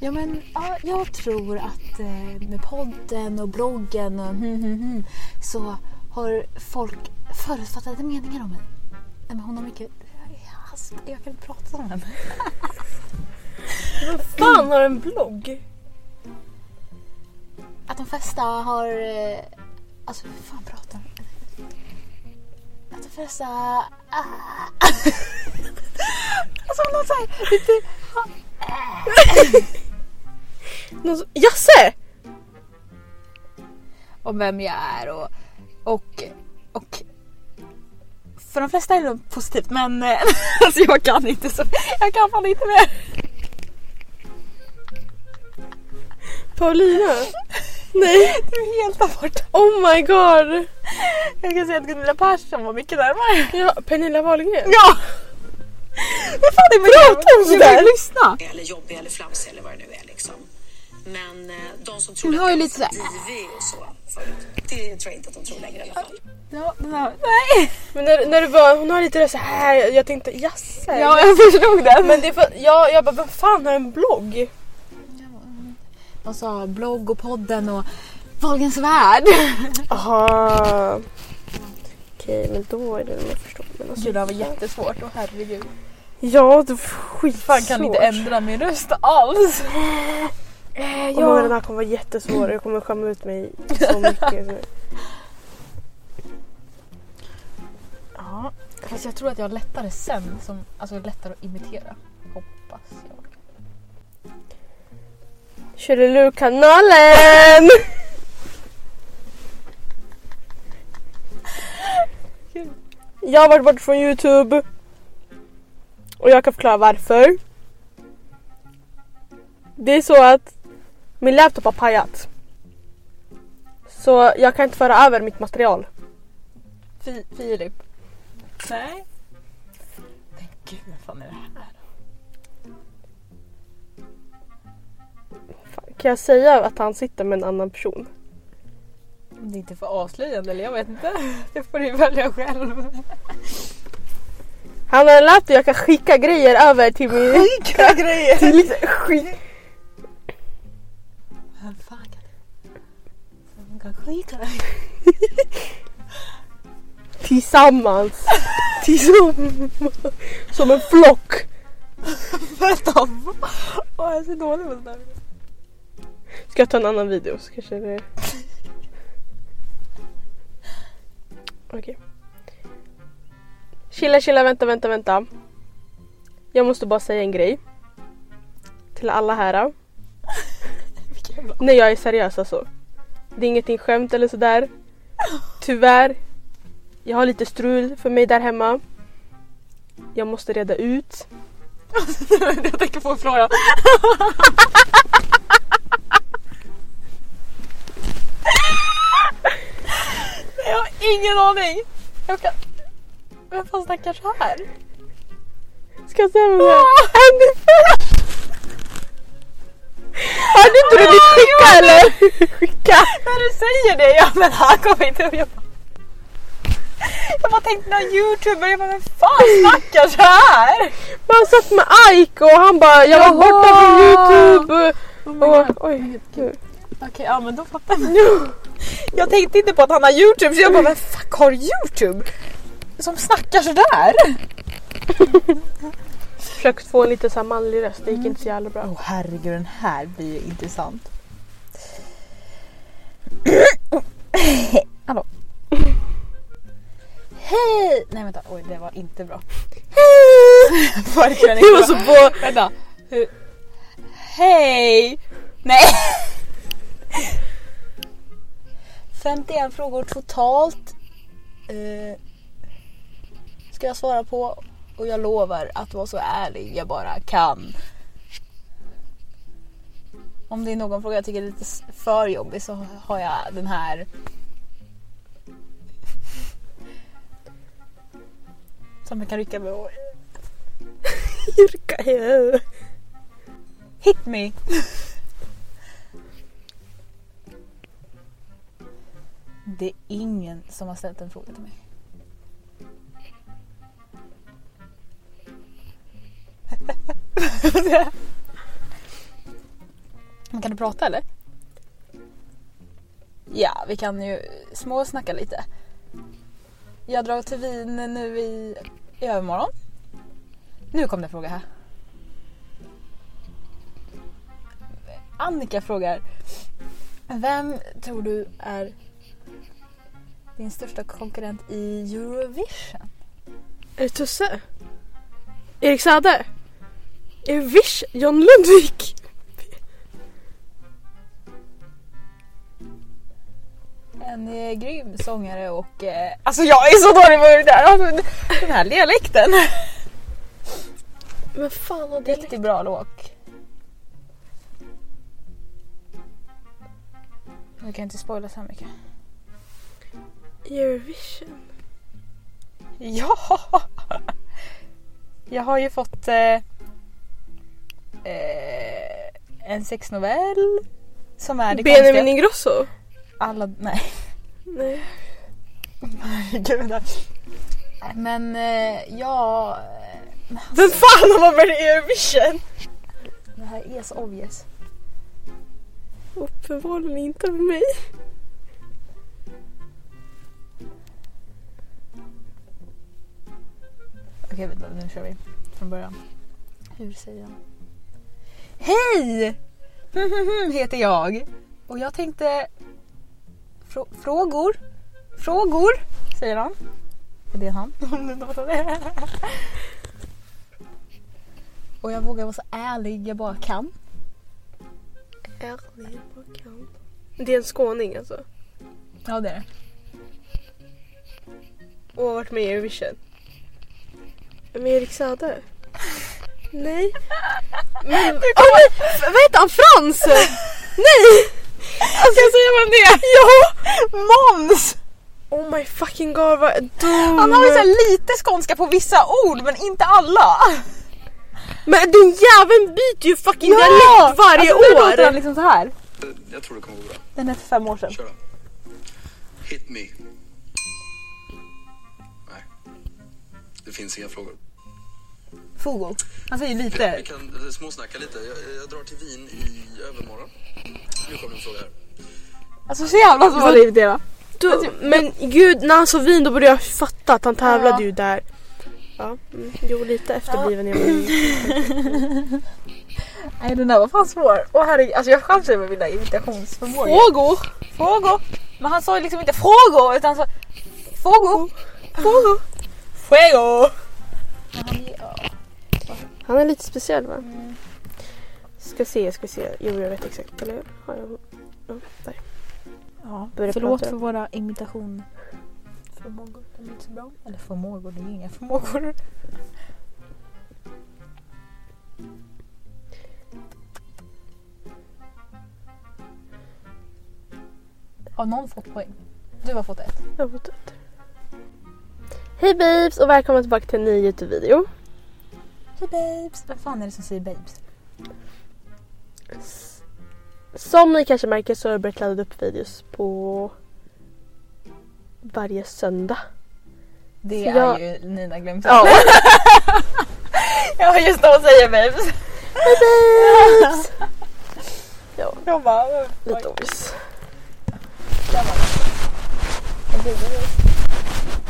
Ja 0.00 0.10
men 0.10 0.42
ja, 0.54 0.76
jag 0.82 1.12
tror 1.12 1.58
att 1.58 2.00
eh, 2.00 2.48
med 2.48 2.62
podden 2.62 3.40
och 3.40 3.48
bloggen 3.48 4.20
och 4.20 4.26
hmm, 4.26 4.54
hmm, 4.62 4.78
hmm, 4.78 5.04
så 5.42 5.76
har 6.10 6.46
folk 6.60 6.98
förutfattade 7.40 8.02
meningar 8.02 8.42
om 8.42 8.50
mig. 8.50 8.60
Nej, 8.90 9.28
men 9.28 9.40
hon 9.40 9.56
har 9.56 9.64
mycket... 9.64 9.90
Alltså, 10.70 10.94
jag 11.06 11.24
kan 11.24 11.32
inte 11.32 11.46
prata 11.46 11.76
om 11.76 11.90
henne. 11.90 12.06
Vad 14.12 14.20
fan 14.26 14.70
har 14.70 14.80
en 14.80 15.00
blogg? 15.00 15.62
Att 17.86 17.96
de 17.96 18.06
flesta 18.06 18.42
har... 18.42 18.86
eh, 18.88 19.38
Alltså 20.04 20.26
hur 20.26 20.34
fan 20.42 20.62
pratar 20.64 20.98
de? 20.98 21.64
Att 22.96 23.02
de 23.02 23.08
flesta... 23.08 23.44
Alltså 26.68 26.82
något 26.92 27.06
såhär 27.06 27.50
lite... 27.50 27.72
Någon 31.08 31.16
som- 31.16 31.26
Jasse! 31.34 31.92
Om 34.22 34.38
vem 34.38 34.60
jag 34.60 34.74
är 35.00 35.08
och... 35.10 35.28
Och... 35.84 36.22
och 36.72 37.02
för 38.52 38.60
de 38.60 38.70
flesta 38.70 38.94
är 38.94 39.00
det 39.02 39.18
positivt 39.30 39.70
men 39.70 40.02
eh, 40.02 40.18
alltså 40.64 40.80
jag 40.80 41.02
kan 41.02 41.26
inte 41.26 41.50
så. 41.50 41.62
Jag 42.00 42.14
kan 42.14 42.30
fan 42.30 42.46
inte 42.46 42.66
mer. 42.66 42.90
Paulina? 46.56 47.14
Nej. 47.92 48.36
Du 48.52 48.56
är 48.60 48.82
helt 48.84 48.98
där 48.98 49.10
borta. 49.20 49.44
Oh 49.52 49.92
my 49.94 50.02
god. 50.02 50.66
Jag 51.42 51.54
kan 51.54 51.66
säga 51.66 51.78
att 51.78 51.86
Gunilla 51.86 52.14
Persson 52.14 52.64
var 52.64 52.72
mycket 52.72 52.98
närmare. 52.98 53.48
Ja, 53.52 53.82
Pernilla 53.86 54.22
Wahlgren. 54.22 54.70
Ja! 54.72 54.96
Vad 56.40 56.54
fan 56.54 56.68
är 56.72 56.78
det 56.78 57.14
Pratar 57.14 57.36
hon 57.38 57.44
sådär? 57.52 57.82
Lyssna! 57.82 58.36
eller 58.50 58.62
jobbig 58.62 58.94
eller 58.96 59.10
flamsig 59.10 59.50
eller 59.52 59.62
vad 59.62 59.72
det 59.72 59.78
nu 59.78 59.84
är 60.02 60.06
liksom. 60.06 60.34
Men 61.04 61.50
eh, 61.50 61.56
de 61.84 62.00
som 62.00 62.14
Hon 62.22 62.32
tror 62.32 62.32
har 62.32 62.44
att 62.44 62.48
ju 62.48 62.52
jag 62.52 62.58
lite 62.58 62.74
så 62.78 62.82
här- 62.82 62.90
divig 62.92 63.48
och 63.56 63.62
så 63.62 63.76
det 64.68 64.96
tror 64.96 65.12
jag 65.12 65.14
inte 65.14 65.28
att 65.28 65.34
de 65.34 65.44
tror 65.44 65.60
längre 65.60 65.78
i 65.78 65.82
alla 65.82 65.94
fall. 65.94 66.12
Ja, 66.50 66.74
här. 66.92 67.12
Nej! 67.22 67.70
Men 67.92 68.04
när, 68.04 68.26
när 68.26 68.40
du 68.40 68.46
var, 68.46 68.76
hon 68.76 68.90
har 68.90 69.02
lite 69.02 69.28
så 69.28 69.38
här. 69.38 69.74
jag- 69.92 70.06
tänkte 70.06 70.30
Jasse. 70.38 70.98
Ja, 70.98 71.20
jag 71.20 71.36
förstod 71.36 71.84
det. 71.84 72.02
Men 72.04 72.20
det 72.20 72.28
är 72.28 72.32
för, 72.32 72.48
ja, 72.56 72.88
jag 72.92 73.04
bara, 73.04 73.12
vem 73.14 73.28
fan 73.28 73.66
har 73.66 73.72
en 73.72 73.90
blogg? 73.90 74.50
De 76.22 76.34
sa 76.34 76.66
blogg 76.66 77.10
och 77.10 77.18
podden 77.18 77.68
och 77.68 77.84
Wahlgrens 78.40 78.76
värld. 78.76 79.24
Aha. 79.90 81.00
Okej, 82.18 82.48
men 82.52 82.66
då 82.70 82.96
är 82.96 83.04
det 83.04 83.16
nog 83.16 83.30
jag 83.30 83.38
förstår. 83.38 83.66
Men 83.78 83.90
alltså, 83.90 84.04
Gud, 84.04 84.14
det 84.14 84.18
här 84.20 84.26
var 84.26 84.32
jättesvårt. 84.32 85.02
Och 85.02 85.08
herregud. 85.14 85.64
Ja, 86.20 86.62
det 86.66 86.72
var 86.72 86.78
skitsvårt. 86.78 87.44
Fan 87.44 87.62
kan 87.62 87.84
inte 87.84 87.98
ändra 87.98 88.40
min 88.40 88.60
röst 88.60 88.92
alls. 89.00 89.62
Eh, 90.74 91.10
ja. 91.10 91.42
den 91.42 91.52
här 91.52 91.60
kommer 91.60 91.76
vara 91.76 91.86
jättesvår. 91.86 92.50
Jag 92.50 92.62
kommer 92.62 92.80
skämma 92.80 93.06
ut 93.06 93.24
mig 93.24 93.52
så 93.80 93.98
mycket. 93.98 94.66
Ja, 98.16 98.52
fast 98.82 99.04
jag 99.04 99.14
tror 99.14 99.28
att 99.28 99.38
jag 99.38 99.44
har 99.44 99.54
lättare 99.54 99.90
sen. 99.90 100.22
Som, 100.42 100.60
alltså 100.78 100.98
lättare 100.98 101.32
att 101.32 101.44
imitera. 101.44 101.96
Hoppas 102.34 102.80
jag. 102.90 103.16
Tjolilu-kanalen! 105.76 107.70
Jag 113.22 113.40
har 113.40 113.48
varit 113.48 113.64
bort 113.64 113.80
från 113.80 113.96
Youtube. 113.96 114.62
Och 116.18 116.30
jag 116.30 116.44
kan 116.44 116.52
förklara 116.52 116.76
varför. 116.76 117.38
Det 119.76 119.92
är 119.92 120.02
så 120.02 120.22
att 120.22 120.54
min 121.20 121.36
laptop 121.36 121.64
har 121.64 121.72
pajat. 121.72 122.28
Så 123.88 124.32
jag 124.38 124.54
kan 124.54 124.64
inte 124.64 124.76
föra 124.76 124.94
över 125.06 125.20
mitt 125.20 125.40
material. 125.40 125.86
Fi, 127.00 127.24
Filip. 127.36 127.72
Nej. 128.70 129.04
Men 130.36 130.48
gud, 130.64 130.80
vad 130.86 130.98
fan 131.06 131.22
är 131.22 131.26
det 131.26 131.32
här? 131.32 131.66
Fan, 135.74 135.84
Kan 135.96 136.08
jag 136.08 136.18
säga 136.18 136.60
att 136.64 136.78
han 136.78 136.94
sitter 136.94 137.24
med 137.24 137.38
en 137.38 137.44
annan 137.44 137.70
person? 137.70 138.06
Det 139.30 139.56
är 139.56 139.58
inte 139.58 139.76
för 139.76 139.86
avslöjande 139.86 140.50
eller 140.50 140.64
jag 140.64 140.72
vet 140.72 140.88
inte. 140.88 141.12
Det 141.52 141.62
får 141.62 141.78
du 141.78 141.90
välja 141.90 142.32
själv. 142.32 142.86
Han 144.88 145.08
har 145.08 145.18
en 145.18 145.24
laptop 145.24 145.50
jag 145.50 145.64
kan 145.64 145.74
skicka 145.74 146.16
grejer 146.16 146.68
över 146.70 146.90
till 146.90 147.10
min... 147.10 147.32
Skicka 147.32 147.94
grejer! 147.94 148.36
till 148.38 148.56
liksom, 148.56 148.76
Det? 153.82 154.48
Tillsammans. 157.28 158.26
Tillsammans. 158.84 159.72
Som 160.50 160.70
en 160.70 160.80
flock. 160.80 161.46
Vänta! 162.60 163.08
Åh, 163.96 164.12
jag 164.12 164.16
är 164.16 164.24
så 164.24 164.34
dålig 164.34 164.66
på 164.66 164.72
sånt 164.72 164.84
där. 164.84 164.98
Ska 166.48 166.62
jag 166.62 166.70
ta 166.70 166.76
en 166.76 166.86
annan 166.86 167.08
video 167.08 167.38
så 167.38 167.52
kanske 167.52 167.78
det... 167.80 168.00
Okej. 171.72 171.98
Chilla, 173.90 174.20
chilla, 174.20 174.42
vänta, 174.42 174.66
vänta, 174.66 174.88
vänta. 174.88 175.26
Jag 176.52 176.66
måste 176.66 176.86
bara 176.86 177.00
säga 177.00 177.22
en 177.22 177.30
grej. 177.30 177.58
Till 178.94 179.10
alla 179.10 179.34
här. 179.34 179.72
Nej, 181.60 181.76
jag 181.76 181.92
är 181.92 181.96
seriös 181.96 182.38
alltså. 182.38 182.66
Det 183.36 183.46
är 183.46 183.48
ingenting 183.48 183.78
skämt 183.78 184.14
eller 184.14 184.28
sådär. 184.28 184.68
Tyvärr. 185.60 186.16
Jag 187.04 187.16
har 187.16 187.26
lite 187.26 187.46
strul 187.46 187.96
för 187.96 188.10
mig 188.10 188.26
där 188.26 188.40
hemma. 188.40 188.80
Jag 190.14 190.26
måste 190.28 190.52
reda 190.52 190.74
ut. 190.74 191.26
jag 192.40 192.78
tänker 192.78 193.00
på 193.00 193.16
Flora. 193.16 193.36
jag 200.66 200.76
har 200.76 200.88
ingen 201.00 201.38
aning. 201.38 201.80
Jag 202.26 202.40
kan... 202.40 202.52
Vem 203.50 203.66
fan 203.66 203.82
snackar 203.82 204.12
så 204.12 204.34
här? 204.38 204.56
Ska 206.08 206.22
jag 206.22 206.30
säga 206.30 206.48
vad 206.48 206.58
det 206.58 206.64
är? 206.64 208.09
Hörde 210.54 210.76
inte 210.84 210.96
du 210.96 211.12
mitt 211.12 211.22
skicka 211.22 211.78
eller? 211.78 212.02
Skicka! 212.58 212.98
När 213.24 213.38
du 213.44 213.50
säger 213.64 213.96
det, 213.96 214.16
ja 214.16 214.28
men 214.34 214.52
han 214.52 214.78
kommer 214.78 215.06
inte 215.08 215.26
att 215.26 215.32
jag 215.32 215.48
bara... 215.48 215.60
Jag 217.42 217.50
de 217.50 217.54
har 217.54 217.60
tänkt 217.60 217.88
någon 217.88 218.14
youtuber. 218.14 218.68
Jag 218.68 218.78
bara, 218.78 218.88
vem 218.88 219.00
fan 219.00 219.46
snackar 219.60 220.08
så 220.08 220.22
här? 220.22 220.92
Man 221.26 221.46
satt 221.46 221.70
med 221.70 221.86
Ike 222.18 222.44
och 222.44 222.50
han 222.50 222.78
bara 222.78 223.06
jag 223.06 223.18
var 223.18 223.34
borta 223.34 223.68
från 223.80 224.00
Youtube. 224.00 224.92
Oh 225.24 225.60
Och, 225.60 225.84
oj, 225.88 226.20
gud. 226.34 226.56
Okej, 227.02 227.26
ja 227.26 227.40
men 227.40 227.56
då 227.56 227.64
fattar 227.64 227.96
jag. 228.00 228.48
Jag 229.14 229.30
tänkte 229.30 229.58
inte 229.58 229.72
på 229.72 229.82
att 229.82 229.90
han 229.90 230.02
har 230.02 230.10
youtube 230.10 230.54
så 230.54 230.60
jag 230.60 230.72
bara, 230.72 230.82
vem 230.82 230.96
fuck 230.96 231.32
har 231.32 231.52
youtube? 231.52 232.24
Som 232.98 233.16
snackar 233.16 233.62
sådär? 233.62 234.12
Försökt 236.60 236.86
få 236.86 237.02
en 237.02 237.08
lite 237.08 237.30
så 237.30 237.38
här 237.38 237.44
manlig 237.44 237.82
röst, 237.82 238.04
det 238.04 238.10
gick 238.10 238.26
inte 238.26 238.40
så 238.40 238.48
jävla 238.48 238.70
bra. 238.70 238.82
Åh 238.84 238.92
oh, 238.92 238.98
herregud, 239.00 239.52
den 239.52 239.66
här 239.66 240.06
blir 240.06 240.34
ju 240.34 240.38
intressant. 240.38 241.08
Hallå? 245.06 245.24
Hej! 247.38 248.04
Nej 248.10 248.24
vänta, 248.24 248.42
oj 248.50 248.64
det 248.68 248.78
var 248.78 248.90
inte 248.94 249.24
bra. 249.24 249.40
Hej! 249.90 251.04
Verkligen 251.16 251.58
inte 251.58 251.68
Det 251.68 251.72
var 251.72 251.86
bra. 251.86 252.30
så 252.30 252.30
på... 252.34 252.40
Vänta. 252.40 252.72
Hej! 254.14 255.18
Nej! 255.62 255.84
51 259.22 259.74
frågor 259.74 260.02
totalt. 260.02 260.94
Eh, 261.68 262.20
ska 263.72 263.86
jag 263.86 263.96
svara 263.96 264.24
på 264.24 264.62
och 265.00 265.06
jag 265.06 265.20
lovar 265.20 265.70
att 265.74 265.94
vara 265.94 266.06
så 266.06 266.16
ärlig 266.16 266.76
jag 266.76 266.86
bara 266.86 267.20
kan. 267.20 267.72
Om 270.48 270.64
det 270.64 270.72
är 270.72 270.76
någon 270.76 271.02
fråga 271.02 271.16
jag 271.16 271.24
tycker 271.24 271.42
är 271.42 271.46
lite 271.46 271.64
för 271.92 272.28
jobbig 272.28 272.62
så 272.62 272.86
har 273.02 273.18
jag 273.18 273.54
den 273.54 273.66
här. 273.66 274.06
Som 279.08 279.20
jag 279.20 279.28
kan 279.28 279.38
rycka 279.38 279.60
med 279.60 279.72
och 279.72 279.90
Yrka. 281.58 282.02
Hit 283.98 284.26
me! 284.26 284.52
Det 289.64 289.86
är 289.86 289.92
ingen 290.08 290.62
som 290.68 290.88
har 290.88 290.94
ställt 290.94 291.20
en 291.20 291.30
fråga 291.30 291.52
till 291.52 291.62
mig. 291.62 291.89
Men 300.50 300.62
kan 300.62 300.70
du 300.70 300.76
prata 300.76 301.06
eller? 301.06 301.22
Ja, 303.54 303.84
vi 303.88 303.96
kan 303.96 304.22
ju 304.22 304.42
småsnacka 304.72 305.32
lite. 305.32 305.64
Jag 307.06 307.24
drar 307.24 307.42
till 307.42 307.58
Wien 307.58 308.14
nu 308.14 308.38
i, 308.38 308.76
i 309.18 309.26
övermorgon. 309.26 309.70
Nu 310.92 311.06
kom 311.06 311.20
det 311.20 311.26
en 311.26 311.30
fråga 311.30 311.48
här. 311.48 311.60
Annika 315.38 315.80
frågar. 315.80 316.20
Vem 317.26 317.74
tror 318.00 318.22
du 318.22 318.48
är 318.58 318.92
din 320.56 320.70
största 320.70 321.04
konkurrent 321.04 321.70
i 321.70 322.14
Eurovision? 322.14 323.10
Är 323.96 324.02
det 324.02 324.08
Tusse? 324.08 324.60
Erik 325.80 326.00
Saade? 326.00 326.46
Vish? 327.46 328.04
John 328.12 328.46
Lundvik? 328.46 329.16
En 334.24 334.48
eh, 334.48 334.72
grym 334.72 335.18
sångare 335.18 335.70
och... 335.70 336.04
Eh, 336.04 336.32
alltså 336.42 336.62
jag 336.62 336.88
är 336.88 336.96
så 336.96 337.12
dålig 337.12 337.38
på 337.38 337.44
det 337.44 337.62
där! 337.62 337.84
Alltså, 337.84 338.22
den 338.60 338.70
här 338.70 338.84
dialekten. 338.84 339.50
Men 341.54 341.70
fan 341.70 342.10
har 342.10 342.20
det 342.20 342.34
Riktigt 342.34 342.60
bra 342.60 342.82
låt. 342.82 343.32
Nu 347.80 347.92
kan 347.92 348.02
inte 348.02 348.18
spoila 348.18 348.48
så 348.48 348.60
här 348.60 348.68
mycket. 348.68 348.88
Eurovision? 350.64 351.60
Ja! 352.98 353.28
Jag 355.50 355.62
har 355.62 355.78
ju 355.78 355.90
fått 355.90 356.28
eh, 356.28 356.60
eh, 358.24 359.72
en 359.74 359.84
sexnovell 359.84 360.78
som 361.36 361.60
är 361.60 361.74
det 361.74 361.82
Benjamin 361.82 362.04
konstiga. 362.14 362.28
Ingrosso? 362.30 362.86
Alla, 363.38 363.66
nej. 363.78 364.02
Nej. 364.64 365.00
Gud. 366.52 366.92
Men 368.14 368.56
eh, 368.56 369.18
ja... 369.18 369.76
eh, 370.50 370.56
Vem 370.72 370.90
fan 370.90 371.30
har 371.30 371.40
man 371.40 371.56
med 371.56 371.66
i 371.66 371.82
Eurovision? 371.88 372.60
Det 373.56 373.64
här 373.64 373.98
är 373.98 374.02
så 374.02 374.14
obvious. 374.14 374.64
Uppenbarligen 376.34 377.18
inte 377.18 377.50
med 377.52 377.62
mig. 377.62 377.82
Okej 384.52 384.66
vänta, 384.66 384.86
nu 385.02 385.08
kör 385.08 385.22
vi 385.22 385.36
från 385.72 385.90
början. 385.90 386.14
Hur 386.96 387.12
säger 387.12 387.42
han? 387.42 387.54
Hej! 388.82 389.58
heter 390.72 390.96
jag. 390.96 391.46
Och 391.86 391.98
jag 391.98 392.14
tänkte... 392.14 392.66
Frå- 393.88 394.14
frågor? 394.22 394.76
Frågor? 395.38 395.90
Säger 396.38 396.56
han. 396.56 396.74
Är 397.54 397.58
det 397.58 397.68
han? 397.68 397.92
Och 402.00 402.12
jag 402.12 402.20
vågar 402.20 402.44
vara 402.44 402.52
så 402.52 402.62
ärlig 402.70 403.28
jag 403.28 403.36
bara 403.36 403.56
kan. 403.56 403.92
Ärlig 405.60 406.20
på 406.34 406.42
kant. 406.62 406.90
Det 407.36 407.52
är 407.52 407.56
en 407.56 407.62
skåning 407.62 408.16
alltså. 408.16 408.44
Ja 409.26 409.40
det 409.40 409.48
är 409.48 409.54
det. 409.54 409.64
Och 412.14 412.24
har 412.26 412.34
varit 412.34 412.50
med 412.50 412.62
i 412.62 412.70
Eurovision. 412.72 413.16
Med 414.72 414.86
Erik 414.86 415.12
Saade? 415.12 415.58
Nej. 416.70 417.12
Men, 418.04 418.36
oh, 418.36 418.40
nej, 418.40 418.88
vad 419.20 419.42
heter 419.42 419.58
han? 419.58 419.68
Frans? 419.68 420.26
nej! 420.96 421.50
Ska 421.98 422.40
jag 422.40 422.52
säga 422.56 422.70
vem 422.80 422.90
det 422.90 423.02
är? 423.10 423.20
Ja! 423.36 423.72
Måns! 424.30 424.96
Oh 425.50 425.76
my 425.76 425.84
fucking 425.84 426.32
god 426.32 426.58
vad 426.58 426.82
dum. 427.00 427.38
Han 427.38 427.52
har 427.52 427.64
ju 427.64 427.72
så 427.72 427.82
lite 427.84 428.32
skånska 428.44 428.76
på 428.76 428.86
vissa 428.86 429.26
ord 429.46 429.62
men 429.62 429.76
inte 429.76 430.04
alla. 430.04 430.56
Men 431.86 432.10
din 432.10 432.36
jäveln 432.46 432.94
byter 432.94 433.26
ju 433.26 433.36
fucking 433.36 433.70
dialekt 433.70 434.38
varje 434.38 434.74
alltså, 434.74 434.76
nu 434.76 435.00
låter 435.00 435.20
år. 435.20 435.24
han 435.24 435.34
liksom 435.34 435.54
så 435.54 435.60
här. 435.60 435.90
Jag 436.52 436.62
tror 436.62 436.76
det 436.76 436.82
kommer 436.82 436.96
gå 436.96 437.02
bra. 437.02 437.16
Den 437.34 437.48
är 437.48 437.54
för 437.54 437.68
fem 437.68 437.88
år 437.88 437.96
sedan. 437.96 438.12
Kör 438.12 438.24
då. 438.24 438.30
Hit 439.62 439.88
me. 439.88 440.00
Nej. 442.50 442.64
Det 443.84 443.92
finns 443.92 444.18
inga 444.18 444.28
frågor. 444.28 444.52
Fogo. 445.78 446.14
Han 446.50 446.58
säger 446.58 446.74
Vi 446.76 446.82
lite. 446.82 447.22
kan 447.26 447.36
eh, 447.36 447.70
småsnacka 447.70 448.18
lite. 448.18 448.38
Jag, 448.38 448.56
jag 448.82 448.88
drar 448.90 449.04
till 449.04 449.16
Wien 449.16 449.48
i 449.48 449.82
övermorgon. 450.08 450.48
Nu 451.30 451.36
kommer 451.36 451.56
en 451.56 451.62
fråga 451.62 451.78
här. 451.78 451.88
Alltså 452.88 453.06
så 453.08 453.16
jävla 453.16 453.50
så 453.50 453.76
irriterad. 453.76 454.20
Du, 454.58 454.90
men 455.00 455.32
gud 455.40 455.82
när 455.82 455.94
han 455.96 456.06
sa 456.06 456.18
vin 456.18 456.44
då 456.44 456.50
borde 456.50 456.66
jag 456.66 456.82
fatta 456.82 457.34
att 457.34 457.44
han 457.44 457.54
tävlade 457.54 457.96
Ja. 457.96 458.00
ju 458.02 458.10
där. 458.12 458.40
Ja, 459.18 459.36
mm, 459.54 459.72
jo 459.88 460.04
lite 460.04 460.34
efterbliven 460.34 460.86
jag 460.86 460.96
var. 460.98 461.04
Nej 463.62 463.76
den 463.76 463.88
där 463.88 463.98
var 463.98 464.08
fan 464.08 464.26
svår. 464.26 464.66
Och 464.72 464.84
herregud, 464.84 465.14
alltså 465.14 465.30
jag 465.30 465.42
chansar 465.42 465.76
med 465.76 465.90
mina 465.90 466.08
imitationsförmågor. 466.08 467.06
Frågor! 467.06 467.58
Frågor. 467.96 468.42
Men 468.80 468.92
han 468.92 469.02
sa 469.02 469.16
ju 469.16 469.22
liksom 469.22 469.40
inte 469.40 469.52
frågor 469.52 470.16
utan 470.16 470.36
så 470.36 470.46
frågor. 471.22 471.70
Frågor! 472.14 472.60
Frågor. 473.28 473.90
Men 474.72 475.04
han, 476.52 476.58
är 476.62 476.64
lite 476.66 476.84
speciell 476.84 477.26
va? 477.26 477.42
Ska 478.78 479.04
se, 479.04 479.32
ska 479.32 479.46
se. 479.48 479.76
Jo 479.80 480.00
jag 480.00 480.10
vet 480.10 480.24
exakt. 480.24 480.62
Eller 480.62 480.82
har 481.06 481.16
jag? 481.16 481.38
Ja, 481.86 481.94
där. 482.24 482.34
Ja, 483.22 483.48
Börjar 483.56 483.72
förlåt 483.72 484.00
prata. 484.00 484.10
för 484.10 484.16
våra 484.16 484.48
imitation. 484.48 485.22
Förmågor, 486.22 486.62
de 486.76 486.84
är 486.84 486.88
inte 486.92 487.04
så 487.04 487.10
bra. 487.10 487.30
Eller 487.44 487.58
förmågor, 487.58 488.10
det 488.10 488.20
är 488.22 488.28
inga 488.34 488.48
förmågor. 488.48 489.14
Har 498.34 498.46
någon 498.46 498.68
fått 498.68 498.92
poäng? 498.94 499.12
Du 499.66 499.74
har 499.74 499.82
fått 499.82 499.98
ett. 500.00 500.22
Jag 500.36 500.44
har 500.44 500.50
fått 500.50 500.68
ett. 500.68 500.94
Hej 502.60 502.74
babes 502.74 503.18
och 503.18 503.28
välkomna 503.30 503.60
tillbaka 503.60 503.86
till 503.86 503.98
en 503.98 504.04
ny 504.04 504.10
Youtube-video. 504.10 504.84
Hej 506.00 506.08
babes! 506.10 506.64
Vem 506.66 506.78
fan 506.78 507.02
är 507.02 507.06
det 507.06 507.12
som 507.12 507.24
säger 507.24 507.40
babes? 507.40 507.80
Som 510.74 511.12
ni 511.12 511.24
kanske 511.24 511.46
märker 511.46 511.74
så 511.74 511.88
har 511.88 511.92
jag 511.92 512.00
börjat 512.00 512.20
ladda 512.20 512.42
upp 512.42 512.62
videos 512.62 513.04
på 513.10 513.70
varje 515.40 515.84
söndag. 515.84 516.38
Det 517.40 517.64
Så 517.64 517.70
är 517.70 517.76
jag- 517.76 518.00
ju 518.00 518.18
Nina 518.28 518.58
Glimp. 518.58 518.84
Ja. 518.84 519.06
Jag 520.98 521.06
har 521.12 521.18
just 521.20 521.42
då 521.42 521.58
säger 521.62 521.88
babes. 521.88 522.28
ja, 525.36 525.52
Jag 525.64 525.82
bara... 525.82 526.26
lite 526.44 526.68
obvious. 526.68 527.14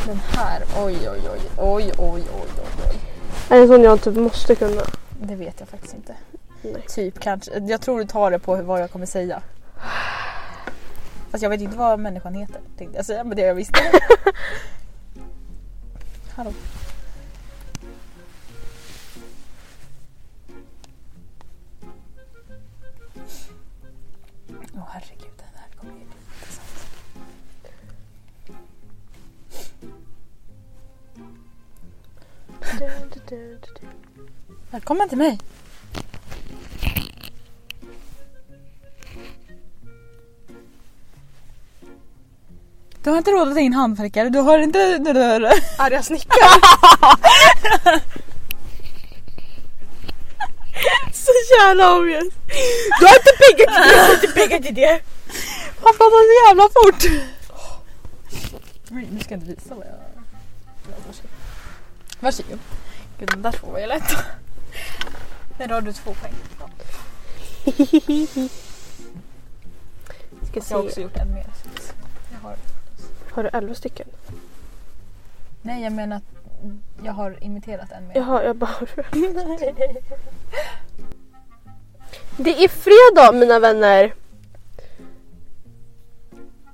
Den 0.07 0.21
här, 0.33 0.63
oj 0.77 1.09
oj 1.11 1.21
oj, 1.33 1.41
oj 1.59 1.93
oj 1.93 1.93
oj 1.99 2.23
oj 2.35 2.49
oj. 2.91 3.10
Är 3.51 3.57
det 3.57 3.63
en 3.63 3.69
sån 3.69 3.83
jag 3.83 4.03
typ 4.03 4.17
måste 4.17 4.55
kunna? 4.55 4.83
Det 5.23 5.35
vet 5.35 5.61
jag 5.61 5.69
faktiskt 5.69 5.95
inte. 5.95 6.15
Nej. 6.63 6.85
Typ 6.89 7.19
kanske. 7.21 7.59
Jag 7.59 7.81
tror 7.81 7.99
du 7.99 8.07
tar 8.07 8.31
det 8.31 8.39
på 8.39 8.57
vad 8.57 8.81
jag 8.81 8.91
kommer 8.91 9.07
säga. 9.07 9.43
Fast 11.31 11.43
jag 11.43 11.51
vet 11.51 11.61
inte 11.61 11.77
vad 11.77 11.99
människan 11.99 12.35
heter. 12.35 12.61
Tänkte 12.79 12.97
jag 12.97 13.07
säga, 13.07 13.25
men 13.25 13.37
det 13.37 13.43
jag 13.43 13.55
visste. 13.55 13.79
Hallå. 16.35 16.53
Välkommen 34.71 35.09
till 35.09 35.19
mig. 35.19 35.39
Du 43.03 43.11
har 43.11 43.19
inte 43.19 43.31
råd 43.31 43.49
att 43.49 43.55
ta 43.55 43.61
in 43.61 43.73
handfläckar, 43.73 44.31
du 44.31 44.39
har 44.39 44.59
inte... 44.59 44.79
Arga 45.79 46.03
snickaren. 46.03 46.61
så 51.13 51.33
jävla 51.61 51.97
obvious. 51.97 52.35
Du 53.01 53.07
har 53.07 53.15
inte 53.15 53.33
pengar 53.39 53.67
till 53.67 53.83
det, 53.83 53.95
du 53.95 54.01
har 54.01 54.15
inte 54.15 54.29
pengar 54.29 54.59
till 54.59 54.75
det. 54.75 55.03
Han 55.83 55.95
pratar 55.95 56.21
så 56.27 56.33
jävla 56.49 56.63
fort! 56.63 57.05
Nu 58.91 59.21
ska 59.21 59.35
jag 59.35 59.41
inte 59.43 59.55
visa 59.55 59.75
vad 59.75 59.87
jag... 59.87 59.95
Ja, 59.95 60.97
Varsågod. 61.07 61.31
Varsågod. 62.21 62.59
Gud, 63.19 63.29
den 63.29 63.43
där 63.43 63.53
två 63.53 63.67
var 63.67 63.79
ju 63.81 63.87
lätt. 63.87 64.13
Där 65.59 65.69
har 65.69 65.81
du 65.81 65.93
två 65.93 66.15
poäng. 66.15 66.35
Ska 70.51 70.61
Jag 70.71 70.77
har 70.77 70.85
också 70.85 71.01
gjort 71.01 71.17
en 71.17 71.35
mer. 71.35 71.47
så 71.63 71.69
Jag 72.33 72.39
har... 72.49 72.57
Har 73.31 73.43
du 73.43 73.49
elva 73.49 73.75
stycken? 73.75 74.09
Nej, 75.63 75.83
jag 75.83 75.93
menar 75.93 76.17
att 76.17 76.23
jag 77.05 77.13
har 77.13 77.45
imiterat 77.45 77.91
en 77.93 78.09
mer. 78.09 78.17
Jaha, 78.17 78.45
jag 78.45 78.57
bara... 78.57 78.75
Det 82.37 82.65
är 82.65 82.69
fredag 82.69 83.33
mina 83.33 83.59
vänner. 83.59 84.15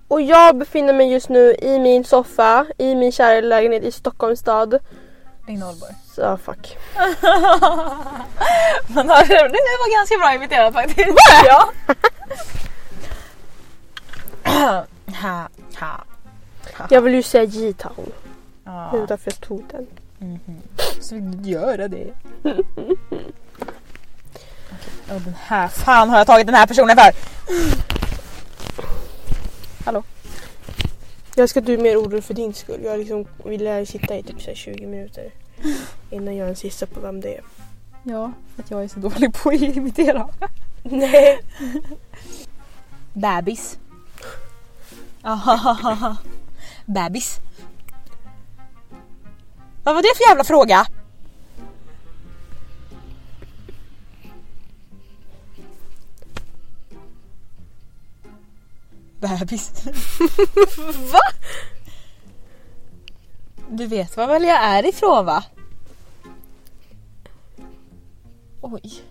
Och 0.08 0.22
jag 0.22 0.56
befinner 0.56 0.92
mig 0.92 1.12
just 1.12 1.28
nu 1.28 1.54
i 1.54 1.78
min 1.78 2.04
soffa 2.04 2.66
i 2.78 2.94
min 2.94 3.12
kära 3.12 3.40
lägenhet 3.40 3.82
i 3.82 3.92
Stockholms 3.92 4.40
stad. 4.40 4.78
Din 5.46 5.60
Norrborg. 5.60 5.94
Så 6.16 6.36
fuck. 6.36 6.76
Men 8.88 9.06
det 9.06 9.76
var 9.82 9.96
ganska 9.98 10.18
bra 10.18 10.34
imiterat 10.34 10.74
faktiskt. 10.74 11.18
Ja. 11.44 11.72
ha, 15.22 15.48
ha. 15.80 16.04
Jag 16.90 17.02
vill 17.02 17.14
ju 17.14 17.22
säga 17.22 17.44
G-town. 17.44 18.12
Ja. 18.64 18.88
Det 18.92 18.98
var 18.98 19.06
därför 19.06 19.30
jag 19.30 19.40
tog 19.40 19.64
den. 19.70 19.86
Mhm. 20.18 20.62
Så 21.00 21.14
vill 21.14 21.42
du 21.42 21.50
göra 21.50 21.88
det? 21.88 22.12
Okej, 22.42 22.64
och 25.14 25.20
den 25.20 25.36
här, 25.40 25.68
fan 25.68 26.10
har 26.10 26.18
jag 26.18 26.26
tagit 26.26 26.46
den 26.46 26.54
här 26.54 26.66
personen 26.66 26.96
för? 26.96 27.12
Jag 31.34 31.42
önskar 31.42 31.60
att 31.60 31.66
du 31.66 31.78
mer 31.78 31.96
orolig 31.96 32.24
för 32.24 32.34
din 32.34 32.54
skull. 32.54 32.80
Jag 32.84 32.98
liksom 32.98 33.26
ville 33.44 33.86
sitta 33.86 34.16
i 34.16 34.22
typ 34.22 34.42
så 34.42 34.48
här 34.48 34.54
20 34.54 34.86
minuter 34.86 35.30
innan 36.10 36.36
jag 36.36 36.44
ens 36.44 36.64
gissar 36.64 36.86
på 36.86 37.00
vem 37.00 37.20
det 37.20 37.36
är. 37.36 37.44
Ja, 38.02 38.32
för 38.54 38.62
att 38.62 38.70
jag 38.70 38.84
är 38.84 38.88
så 38.88 39.00
dålig 39.00 39.34
på 39.34 39.48
att 39.48 39.54
imitera. 39.60 40.28
Nej. 40.82 41.40
Bebis. 43.12 43.78
Bebis. 46.86 47.40
Vad 49.84 49.94
var 49.94 50.02
det 50.02 50.16
för 50.16 50.28
jävla 50.28 50.44
fråga? 50.44 50.86
Bebis. 59.20 59.72
va? 61.12 61.20
Du 63.68 63.86
vet 63.86 64.16
var 64.16 64.26
väl 64.26 64.44
jag 64.44 64.64
är 64.64 64.86
ifrån 64.86 65.26
va? 65.26 65.44
Oj. 68.72 69.02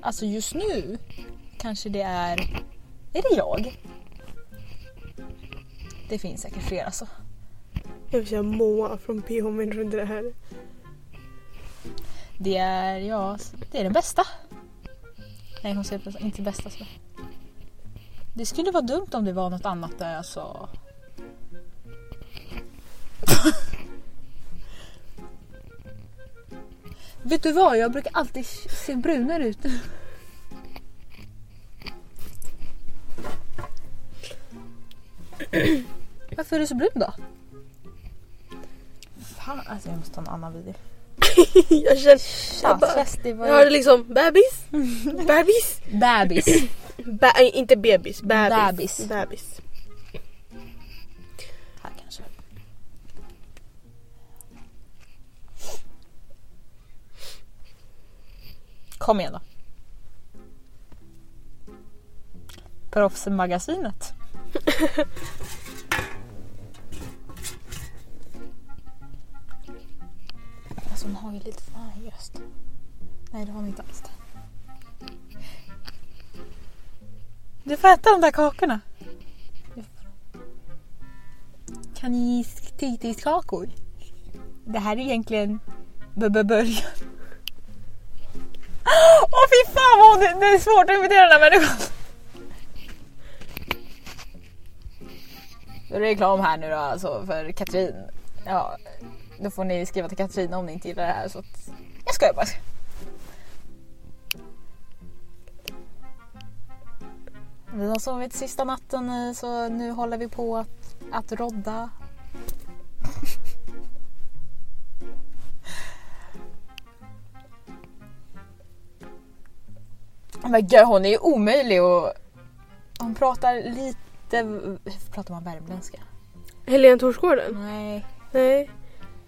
Alltså 0.00 0.26
just 0.26 0.54
nu 0.54 0.98
kanske 1.58 1.88
det 1.88 2.02
är... 2.02 2.40
Är 3.12 3.22
det 3.22 3.36
jag? 3.36 3.80
Det 6.08 6.18
finns 6.18 6.42
säkert 6.42 6.62
fler 6.62 6.84
alltså. 6.84 7.06
Jag 8.10 8.18
vill 8.18 8.28
säga 8.28 8.42
Moa 8.42 8.98
från 8.98 9.22
PH 9.22 9.44
men 9.44 9.58
jag 9.58 9.70
tror 9.70 9.84
inte 9.84 9.96
det 9.96 10.04
här. 10.04 10.32
Det 12.38 12.56
är, 12.56 12.98
ja, 12.98 13.38
det 13.70 13.78
är 13.78 13.84
den 13.84 13.92
bästa. 13.92 14.22
Nej 15.62 15.74
hon 15.74 15.84
säger 15.84 16.22
inte 16.22 16.42
bästa 16.42 16.70
så. 16.70 16.84
Det 18.34 18.46
skulle 18.46 18.70
vara 18.70 18.82
dumt 18.82 19.08
om 19.12 19.24
det 19.24 19.32
var 19.32 19.50
något 19.50 19.66
annat 19.66 19.98
där 19.98 20.16
alltså. 20.16 20.68
Vet 27.26 27.42
du 27.42 27.52
vad, 27.52 27.78
jag 27.78 27.92
brukar 27.92 28.10
alltid 28.14 28.46
se 28.86 28.94
brunare 28.94 29.48
ut. 29.48 29.58
Varför 36.36 36.56
är 36.56 36.60
du 36.60 36.66
så 36.66 36.74
brun 36.74 36.88
då? 36.94 37.14
Fan, 39.36 39.60
alltså 39.66 39.88
jag 39.88 39.98
måste 39.98 40.14
ta 40.14 40.20
en 40.20 40.28
annan 40.28 40.52
video. 40.52 40.74
jag 41.84 41.98
känner... 41.98 42.20
Jag, 42.62 42.78
bara, 42.78 43.34
var 43.34 43.46
jag 43.46 43.54
hörde 43.54 43.70
liksom 43.70 44.04
bebis. 44.08 44.64
bebis. 45.26 45.80
bebis. 45.90 46.46
Äh, 47.22 47.58
inte 47.58 47.76
bebis, 47.76 48.22
bebis. 48.22 48.76
Bebis. 48.76 49.08
bebis. 49.08 49.60
Kom 58.98 59.20
igen 59.20 59.32
då. 59.32 59.40
Proffsmagasinet. 62.90 64.12
alltså 70.90 71.06
hon 71.06 71.16
har 71.16 71.32
ju 71.32 71.38
lite 71.38 71.62
sån 71.62 71.74
här 71.74 72.02
röst. 72.02 72.40
Nej 73.30 73.44
det 73.44 73.52
har 73.52 73.58
hon 73.60 73.68
inte 73.68 73.82
alls. 73.82 74.02
Du 77.64 77.76
får 77.76 77.88
äta 77.88 78.10
de 78.10 78.20
där 78.20 78.30
kakorna. 78.30 78.80
Kanistiskakor. 81.94 83.70
Det 84.64 84.78
här 84.78 84.96
är 84.96 85.00
egentligen 85.00 85.60
b-b-början. 86.14 87.15
Åh 89.30 89.46
fy 89.50 89.72
fan 89.72 89.98
vad 89.98 90.20
det, 90.20 90.40
det 90.40 90.46
är 90.46 90.58
svårt 90.58 90.90
att 90.90 90.96
imitera 90.96 91.28
den 91.28 91.32
här 91.32 91.50
människan. 91.50 91.76
Då 95.88 95.96
är 95.96 96.00
det 96.00 96.06
reklam 96.06 96.40
här 96.40 96.58
nu 96.58 96.70
då 96.70 96.76
alltså 96.76 97.26
för 97.26 97.52
Katrin. 97.52 97.94
Ja, 98.44 98.76
då 99.40 99.50
får 99.50 99.64
ni 99.64 99.86
skriva 99.86 100.08
till 100.08 100.16
Katrin 100.16 100.54
om 100.54 100.66
ni 100.66 100.72
inte 100.72 100.88
gillar 100.88 101.06
det 101.06 101.12
här 101.12 101.28
så 101.28 101.38
att... 101.38 101.70
Jag 102.04 102.14
skojar 102.14 102.34
bara. 102.34 102.46
Vi 107.72 107.88
har 107.88 107.98
sovit 107.98 108.32
sista 108.32 108.64
natten 108.64 109.10
i 109.10 109.34
så 109.34 109.68
nu 109.68 109.90
håller 109.90 110.18
vi 110.18 110.28
på 110.28 110.56
att, 110.56 110.96
att 111.12 111.32
rodda. 111.32 111.90
Men 120.50 120.66
gud, 120.66 120.80
hon 120.84 121.04
är 121.04 121.08
ju 121.10 121.18
omöjlig 121.18 121.82
och 121.82 122.12
hon 123.00 123.14
pratar 123.14 123.54
lite... 123.54 124.60
Pratar 125.12 125.34
man 125.34 125.44
värmländska? 125.44 125.98
Helene 126.66 126.98
Torsgården? 126.98 127.64
Nej. 127.66 128.06
Nej. 128.32 128.70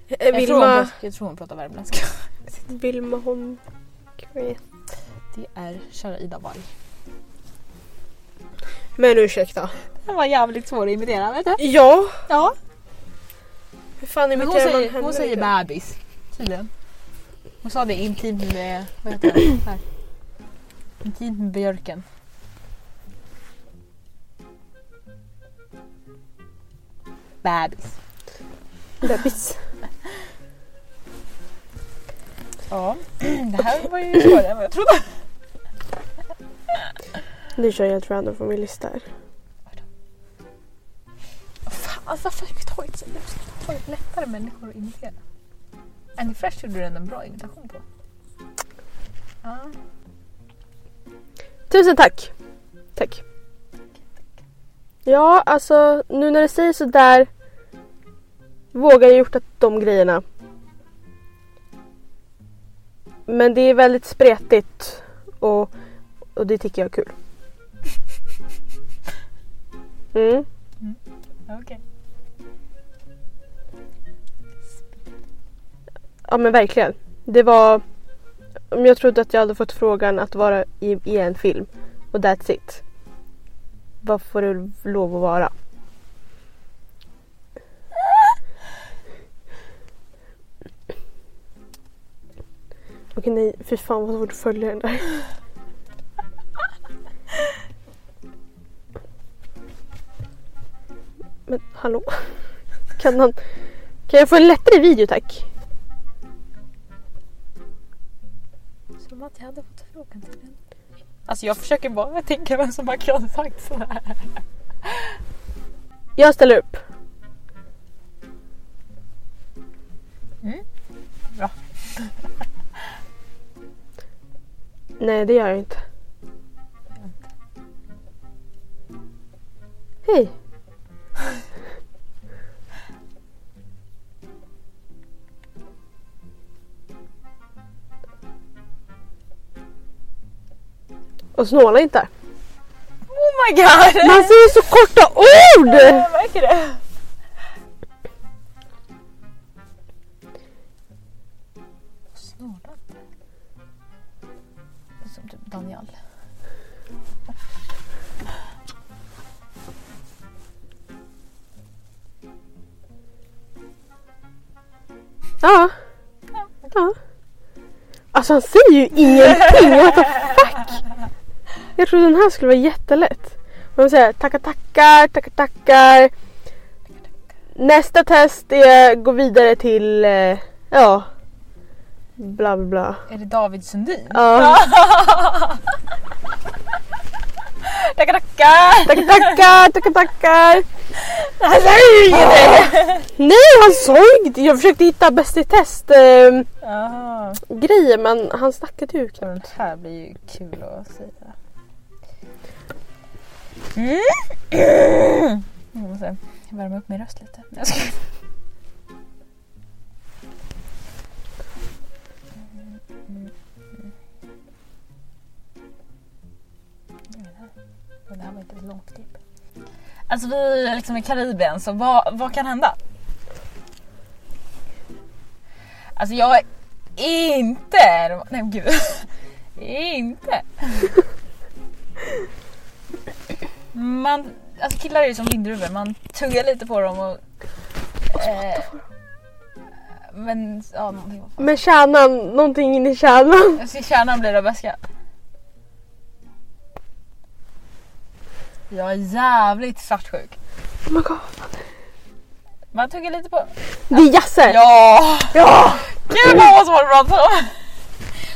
Eh, 0.08 0.16
Jag, 0.16 0.18
tror 0.18 0.32
hon, 0.32 0.40
Vilma, 0.40 0.60
pratar- 0.60 0.90
jag 1.00 1.14
tror 1.14 1.26
hon 1.28 1.36
pratar 1.36 1.56
värmländska. 1.56 2.06
Vilma 2.66 3.16
Holmqvist. 3.16 4.62
Det 5.36 5.46
är 5.54 5.80
kära 5.90 6.18
Ida 6.18 6.38
Warg. 6.38 6.60
Men 8.96 9.18
ursäkta. 9.18 9.70
Den 10.06 10.14
var 10.14 10.24
jävligt 10.24 10.68
svår 10.68 10.86
att 10.86 10.92
imitera 10.92 11.32
vet 11.32 11.44
du. 11.46 11.54
Ja, 11.64 12.04
Ja. 12.28 12.54
hur 14.00 14.06
fan 14.06 14.28
Men 14.28 14.40
hon 14.40 14.48
imiterar 14.48 14.64
man 14.72 14.72
säger, 14.78 14.90
henne? 14.90 15.04
hon 15.04 15.12
säger 15.12 15.64
bebis. 15.64 15.94
Tydligen. 16.36 16.68
Hon 17.62 17.70
sa 17.70 17.84
det 17.84 17.94
intimt 17.94 18.52
med, 18.54 18.84
vad 19.02 19.12
heter 19.12 19.32
det? 19.34 19.40
Här. 19.66 19.78
Intimt 21.08 21.38
med 21.38 21.50
björken. 21.50 22.02
Bebis. 27.42 27.98
Bebis. 29.00 29.58
Ja, 32.70 32.96
det 33.18 33.62
här 33.62 33.88
var 33.88 33.98
ju 33.98 34.20
svårare 34.20 34.46
än 34.46 34.56
vad 34.56 34.64
jag 34.64 34.72
trodde. 34.72 35.02
Nu 37.56 37.72
kör 37.72 37.84
jag 37.84 37.92
helt 37.92 38.10
random 38.10 38.36
från 38.36 38.48
min 38.48 38.60
lista 38.60 38.88
här. 38.88 39.02
Fan, 41.70 42.02
alltså, 42.04 42.24
varför 42.24 42.46
har 42.46 42.54
jag 42.54 42.76
tagit 42.76 42.96
så 42.96 43.90
lättare 43.90 44.26
människor 44.26 44.68
att 44.68 44.76
imitera? 44.76 45.12
Annie 46.16 46.34
Fresh 46.34 46.64
gjorde 46.64 46.78
du 46.78 46.84
en 46.84 47.06
bra 47.06 47.24
imitation 47.24 47.68
på. 47.68 47.76
Ja. 49.42 49.58
Tusen 51.68 51.96
tack. 51.96 52.32
Tack. 52.94 53.22
Ja, 55.04 55.42
alltså 55.46 56.02
nu 56.08 56.30
när 56.30 56.42
du 56.42 56.48
säger 56.48 56.72
sådär 56.72 57.26
vågar 58.72 59.08
jag 59.08 59.18
gjort 59.18 59.34
att 59.34 59.44
de 59.58 59.80
grejerna. 59.80 60.22
Men 63.26 63.54
det 63.54 63.60
är 63.60 63.74
väldigt 63.74 64.04
spretigt 64.04 65.02
och, 65.38 65.70
och 66.34 66.46
det 66.46 66.58
tycker 66.58 66.82
jag 66.82 66.86
är 66.86 67.04
kul. 67.04 67.12
Mm. 70.14 70.44
Okej. 71.48 71.80
Ja 76.30 76.38
men 76.38 76.52
verkligen. 76.52 76.94
Det 77.24 77.42
var... 77.42 77.80
Om 78.68 78.86
jag 78.86 78.96
trodde 78.96 79.20
att 79.20 79.32
jag 79.32 79.40
hade 79.40 79.54
fått 79.54 79.72
frågan 79.72 80.18
att 80.18 80.34
vara 80.34 80.64
i, 80.80 80.98
i 81.04 81.16
en 81.16 81.34
film 81.34 81.66
och 82.12 82.20
that's 82.20 82.50
it. 82.50 82.82
Vad 84.00 84.22
får 84.22 84.42
det 84.42 84.70
lov 84.90 85.14
att 85.14 85.20
vara? 85.20 85.52
Okej 93.14 93.32
nej, 93.32 93.54
fy 93.64 93.76
fan 93.76 94.06
vad 94.06 94.16
svårt 94.16 94.30
att 94.30 94.36
följa 94.36 94.68
den 94.68 94.78
där. 94.78 95.00
Men 101.46 101.60
hallå? 101.74 102.02
Kan 102.98 103.20
han... 103.20 103.32
Kan 104.08 104.20
jag 104.20 104.28
få 104.28 104.36
en 104.36 104.46
lättare 104.46 104.80
video 104.80 105.06
tack? 105.06 105.44
Hade 109.48 109.62
fått 109.62 109.84
frågan 109.92 110.22
till 110.22 110.40
den. 110.40 110.56
Alltså 111.26 111.46
jag 111.46 111.56
försöker 111.56 111.90
bara 111.90 112.22
tänka 112.22 112.56
vem 112.56 112.72
som 112.72 112.88
har 112.88 113.28
sagt 113.28 113.66
sådär. 113.68 114.16
Jag 116.16 116.34
ställer 116.34 116.58
upp. 116.58 116.76
Mm. 120.42 120.64
Bra. 121.36 121.50
Nej, 125.00 125.26
det 125.26 125.32
gör 125.32 125.48
jag 125.48 125.58
inte. 125.58 125.76
Hej. 130.06 130.30
Och 141.38 141.48
snåla 141.48 141.80
inte. 141.80 142.08
Oh 143.08 143.32
my 143.46 143.56
god! 143.56 144.06
Man 144.06 144.24
säger 144.24 144.52
så 144.52 144.62
korta 144.62 145.08
ord! 145.14 145.68
Jag 145.68 146.12
märker 146.12 146.40
det. 146.40 146.74
Snåla 152.14 152.54
inte. 152.74 152.96
Som 155.14 155.28
typ 155.28 155.40
Daniel. 155.46 155.90
Ja. 165.42 165.68
ja. 166.74 166.94
Alltså 168.12 168.32
han 168.32 168.42
säger 168.42 168.72
ju 168.72 168.86
ingenting. 168.86 169.70
What 169.70 169.94
the 169.94 170.04
fuck? 170.04 170.87
Jag 171.78 171.88
trodde 171.88 172.04
den 172.04 172.14
här 172.14 172.30
skulle 172.30 172.46
vara 172.48 172.58
jättelätt. 172.58 173.38
Man 173.74 173.90
säger 173.90 174.12
tackar 174.12 174.38
tackar, 174.38 175.08
tackar 175.08 175.30
tackar. 175.30 176.10
Nästa 177.54 178.04
test 178.04 178.52
är 178.52 178.94
gå 178.94 179.12
vidare 179.12 179.56
till, 179.56 180.04
eh, 180.04 180.38
ja, 180.70 181.02
bla 182.14 182.56
bla 182.56 182.66
bla. 182.66 182.94
Är 183.10 183.18
det 183.18 183.24
David 183.24 183.64
Sundin? 183.64 184.08
Ja. 184.14 184.56
Tackar 187.96 188.12
tackar! 188.12 188.86
Tackar 188.86 189.02
tackar, 189.02 189.70
tackar 189.72 189.90
tackar. 189.90 190.62
Han 191.40 191.60
säger 191.60 192.08
ingenting! 192.08 193.04
Nej 193.28 193.48
han 193.62 193.72
sa 193.72 194.04
ingenting. 194.20 194.46
Jag 194.46 194.56
försökte 194.56 194.84
hitta 194.84 195.10
bäst 195.10 195.36
i 195.36 195.44
test 195.44 195.90
eh, 195.90 195.96
grejer 197.48 197.98
men 197.98 198.30
han 198.40 198.52
snackade 198.52 198.98
ju 198.98 199.08
knappt. 199.08 199.46
Sånt 199.46 199.54
här 199.56 199.76
blir 199.76 199.90
ju 199.90 200.14
kul 200.38 200.62
att 200.62 200.94
säga. 200.96 201.32
Mm. 203.76 205.42
Jag 205.72 205.82
måste 205.82 206.16
värma 206.50 206.78
upp 206.78 206.88
min 206.88 206.98
röst 206.98 207.20
lite. 207.20 207.42
Jag 207.50 207.66
ska... 207.66 207.80
Det 218.08 218.22
här 218.22 218.32
var 218.32 218.40
inte 218.40 218.56
ett 218.56 218.62
långt 218.62 218.94
klipp. 218.94 219.16
Alltså 220.08 220.28
vi 220.28 220.68
är 220.68 220.76
liksom 220.76 220.96
i 220.96 221.02
Karibien 221.02 221.60
så 221.60 221.72
vad, 221.72 222.18
vad 222.18 222.34
kan 222.34 222.46
hända? 222.46 222.74
Alltså 225.94 226.14
jag 226.14 226.36
är 226.96 227.36
inte... 227.36 228.08
Nej 228.08 228.42
men 228.42 228.50
gud. 228.50 228.64
Inte. 229.60 230.42
Man, 234.08 234.34
alltså 234.60 234.78
killar 234.78 235.02
är 235.02 235.06
ju 235.06 235.14
som 235.14 235.26
vindruvor, 235.26 235.68
man 235.72 235.94
tuggar 236.12 236.44
lite 236.44 236.66
på 236.66 236.80
dem 236.80 236.98
och... 236.98 237.18
Eh, 238.26 238.60
men 240.12 240.62
ja, 240.72 240.90
någonting 240.90 241.20
var 241.20 241.28
fan. 241.28 241.44
Men 241.44 241.56
kärnan, 241.56 242.16
någonting 242.18 242.74
in 242.74 242.86
i 242.86 242.96
kärnan. 242.96 243.58
Alltså, 243.60 243.78
i 243.78 243.82
kärnan 243.82 244.20
blir 244.20 244.32
det 244.32 244.42
beska. 244.42 244.76
Jag 248.68 248.92
är 248.92 249.14
jävligt 249.14 249.78
svartsjuk. 249.78 250.38
Oh 250.86 250.92
my 250.92 251.00
god. 251.00 251.18
Man 252.72 252.90
tuggar 252.90 253.10
lite 253.10 253.30
på... 253.30 253.44
Det 253.88 253.94
är 253.94 254.14
Jasse! 254.14 254.50
Ja! 254.54 255.18
Ja! 255.34 255.74
Gud 256.08 256.36
vad 256.36 256.66
svårt 256.66 256.82
att 256.82 257.08
prata 257.08 257.22
om! 257.22 257.44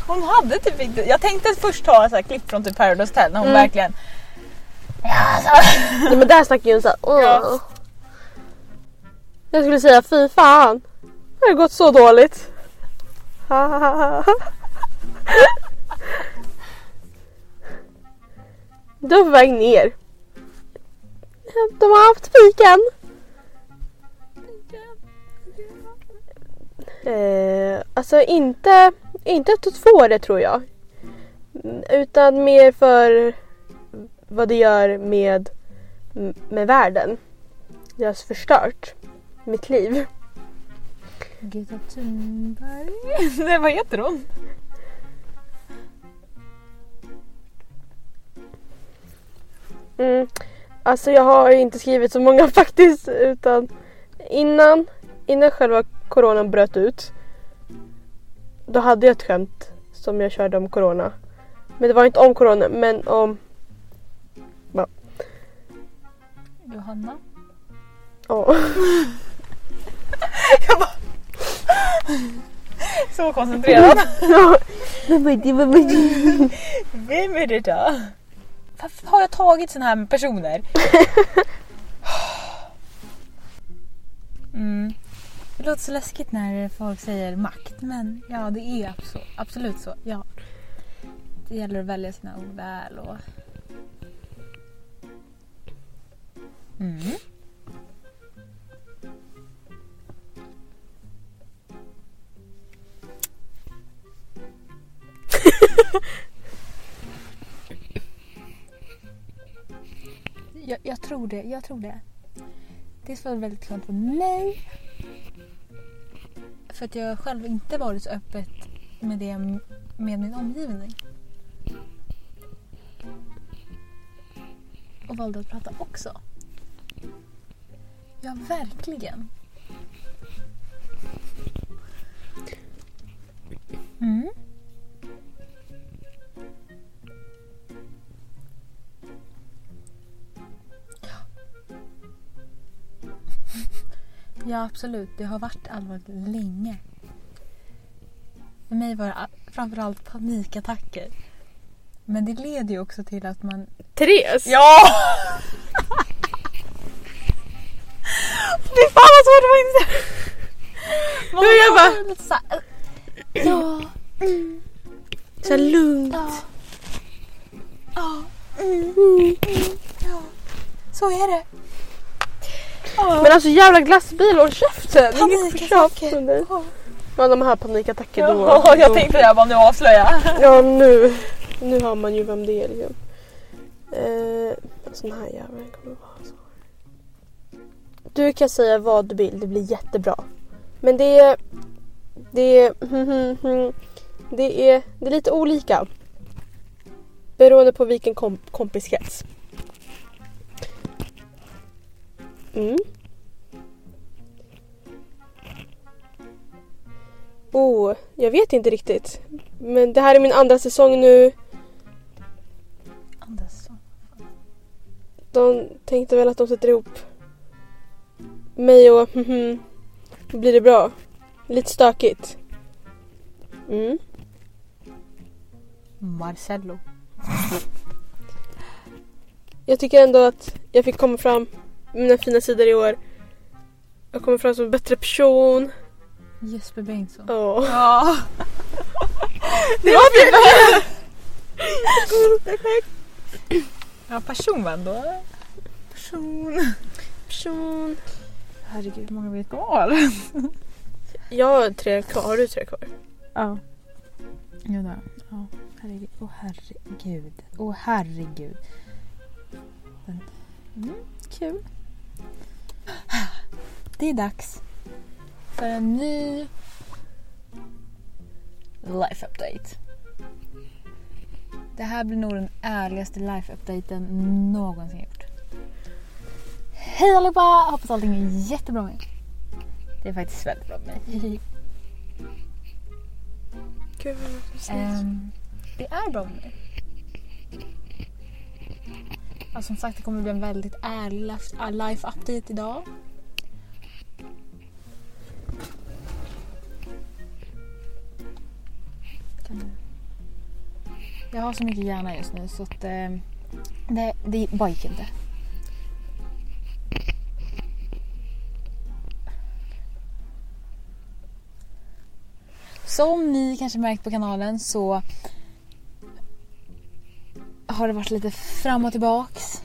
Hon 0.06 0.22
hade 0.22 0.58
typ 0.58 0.80
inte... 0.80 1.02
Jag 1.02 1.20
tänkte 1.20 1.48
först 1.60 1.84
ta 1.84 2.06
ett 2.18 2.26
klipp 2.26 2.50
från 2.50 2.64
typ 2.64 2.76
Paradise 2.76 3.12
Hotel 3.14 3.32
när 3.32 3.38
hon 3.38 3.48
Mm. 3.48 3.62
verkligen... 3.62 3.94
Ja, 5.03 5.38
så... 5.42 5.48
Nej, 6.09 6.16
men 6.16 6.28
där 6.28 6.44
snackar 6.44 6.66
ju 6.66 6.72
hon 6.72 6.82
såhär. 6.82 6.96
Ja. 7.03 7.61
Jag 9.50 9.62
skulle 9.62 9.80
säga 9.80 10.03
fy 10.03 10.28
fan. 10.28 10.80
Det 11.40 11.46
har 11.46 11.55
gått 11.55 11.72
så 11.72 11.90
dåligt. 11.90 12.48
Du 18.98 19.16
är 19.20 19.24
på 19.24 19.30
väg 19.30 19.53
ner. 19.53 19.92
De 21.80 21.86
har 21.90 22.09
haft 22.09 22.30
fiken. 22.36 22.80
Eh, 27.12 27.82
alltså 27.94 28.20
inte, 28.22 28.92
inte 29.24 29.53
efter 29.53 29.70
två 29.70 30.09
det 30.09 30.18
tror 30.18 30.40
jag. 30.40 30.62
Mm, 31.64 31.82
Utan 31.90 32.44
mer 32.44 32.72
för 32.72 33.34
vad 34.33 34.49
det 34.49 34.55
gör 34.55 34.99
med, 34.99 35.51
med 36.49 36.66
världen. 36.66 37.16
Det 37.97 38.05
har 38.05 38.12
förstört 38.12 38.95
mitt 39.45 39.68
liv. 39.68 40.07
Greta 41.41 41.78
Thunberg. 41.95 42.91
Nej, 43.39 43.59
vad 43.59 43.72
heter 43.72 43.99
hon? 43.99 44.24
Mm. 49.97 50.26
Alltså 50.83 51.11
jag 51.11 51.22
har 51.22 51.51
inte 51.51 51.78
skrivit 51.78 52.12
så 52.12 52.20
många 52.20 52.49
faktiskt 52.55 53.09
utan 53.09 53.68
innan, 54.30 54.87
innan 55.26 55.51
själva 55.51 55.83
coronan 56.09 56.51
bröt 56.51 56.76
ut 56.76 57.12
då 58.66 58.80
hade 58.80 59.07
jag 59.07 59.12
ett 59.12 59.22
skämt 59.22 59.72
som 59.93 60.20
jag 60.20 60.33
körde 60.33 60.57
om 60.57 60.68
corona. 60.68 61.12
Men 61.78 61.89
det 61.89 61.95
var 61.95 62.05
inte 62.05 62.20
om 62.20 62.35
corona 62.35 62.68
men 62.68 63.09
om... 63.09 63.39
Johanna. 66.74 67.16
Ja. 68.28 68.56
Så 73.16 73.32
koncentrerad. 73.32 73.98
Vem 75.08 75.26
är 75.26 75.36
det? 75.36 75.52
Vem 75.52 75.70
är 75.74 75.88
det? 75.88 76.48
Vem 76.92 77.36
är 77.36 77.46
det 77.46 77.60
då? 77.60 78.00
Varför 78.82 79.06
har 79.06 79.20
jag 79.20 79.30
tagit 79.30 79.70
såna 79.70 79.84
här 79.84 80.06
personer? 80.06 80.62
Mm. 84.54 84.92
Det 85.56 85.64
låter 85.64 85.82
så 85.82 85.92
läskigt 85.92 86.32
när 86.32 86.68
folk 86.68 87.00
säger 87.00 87.36
makt 87.36 87.82
men 87.82 88.22
ja 88.28 88.50
det 88.50 88.60
är 88.60 88.88
abso- 88.88 89.24
absolut 89.36 89.80
så. 89.80 89.94
Ja. 90.04 90.24
Det 91.48 91.56
gäller 91.56 91.80
att 91.80 91.86
välja 91.86 92.12
sina 92.12 92.36
ord 92.36 92.56
väl 92.56 92.98
och... 92.98 93.16
Mm. 96.83 96.99
Jag, 110.64 110.78
jag 110.83 111.03
tror 111.03 111.26
det, 111.26 111.43
jag 111.43 111.64
tror 111.64 111.80
det. 111.80 112.01
Det 113.07 113.24
var 113.24 113.37
väldigt 113.37 113.64
skönt 113.64 113.85
för 113.85 113.93
mig. 113.93 114.68
För 116.68 116.85
att 116.85 116.95
jag 116.95 117.18
själv 117.18 117.47
inte 117.47 117.78
varit 117.78 118.03
så 118.03 118.11
öppet 118.11 118.49
med 119.01 119.18
det 119.18 119.39
med 119.39 120.20
min 120.20 120.35
omgivning. 120.35 120.95
Och 125.09 125.16
valde 125.16 125.41
att 125.41 125.49
prata 125.49 125.70
också. 125.78 126.20
Ja, 128.24 128.36
verkligen. 128.48 129.28
Mm. 134.00 134.30
Ja, 144.46 144.64
absolut. 144.64 145.10
Det 145.18 145.24
har 145.24 145.38
varit 145.38 145.68
allvarligt 145.68 146.08
länge. 146.08 146.76
För 148.68 148.74
mig 148.74 148.94
var 148.94 149.06
det 149.06 149.28
framförallt 149.52 150.04
panikattacker. 150.04 151.08
Men 152.04 152.24
det 152.24 152.34
leder 152.34 152.74
ju 152.74 152.80
också 152.80 153.04
till 153.04 153.26
att 153.26 153.42
man... 153.42 153.66
Therese! 153.94 154.46
Ja! 154.46 154.76
Fy 158.74 158.82
fan 158.94 159.10
vad 159.14 159.24
svårt 159.26 159.42
det 159.44 159.50
var 159.52 159.60
inte! 159.66 159.82
Man 161.34 161.44
Ja, 161.44 161.50
jag 161.52 161.74
bara- 161.74 162.08
lite 162.08 162.22
så 162.24 162.34
här, 162.34 162.60
Ja, 163.32 163.80
Så 165.42 165.50
här 165.50 165.58
lugnt. 165.58 166.14
ja. 166.14 166.30
Ja. 167.94 168.22
Mm, 168.62 168.94
mm, 168.96 169.36
ja. 170.02 170.20
Så 170.92 171.06
är 171.10 171.30
det. 171.30 171.42
Ja. 172.96 173.22
Men 173.22 173.32
alltså 173.32 173.48
jävla 173.48 173.80
glassbil 173.80 174.38
och 174.40 174.52
käften! 174.52 175.12
Panikattacker. 175.18 176.46
Ja 177.16 177.28
de 177.28 177.42
här 177.42 177.56
panikattacker 177.56 178.34
då. 178.34 178.40
Ja, 178.64 178.76
jag 178.78 178.94
tänkte 178.94 179.18
det 179.28 179.34
bara 179.34 179.44
nu 179.46 179.54
avslöja. 179.54 180.22
Ja 180.40 180.62
nu, 180.62 181.14
nu 181.60 181.80
har 181.80 181.94
man 181.94 182.14
ju 182.14 182.22
vem 182.22 182.46
det 182.46 182.64
är 182.64 182.68
liksom. 182.68 182.94
Eh, 183.92 184.52
sån 184.92 185.12
här 185.12 185.26
jävel 185.26 185.64
kommer 185.72 185.96
vara 186.00 186.11
så. 186.11 186.11
Du 188.12 188.32
kan 188.32 188.48
säga 188.48 188.78
vad 188.78 189.06
du 189.06 189.14
vill, 189.14 189.40
det 189.40 189.46
blir 189.46 189.70
jättebra. 189.70 190.24
Men 190.80 190.96
det 190.96 191.18
är... 191.18 191.36
Det 192.30 192.58
är... 192.58 192.74
Det 194.36 194.70
är, 194.70 194.82
det 194.98 195.06
är 195.06 195.10
lite 195.10 195.30
olika. 195.30 195.86
Beroende 197.36 197.72
på 197.72 197.84
vilken 197.84 198.14
kom, 198.14 198.38
kompiskrets. 198.50 199.24
Mm. 202.54 202.78
Oh, 207.52 207.94
jag 208.14 208.30
vet 208.30 208.52
inte 208.52 208.70
riktigt. 208.70 209.20
Men 209.58 209.92
det 209.92 210.00
här 210.00 210.14
är 210.14 210.20
min 210.20 210.32
andra 210.32 210.58
säsong 210.58 211.00
nu. 211.00 211.32
Andas 213.18 213.64
så. 213.64 213.72
De 215.32 215.68
tänkte 215.84 216.16
väl 216.16 216.28
att 216.28 216.38
de 216.38 216.46
sätter 216.48 216.68
ihop 216.68 216.88
mig 218.62 218.90
och 218.90 219.16
mhm. 219.16 219.58
Blir 220.32 220.52
det 220.52 220.60
bra. 220.60 220.90
Lite 221.46 221.70
stökigt. 221.70 222.36
Mm. 223.68 223.98
Marcello. 225.98 226.78
Jag 229.66 229.78
tycker 229.78 230.02
ändå 230.02 230.18
att 230.18 230.54
jag 230.72 230.84
fick 230.84 230.96
komma 230.96 231.18
fram 231.18 231.46
med 231.92 232.02
mina 232.02 232.18
fina 232.18 232.40
sidor 232.40 232.66
i 232.66 232.74
år. 232.74 232.98
Jag 234.12 234.22
kommer 234.22 234.38
fram 234.38 234.54
som 234.54 234.64
en 234.64 234.70
bättre 234.70 234.96
person. 234.96 235.72
Jesper 236.40 236.82
Bengtsson. 236.82 237.24
Ja. 237.28 237.66
Ja. 237.66 238.16
Det 239.82 239.92
var 239.92 240.10
fint! 240.12 240.36
Ja, 244.08 244.20
person 244.20 244.64
var 244.64 244.72
ändå. 244.72 245.22
Person. 245.92 246.72
Person. 247.26 247.96
Herregud, 248.72 249.08
hur 249.10 249.14
många 249.16 249.30
vet 249.30 249.48
kvar? 249.48 249.92
Jag 251.30 251.46
har 251.46 251.70
tre 251.70 252.02
kvar. 252.02 252.22
Har 252.22 252.36
du 252.36 252.46
tre 252.46 252.64
kvar? 252.64 252.80
Ja. 253.34 253.58
Jo 254.64 254.82
då. 254.82 254.94
Ja, 255.30 255.46
herregud. 255.80 256.08
Åh 256.20 256.28
herregud. 256.38 257.32
Åh 257.58 257.74
herregud. 257.78 258.56
Men, 260.04 260.20
mm, 260.76 260.94
kul. 261.38 261.62
Det 263.98 264.10
är 264.10 264.14
dags 264.14 264.62
för 265.52 265.66
en 265.66 265.96
ny 265.96 266.46
life 268.82 269.26
update. 269.26 269.76
Det 271.76 271.82
här 271.82 272.04
blir 272.04 272.16
nog 272.16 272.34
den 272.34 272.48
ärligaste 272.62 273.20
life 273.20 273.52
updaten 273.52 274.02
någonsin 274.52 274.98
gjort. 274.98 275.21
Hej 276.85 277.16
allihopa! 277.16 277.41
Hoppas 277.70 277.91
allting 277.91 278.14
är 278.14 278.51
jättebra 278.51 278.83
med. 278.83 279.03
Det 280.03 280.09
är 280.09 280.12
faktiskt 280.12 280.47
väldigt 280.47 280.66
bra 280.66 280.78
med 280.78 280.87
mig. 280.87 281.41
Gud 284.03 284.16
vad. 284.16 284.76
Ehm, 284.76 285.30
det 285.78 285.87
är 285.87 286.11
bra 286.11 286.24
med 286.24 286.33
mig. 286.37 286.53
Ja, 289.55 289.62
som 289.62 289.76
sagt, 289.76 289.97
det 289.97 290.03
kommer 290.03 290.22
bli 290.22 290.30
en 290.30 290.41
väldigt 290.41 290.74
ärlig 290.83 291.33
life- 291.59 292.07
äh, 292.07 292.12
update 292.16 292.53
idag. 292.53 292.83
Jag 301.33 301.43
har 301.43 301.53
så 301.53 301.64
mycket 301.64 301.85
hjärna 301.85 302.16
just 302.16 302.33
nu 302.33 302.49
så 302.49 302.62
att 302.62 302.85
ehm, 302.85 303.20
det, 303.89 304.12
det 304.26 304.49
bara 304.51 304.68
gick 304.68 304.85
inte. 304.85 305.07
Som 312.97 313.32
ni 313.32 313.57
kanske 313.57 313.78
märkt 313.78 314.05
på 314.05 314.11
kanalen 314.11 314.59
så 314.59 315.03
har 317.66 317.86
det 317.86 317.93
varit 317.93 318.11
lite 318.11 318.30
fram 318.30 318.84
och 318.84 318.93
tillbaks. 318.93 319.62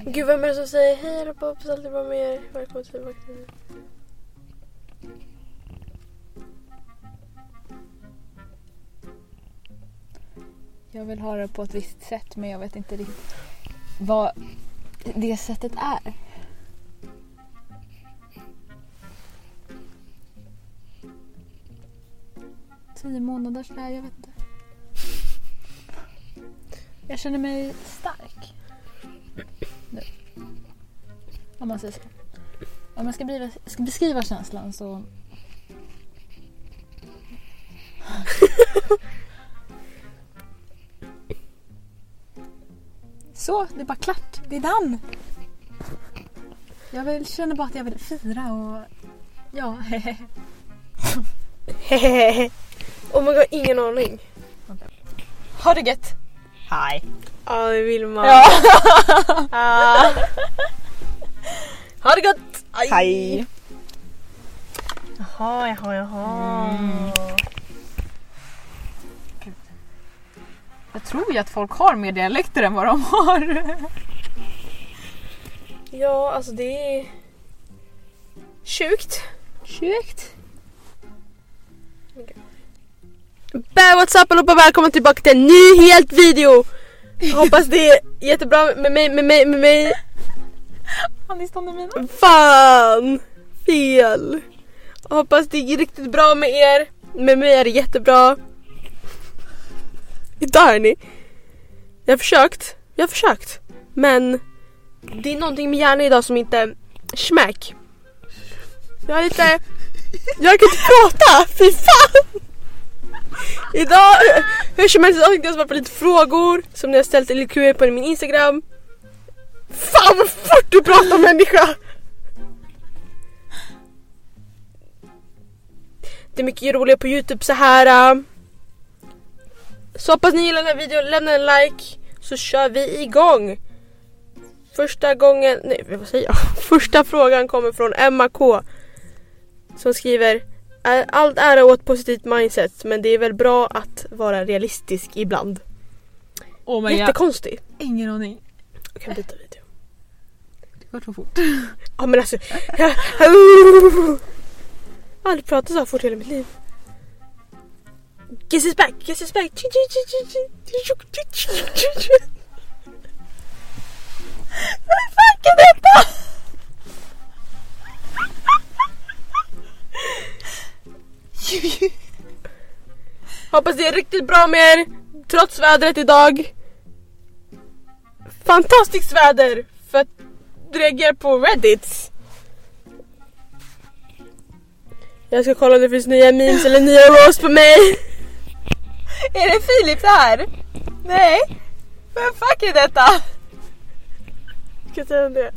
Gud 0.00 0.26
vem 0.26 0.44
är 0.44 0.48
det 0.48 0.54
som 0.54 0.66
säger 0.66 0.96
hej 0.96 1.20
allihopa, 1.20 1.46
hoppas 1.46 1.68
allt 1.68 1.84
är 1.84 1.90
bra 1.90 2.04
med 2.04 2.18
er. 2.18 2.40
Välkommen 2.52 2.84
tillbaka 2.84 3.20
till. 3.26 3.46
Jag 10.90 11.04
vill 11.04 11.18
ha 11.18 11.36
det 11.36 11.48
på 11.48 11.62
ett 11.62 11.74
visst 11.74 12.02
sätt 12.02 12.36
men 12.36 12.50
jag 12.50 12.58
vet 12.58 12.76
inte 12.76 12.96
riktigt 12.96 13.34
vad 14.00 14.30
det 15.14 15.36
sättet 15.36 15.72
är. 15.76 16.25
Månader 23.06 23.62
sådär, 23.62 23.88
jag 23.88 24.02
vet 24.02 24.12
inte. 24.16 24.30
Jag 27.08 27.18
känner 27.18 27.38
mig 27.38 27.74
stark. 27.84 28.54
Nu. 29.90 30.00
Om 31.58 31.68
man 31.68 31.78
säger 31.78 31.94
så. 31.94 32.00
Om 32.94 33.06
jag 33.06 33.14
ska 33.14 33.24
beskriva, 33.24 33.50
ska 33.66 33.82
beskriva 33.82 34.22
känslan 34.22 34.72
så... 34.72 35.02
Så, 43.34 43.66
det 43.74 43.80
är 43.80 43.84
bara 43.84 43.96
klart. 43.96 44.40
Det 44.48 44.56
är 44.56 44.60
done. 44.60 44.98
Jag 46.90 47.04
vill, 47.04 47.26
känner 47.26 47.56
bara 47.56 47.66
att 47.66 47.74
jag 47.74 47.84
vill 47.84 47.98
fira 47.98 48.52
och... 48.52 48.84
Ja, 49.52 49.70
Hehehe. 51.88 52.50
oh 53.12 53.22
my 53.22 53.34
god, 53.34 53.46
ingen 53.50 53.78
aning. 53.78 54.18
Ha 55.62 55.74
det 55.74 55.80
gött! 55.80 56.14
Hej! 56.70 57.04
Ja, 57.44 57.68
det 57.68 57.82
vill 57.82 58.06
man. 58.06 58.26
Ja. 58.26 58.44
Ah. 59.50 60.12
Ha 62.00 62.14
det 62.14 62.20
gott! 62.20 62.64
Aj. 62.72 62.88
Hej! 62.90 63.46
Jaha, 65.18 65.68
jaha, 65.68 65.94
jaha. 65.94 66.68
Mm. 66.68 67.10
Jag 70.92 71.04
tror 71.04 71.32
ju 71.32 71.38
att 71.38 71.50
folk 71.50 71.70
har 71.70 71.94
mer 71.96 72.12
dialekter 72.12 72.62
än 72.62 72.74
vad 72.74 72.86
de 72.86 73.02
har. 73.02 73.66
Ja, 75.90 76.32
alltså 76.32 76.52
det 76.52 76.98
är 76.98 77.06
sjukt. 78.64 79.20
Sjukt. 79.64 80.35
Bä, 83.56 83.94
what's 83.96 84.14
up 84.22 84.32
allihopa, 84.32 84.54
välkomna 84.54 84.90
tillbaka 84.90 85.22
till 85.22 85.32
en 85.32 85.46
ny 85.46 85.80
helt 85.80 86.12
video! 86.12 86.64
Jag 87.20 87.36
hoppas 87.36 87.66
det 87.66 87.88
är 87.88 87.98
jättebra 88.20 88.74
med 88.76 88.92
mig, 88.92 89.10
med 89.10 89.24
mig, 89.24 89.46
med 89.46 89.60
mig. 89.60 89.92
Stående 91.48 91.72
mina. 91.72 92.08
Fan! 92.20 93.20
Fel! 93.66 94.40
Jag 95.08 95.16
hoppas 95.16 95.48
det 95.48 95.58
är 95.58 95.78
riktigt 95.78 96.12
bra 96.12 96.34
med 96.34 96.50
er. 96.50 96.86
Med 97.14 97.38
mig 97.38 97.52
är 97.52 97.64
det 97.64 97.70
jättebra. 97.70 98.36
Idag 100.40 100.66
hörni. 100.66 100.96
Jag 102.04 102.12
har 102.12 102.18
försökt. 102.18 102.76
Jag 102.94 103.02
har 103.02 103.08
försökt. 103.08 103.60
Men 103.94 104.40
det 105.22 105.32
är 105.34 105.38
någonting 105.38 105.70
med 105.70 105.78
hjärnan 105.78 106.00
idag 106.00 106.24
som 106.24 106.36
inte 106.36 106.74
smack. 107.14 107.74
Jag 109.08 109.18
är 109.18 109.24
lite... 109.24 109.58
Jag 110.40 110.60
kan 110.60 110.68
inte 110.68 110.82
prata! 110.86 111.46
Fy 111.58 111.72
fan! 111.72 112.45
Idag, 113.74 114.14
hur 114.76 114.88
som 114.88 115.04
helst, 115.04 115.18
idag 115.18 115.28
tänkte 115.28 115.48
jag 115.48 115.54
svara 115.54 115.68
på 115.68 115.74
lite 115.74 115.90
frågor 115.90 116.62
som 116.74 116.90
ni 116.90 116.96
har 116.96 117.04
ställt 117.04 117.30
i 117.30 117.46
QA 117.46 117.74
på 117.74 117.86
min 117.86 118.04
Instagram. 118.04 118.62
Fan 119.70 120.16
vad 120.16 120.28
fort 120.28 120.66
du 120.68 120.82
pratar 120.82 121.18
människa! 121.18 121.74
Det 126.34 126.42
är 126.42 126.44
mycket 126.44 126.74
roligare 126.74 126.98
på 126.98 127.08
Youtube 127.08 127.44
så 127.44 127.52
här. 127.52 128.12
Äh. 128.12 128.22
Så 129.94 130.12
hoppas 130.12 130.34
ni 130.34 130.46
gillar 130.46 130.62
den 130.62 130.66
här 130.66 130.86
videon, 130.86 131.10
lämna 131.10 131.32
en 131.32 131.46
like 131.46 131.84
så 132.20 132.36
kör 132.36 132.68
vi 132.68 133.02
igång. 133.02 133.60
Första 134.76 135.14
gången, 135.14 135.60
nej 135.64 135.84
vad 135.88 136.08
säger 136.08 136.24
jag? 136.24 136.36
Första 136.62 137.04
frågan 137.04 137.48
kommer 137.48 137.72
från 137.72 137.92
Emma 137.92 138.28
K. 138.28 138.62
Som 139.76 139.94
skriver 139.94 140.42
allt 140.86 141.38
ära 141.38 141.64
åt 141.64 141.84
positivt 141.84 142.24
mindset 142.24 142.84
men 142.84 143.02
det 143.02 143.08
är 143.08 143.18
väl 143.18 143.34
bra 143.34 143.66
att 143.66 144.06
vara 144.10 144.44
realistisk 144.44 145.10
ibland. 145.14 145.60
Oh 146.64 146.82
my. 146.82 146.96
Jättekonstig. 146.96 147.60
Ingen 147.78 148.10
aning. 148.10 148.40
Jag 148.92 149.02
kan 149.02 149.14
byta 149.14 149.34
video. 149.34 149.62
Det 150.78 150.90
går 150.90 151.00
så 151.04 151.12
fort. 151.12 151.38
Ja 151.98 152.06
men 152.06 152.20
alltså. 152.20 152.36
Jag, 152.78 152.94
jag 153.18 153.28
har 155.22 155.30
aldrig 155.30 155.46
pratat 155.46 155.70
så 155.70 155.78
här 155.78 155.84
fort 155.84 156.04
i 156.04 156.06
hela 156.06 156.16
mitt 156.16 156.28
liv. 156.28 156.46
Guess 158.48 158.64
is 158.64 158.76
back, 158.76 158.94
guess 159.06 159.22
is 159.22 159.32
back. 159.32 159.50
Vad 164.86 165.06
fuck 165.16 165.46
är 165.46 165.56
detta? 165.56 166.08
Hoppas 173.50 173.76
det 173.76 173.86
är 173.86 173.92
riktigt 173.92 174.26
bra 174.26 174.46
med 174.46 174.60
er. 174.60 174.86
Trots 175.28 175.58
vädret 175.58 175.98
idag. 175.98 176.54
Fantastiskt 178.44 179.12
väder 179.12 179.64
för 179.90 179.98
att 179.98 180.08
reagera 180.72 181.14
på 181.14 181.38
Reddit. 181.38 182.12
Jag 185.30 185.44
ska 185.44 185.54
kolla 185.54 185.74
om 185.74 185.80
det 185.82 185.90
finns 185.90 186.06
nya 186.06 186.32
memes 186.32 186.64
eller 186.64 186.80
nya 186.80 187.00
rås 187.00 187.38
på 187.38 187.48
mig. 187.48 187.76
Är 189.34 189.48
det 189.48 189.60
Filip 189.66 190.02
här? 190.02 190.46
Nej. 191.04 191.40
Vem 192.14 192.34
fuck 192.34 192.62
är 192.62 192.72
detta? 192.72 193.06
Ska 194.92 195.00
jag 195.00 195.08
säga 195.08 195.28
det? 195.28 195.52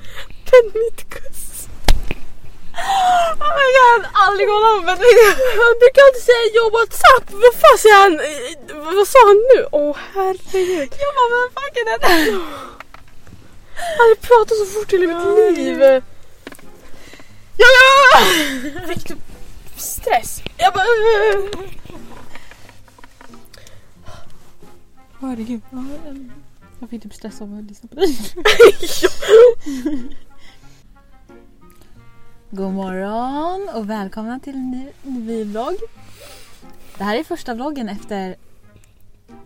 My 3.57 3.67
god, 3.79 4.01
aldrig 4.25 4.47
honom 4.55 4.77
men 4.85 4.97
Han 5.61 5.73
brukar 5.81 6.01
alltid 6.07 6.23
säga 6.29 6.43
yo 6.55 6.63
what's 6.75 7.01
up. 7.15 7.25
Vad 7.43 7.53
fan 7.61 7.77
säger 7.83 7.99
han? 8.05 8.13
Eh, 8.19 8.95
Vad 8.97 9.07
sa 9.07 9.19
han 9.29 9.39
nu? 9.53 9.59
Åh 9.71 9.97
herregud. 10.13 10.89
Jag 11.03 11.11
bara, 11.17 11.29
vad 11.35 11.49
fuck 11.63 11.75
är 11.81 11.85
detta? 11.91 12.07
Han 13.97 14.07
har 14.11 14.15
pratat 14.15 14.57
så 14.57 14.65
fort 14.65 14.93
i 14.93 14.97
hela 14.97 15.07
mitt 15.49 15.57
liv. 15.57 15.79
Ja! 17.57 17.75
Fick 18.87 19.07
du 19.07 19.15
stress? 19.77 20.41
Jag 20.57 20.73
bara... 20.73 20.83
"Uh." 20.83 21.49
Herregud. 25.21 25.61
Ja, 25.71 25.83
Jag 26.79 26.89
fick 26.89 27.03
typ 27.03 27.13
stress 27.13 27.41
av 27.41 27.57
att 27.57 27.63
lyssna 27.69 27.89
på 27.89 27.95
dig. 27.95 28.17
God 32.51 32.73
morgon 32.73 33.69
och 33.75 33.89
välkomna 33.89 34.39
till 34.39 34.55
en 34.55 34.71
ny, 34.71 34.91
ny 35.03 35.43
vlogg. 35.43 35.75
Det 36.97 37.03
här 37.03 37.17
är 37.17 37.23
första 37.23 37.53
vloggen 37.53 37.89
efter... 37.89 38.35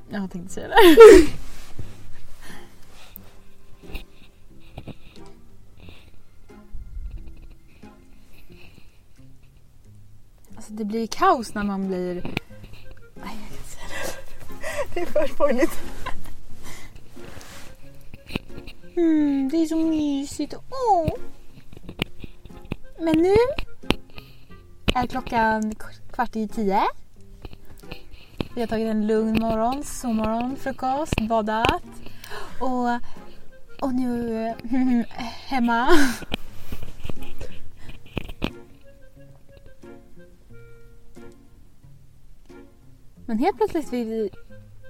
Jag 0.09 0.31
tänkte 0.31 0.53
säga 0.53 0.67
det. 0.67 0.75
Alltså 10.55 10.73
det 10.73 10.85
blir 10.85 11.07
kaos 11.07 11.53
när 11.53 11.63
man 11.63 11.87
blir... 11.87 12.13
Nej, 12.13 12.25
jag 13.15 13.47
kan 13.47 13.57
inte 13.57 13.69
säga 13.69 13.85
det. 13.85 14.93
Det 14.93 15.01
är 15.01 15.05
för 15.05 15.27
spoiligt. 15.27 15.79
Mm, 18.95 19.49
det 19.49 19.57
är 19.57 19.65
så 19.65 19.77
mysigt. 19.77 20.53
Åh! 20.69 21.09
Men 22.99 23.17
nu 23.17 23.33
är 24.95 25.07
klockan 25.07 25.75
kvart 26.11 26.35
i 26.35 26.47
tio. 26.47 26.81
Vi 28.55 28.61
har 28.61 28.67
tagit 28.67 28.87
en 28.87 29.07
lugn 29.07 29.39
morgon, 29.39 29.83
sovmorgon, 29.83 30.55
frukost, 30.55 31.27
badat 31.29 31.83
och, 32.59 32.89
och 33.81 33.93
nu 33.93 34.53
hemma. 35.47 35.89
Men 43.25 43.37
helt 43.37 43.57
plötsligt 43.57 43.89
fick 43.89 44.07
vi 44.07 44.29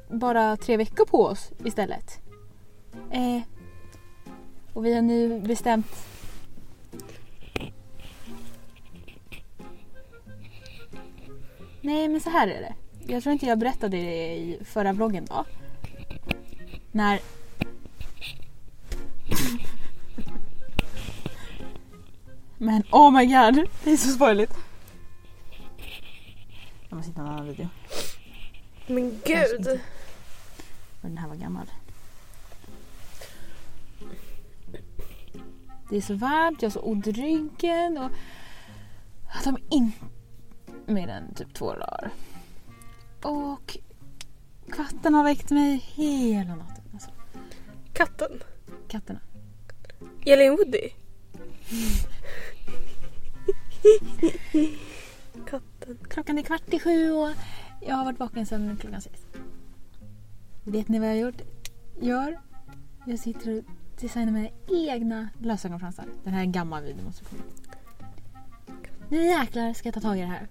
bara 0.10 0.58
tre 0.58 0.78
veckor 0.78 1.06
på 1.06 1.26
oss 1.26 1.52
istället. 1.66 2.20
Eh, 3.12 3.42
och 4.74 4.86
vi 4.86 4.94
har 4.94 5.02
nu 5.02 5.40
bestämt 5.40 6.13
Nej 11.86 12.10
men 12.10 12.22
så 12.22 12.30
här 12.30 12.48
är 12.48 12.62
det. 12.62 12.74
Jag 13.14 13.24
tror 13.24 13.34
inte 13.34 13.46
jag 13.46 13.60
berättade 13.60 13.98
det 13.98 14.36
i 14.36 14.60
förra 14.66 14.94
vloggen 14.94 15.26
då. 15.26 15.46
När... 16.92 17.20
Men 22.58 22.84
oh 22.92 23.12
my 23.12 23.26
god, 23.26 23.68
det 23.84 23.92
är 23.92 23.98
så 23.98 24.10
spoiligt. 24.10 24.54
Jag 26.90 26.96
måste 26.98 27.12
hitta 27.12 27.22
en 27.22 27.28
annan 27.28 27.48
video. 27.48 27.68
Men 28.88 29.10
gud. 29.26 29.80
För 31.02 31.08
den 31.08 31.18
här 31.18 31.28
var 31.28 31.36
gammal. 31.36 31.72
Det 35.90 35.98
är 35.98 36.02
så 36.02 36.14
varmt, 36.14 36.62
jag 36.62 36.70
har 36.70 36.74
så 36.74 36.80
ont 36.80 37.08
i 37.08 37.12
ryggen 37.12 37.98
och 37.98 38.12
att 39.28 39.44
de 39.44 39.58
inte 39.70 40.06
mer 40.86 41.08
än 41.08 41.34
typ 41.34 41.54
två 41.54 41.74
dagar. 41.74 42.12
Och 43.22 43.78
katten 44.72 45.14
har 45.14 45.24
väckt 45.24 45.52
mig 45.52 45.78
hela 45.78 46.56
natten. 46.56 46.84
Alltså, 46.94 47.10
Katten. 47.94 48.44
katterna. 48.88 49.20
Elin 50.26 50.52
Woody. 50.52 50.90
Katten. 55.50 55.98
Klockan 56.10 56.38
är 56.38 56.42
kvart 56.42 56.74
i 56.74 56.80
sju 56.80 57.12
och 57.12 57.30
jag 57.82 57.96
har 57.96 58.06
varit 58.06 58.20
vaken 58.20 58.46
sedan 58.46 58.78
klockan 58.82 59.02
sex. 59.02 59.22
Vet 60.64 60.88
ni 60.88 61.00
vad 61.00 61.10
jag 61.10 61.18
gjort? 61.18 61.42
gör? 62.02 62.40
Jag 63.06 63.20
sitter 63.20 63.58
och 63.58 63.64
designar 64.02 64.32
mina 64.32 64.50
egna 64.88 65.30
lösögonfransar. 65.40 66.06
Den 66.24 66.34
här 66.34 66.40
är 66.40 66.44
en 66.44 66.52
gammal 66.52 66.84
video 66.84 67.06
måste 67.06 67.26
komma. 67.26 67.42
Nu 69.10 69.26
jäklar 69.26 69.74
ska 69.74 69.88
jag 69.88 69.94
ta 69.94 70.02
tag 70.02 70.18
i 70.18 70.22
det 70.22 70.28
här. 70.28 70.48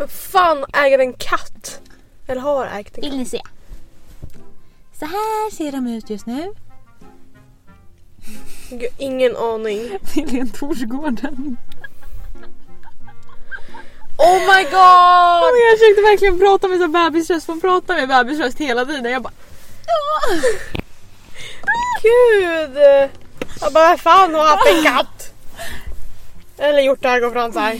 Vem 0.00 0.08
fan 0.08 0.64
äger 0.72 0.98
en 0.98 1.12
katt? 1.12 1.80
Eller 2.26 2.40
har 2.40 2.66
ägt 2.66 2.96
en 2.96 3.02
katt? 3.02 3.12
Vill 3.12 3.18
ni 3.18 3.24
se? 3.24 3.42
Så 4.98 5.04
här 5.06 5.50
ser 5.50 5.72
de 5.72 5.86
ut 5.86 6.10
just 6.10 6.26
nu. 6.26 6.52
Gud, 8.70 8.90
ingen 8.98 9.36
aning. 9.36 9.98
Till 10.12 10.40
en 10.40 10.50
Torsgården. 10.50 11.56
Oh 14.18 14.38
my 14.38 14.62
god! 14.62 15.60
Jag 15.60 15.78
försökte 15.78 16.02
verkligen 16.02 16.38
prata 16.38 16.68
med 16.68 16.78
så 16.78 16.88
bebisröst. 16.88 17.46
Få 17.46 17.60
prata 17.60 17.94
med 17.94 18.08
bebisröst 18.08 18.58
hela 18.58 18.84
tiden. 18.84 19.12
Jag 19.12 19.22
bara... 19.22 19.32
Ja. 19.86 20.34
Gud! 22.02 22.76
Jag 23.60 23.72
bara, 23.72 23.96
fan 23.96 24.34
har 24.34 24.44
haft 24.44 24.68
en 24.68 24.84
katt? 24.84 25.34
Eller 26.58 26.80
gjort 26.80 27.04
ögonfransar. 27.04 27.72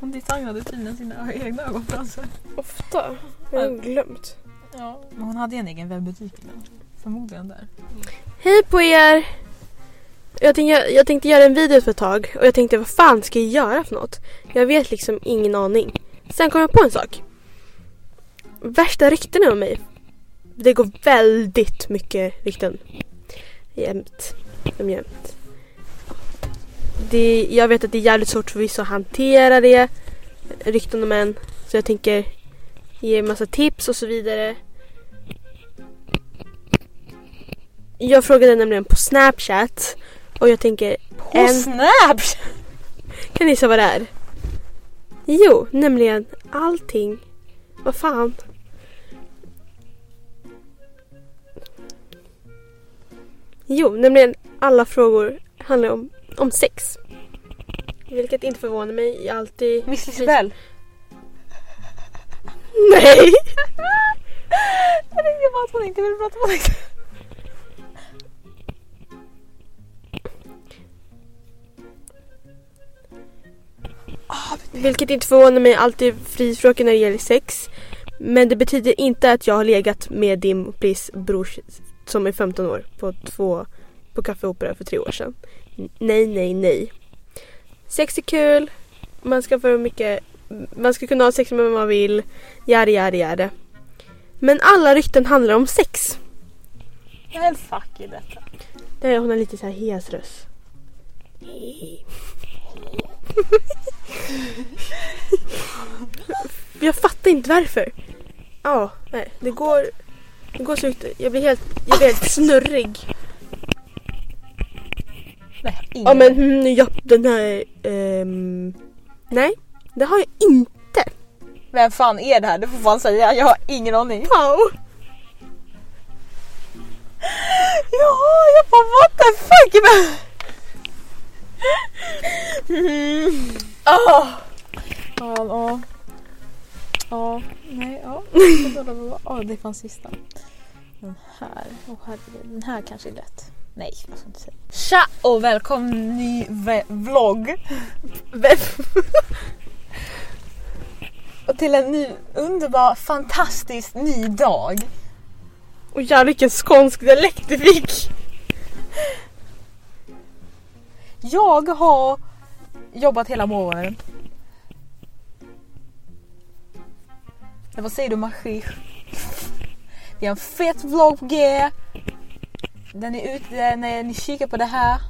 Hon 0.00 0.10
designade 0.10 0.64
tydligen 0.64 0.96
sina 0.96 1.34
egna 1.34 1.62
ögonfransar. 1.62 2.24
Ofta. 2.56 3.16
Jag 3.50 3.60
har 3.60 3.70
glömt. 3.70 4.36
Ja, 4.78 5.00
men 5.10 5.22
hon 5.22 5.36
hade 5.36 5.56
en 5.56 5.68
egen 5.68 5.88
webbutik 5.88 6.32
innan. 6.42 6.64
Förmodligen 7.02 7.48
där. 7.48 7.66
Hej 8.38 8.62
på 8.62 8.82
er! 8.82 9.26
Jag 10.40 10.54
tänkte, 10.54 10.92
jag 10.92 11.06
tänkte 11.06 11.28
göra 11.28 11.44
en 11.44 11.54
video 11.54 11.80
för 11.80 11.90
ett 11.90 11.96
tag 11.96 12.34
och 12.38 12.46
jag 12.46 12.54
tänkte 12.54 12.78
vad 12.78 12.86
fan 12.86 13.22
ska 13.22 13.38
jag 13.38 13.48
göra 13.48 13.84
för 13.84 13.94
något? 13.94 14.20
Jag 14.52 14.66
vet 14.66 14.90
liksom 14.90 15.20
ingen 15.22 15.54
aning. 15.54 16.02
Sen 16.30 16.50
kom 16.50 16.60
jag 16.60 16.72
på 16.72 16.84
en 16.84 16.90
sak. 16.90 17.22
Värsta 18.60 19.10
ryktena 19.10 19.52
om 19.52 19.58
mig. 19.58 19.80
Det 20.54 20.72
går 20.72 20.90
väldigt 21.04 21.88
mycket 21.88 22.44
rykten. 22.44 22.78
Jämt. 23.74 24.34
Jämt. 24.78 25.36
Det, 27.10 27.46
jag 27.50 27.68
vet 27.68 27.84
att 27.84 27.92
det 27.92 27.98
är 27.98 28.02
jävligt 28.02 28.28
svårt 28.28 28.50
för 28.50 28.58
vissa 28.58 28.82
att 28.82 28.88
hantera 28.88 29.60
det. 29.60 29.88
Rykten 30.64 31.02
om 31.02 31.12
en. 31.12 31.34
Så 31.68 31.76
jag 31.76 31.84
tänker 31.84 32.24
ge 33.00 33.22
massa 33.22 33.46
tips 33.46 33.88
och 33.88 33.96
så 33.96 34.06
vidare. 34.06 34.56
Jag 37.98 38.24
frågade 38.24 38.54
nämligen 38.54 38.84
på 38.84 38.96
Snapchat 38.96 39.96
och 40.40 40.48
jag 40.48 40.60
tänker 40.60 40.96
På 41.16 41.38
en... 41.38 41.48
Snapchat! 41.48 42.38
Kan 43.32 43.46
ni 43.46 43.52
gissa 43.52 43.68
vad 43.68 43.78
det 43.78 43.82
är? 43.82 44.06
Jo, 45.26 45.66
nämligen 45.70 46.26
allting. 46.50 47.18
Vad 47.84 47.94
fan? 47.94 48.34
Jo, 53.66 53.90
nämligen 53.90 54.34
alla 54.58 54.84
frågor 54.84 55.38
handlar 55.58 55.90
om, 55.90 56.10
om 56.40 56.50
sex. 56.50 56.98
Vilket 58.10 58.44
inte 58.44 58.60
förvånar 58.60 58.92
mig. 58.92 59.26
Jag 59.26 59.34
har 59.34 59.40
alltid... 59.40 59.88
Miss 59.88 60.06
Lisbell. 60.06 60.54
Nej! 62.92 63.32
Jag 65.10 65.24
tänkte 65.24 65.50
bara 65.52 65.64
att 65.64 65.72
hon 65.72 65.84
inte 65.84 66.02
ville 66.02 66.16
prata 66.16 66.38
om 66.44 66.50
det. 66.50 66.90
Vilket 74.72 75.10
inte 75.10 75.26
förvånar 75.26 75.60
mig. 75.60 75.74
Alltid 75.74 76.14
frispråkig 76.26 76.84
när 76.84 76.92
det 76.92 76.98
gäller 76.98 77.18
sex. 77.18 77.68
Men 78.20 78.48
det 78.48 78.56
betyder 78.56 79.00
inte 79.00 79.32
att 79.32 79.46
jag 79.46 79.54
har 79.54 79.64
legat 79.64 80.10
med 80.10 80.38
din 80.38 80.70
Bliss 80.70 81.10
brors 81.14 81.58
som 82.06 82.26
är 82.26 82.32
15 82.32 82.66
år 82.66 82.86
på 82.98 83.12
två 83.12 83.66
på 84.14 84.22
Café 84.22 84.46
Opera 84.46 84.74
för 84.74 84.84
tre 84.84 84.98
år 84.98 85.10
sedan. 85.10 85.34
Nej, 85.98 86.26
nej, 86.26 86.54
nej. 86.54 86.92
Sex 87.88 88.18
är 88.18 88.22
kul. 88.22 88.70
Man 89.22 89.42
ska 89.42 89.60
få 89.60 89.78
mycket 89.78 90.20
man 90.76 90.94
ska 90.94 91.06
kunna 91.06 91.24
ha 91.24 91.32
sex 91.32 91.50
med 91.50 91.64
vem 91.64 91.72
man 91.72 91.88
vill. 91.88 92.22
Jari, 92.66 92.92
jari, 92.92 93.18
jari. 93.18 93.48
Men 94.38 94.60
alla 94.62 94.94
rykten 94.94 95.26
handlar 95.26 95.54
om 95.54 95.66
sex. 95.66 96.18
En 97.32 97.56
fuck 97.56 98.00
i 98.00 98.06
detta. 98.06 98.42
Det 99.00 99.08
är 99.08 99.18
hon 99.18 99.30
har 99.30 99.36
lite 99.36 99.56
så 99.56 99.66
här 99.66 99.72
hes 99.72 100.10
röst. 100.10 100.46
Jag 106.80 106.94
fattar 106.94 107.30
inte 107.30 107.48
varför. 107.48 107.92
Ja, 108.62 108.90
nej. 109.12 109.32
Det 109.40 109.50
går... 109.50 109.90
Det 110.56 110.64
går 110.64 110.76
så. 110.76 110.92
Jag 111.18 111.32
blir 111.32 111.42
helt, 111.42 111.60
jag 111.88 111.98
blir 111.98 112.08
helt 112.08 112.30
snurrig. 112.30 112.98
Nej, 115.62 115.88
ingen. 115.92 116.06
Ja 116.06 116.14
men 116.14 116.32
mm, 116.32 116.74
ja, 116.74 116.86
den 117.02 117.24
här... 117.24 117.64
ehm, 117.82 118.74
nej, 119.28 119.52
det 119.94 120.04
har 120.04 120.18
jag 120.18 120.28
inte. 120.50 121.04
Vem 121.70 121.90
fan 121.90 122.18
är 122.18 122.40
det 122.40 122.46
här? 122.46 122.58
Du 122.58 122.66
får 122.68 122.78
fan 122.78 123.00
säga. 123.00 123.34
Jag 123.34 123.46
har 123.46 123.56
ingen 123.68 123.94
aning. 123.94 124.26
Pau. 124.26 124.58
Ja, 127.90 128.16
jag 128.56 128.66
bara 128.70 128.82
what 128.82 129.12
the 129.16 129.24
fuck? 129.38 129.74
Mm. 132.68 133.56
Ah. 133.84 134.26
Ja, 135.16 135.34
ja. 135.38 135.80
Ja, 137.10 137.42
nej, 137.70 138.00
ja. 138.04 138.22
Ja, 139.24 139.42
det 139.44 139.56
fanns 139.56 139.78
sista. 139.78 140.10
Den 141.00 141.14
här, 141.38 141.64
åh 141.88 141.96
herregud, 142.04 142.44
den 142.44 142.62
här 142.62 142.82
kanske 142.82 143.08
är 143.08 143.12
lätt. 143.12 143.52
Nej, 143.80 143.92
jag 144.08 144.18
ska 144.18 144.26
inte 144.26 144.40
säga. 144.40 144.56
Tja 144.70 145.06
och 145.22 145.44
välkommen 145.44 146.16
ny 146.16 146.46
vlogg. 146.88 147.54
och 151.46 151.58
till 151.58 151.74
en 151.74 151.92
ny 151.92 152.08
underbar, 152.34 152.94
fantastisk 152.94 153.94
ny 153.94 154.28
dag. 154.28 154.78
Och 155.92 156.02
jävlar 156.02 156.24
vilken 156.24 156.50
skånsk 156.50 157.00
dialekt 157.00 157.48
du 157.48 157.58
fick. 157.58 157.90
Jag 161.20 161.68
har 161.68 162.18
jobbat 162.92 163.28
hela 163.28 163.46
morgonen. 163.46 163.96
Det 167.74 167.82
vad 167.82 167.92
säger 167.92 168.10
du 168.10 168.16
Machi? 168.16 168.64
Vi 170.18 170.26
har 170.26 170.30
en 170.30 170.36
fet 170.36 170.84
vlogg 170.84 171.18
på 171.18 171.26
G. 171.26 171.70
Den 172.92 173.14
är 173.14 173.36
ute 173.36 173.76
när 173.76 174.02
ni 174.02 174.14
kikar 174.14 174.46
på 174.46 174.56
det 174.56 174.64
här. 174.64 175.00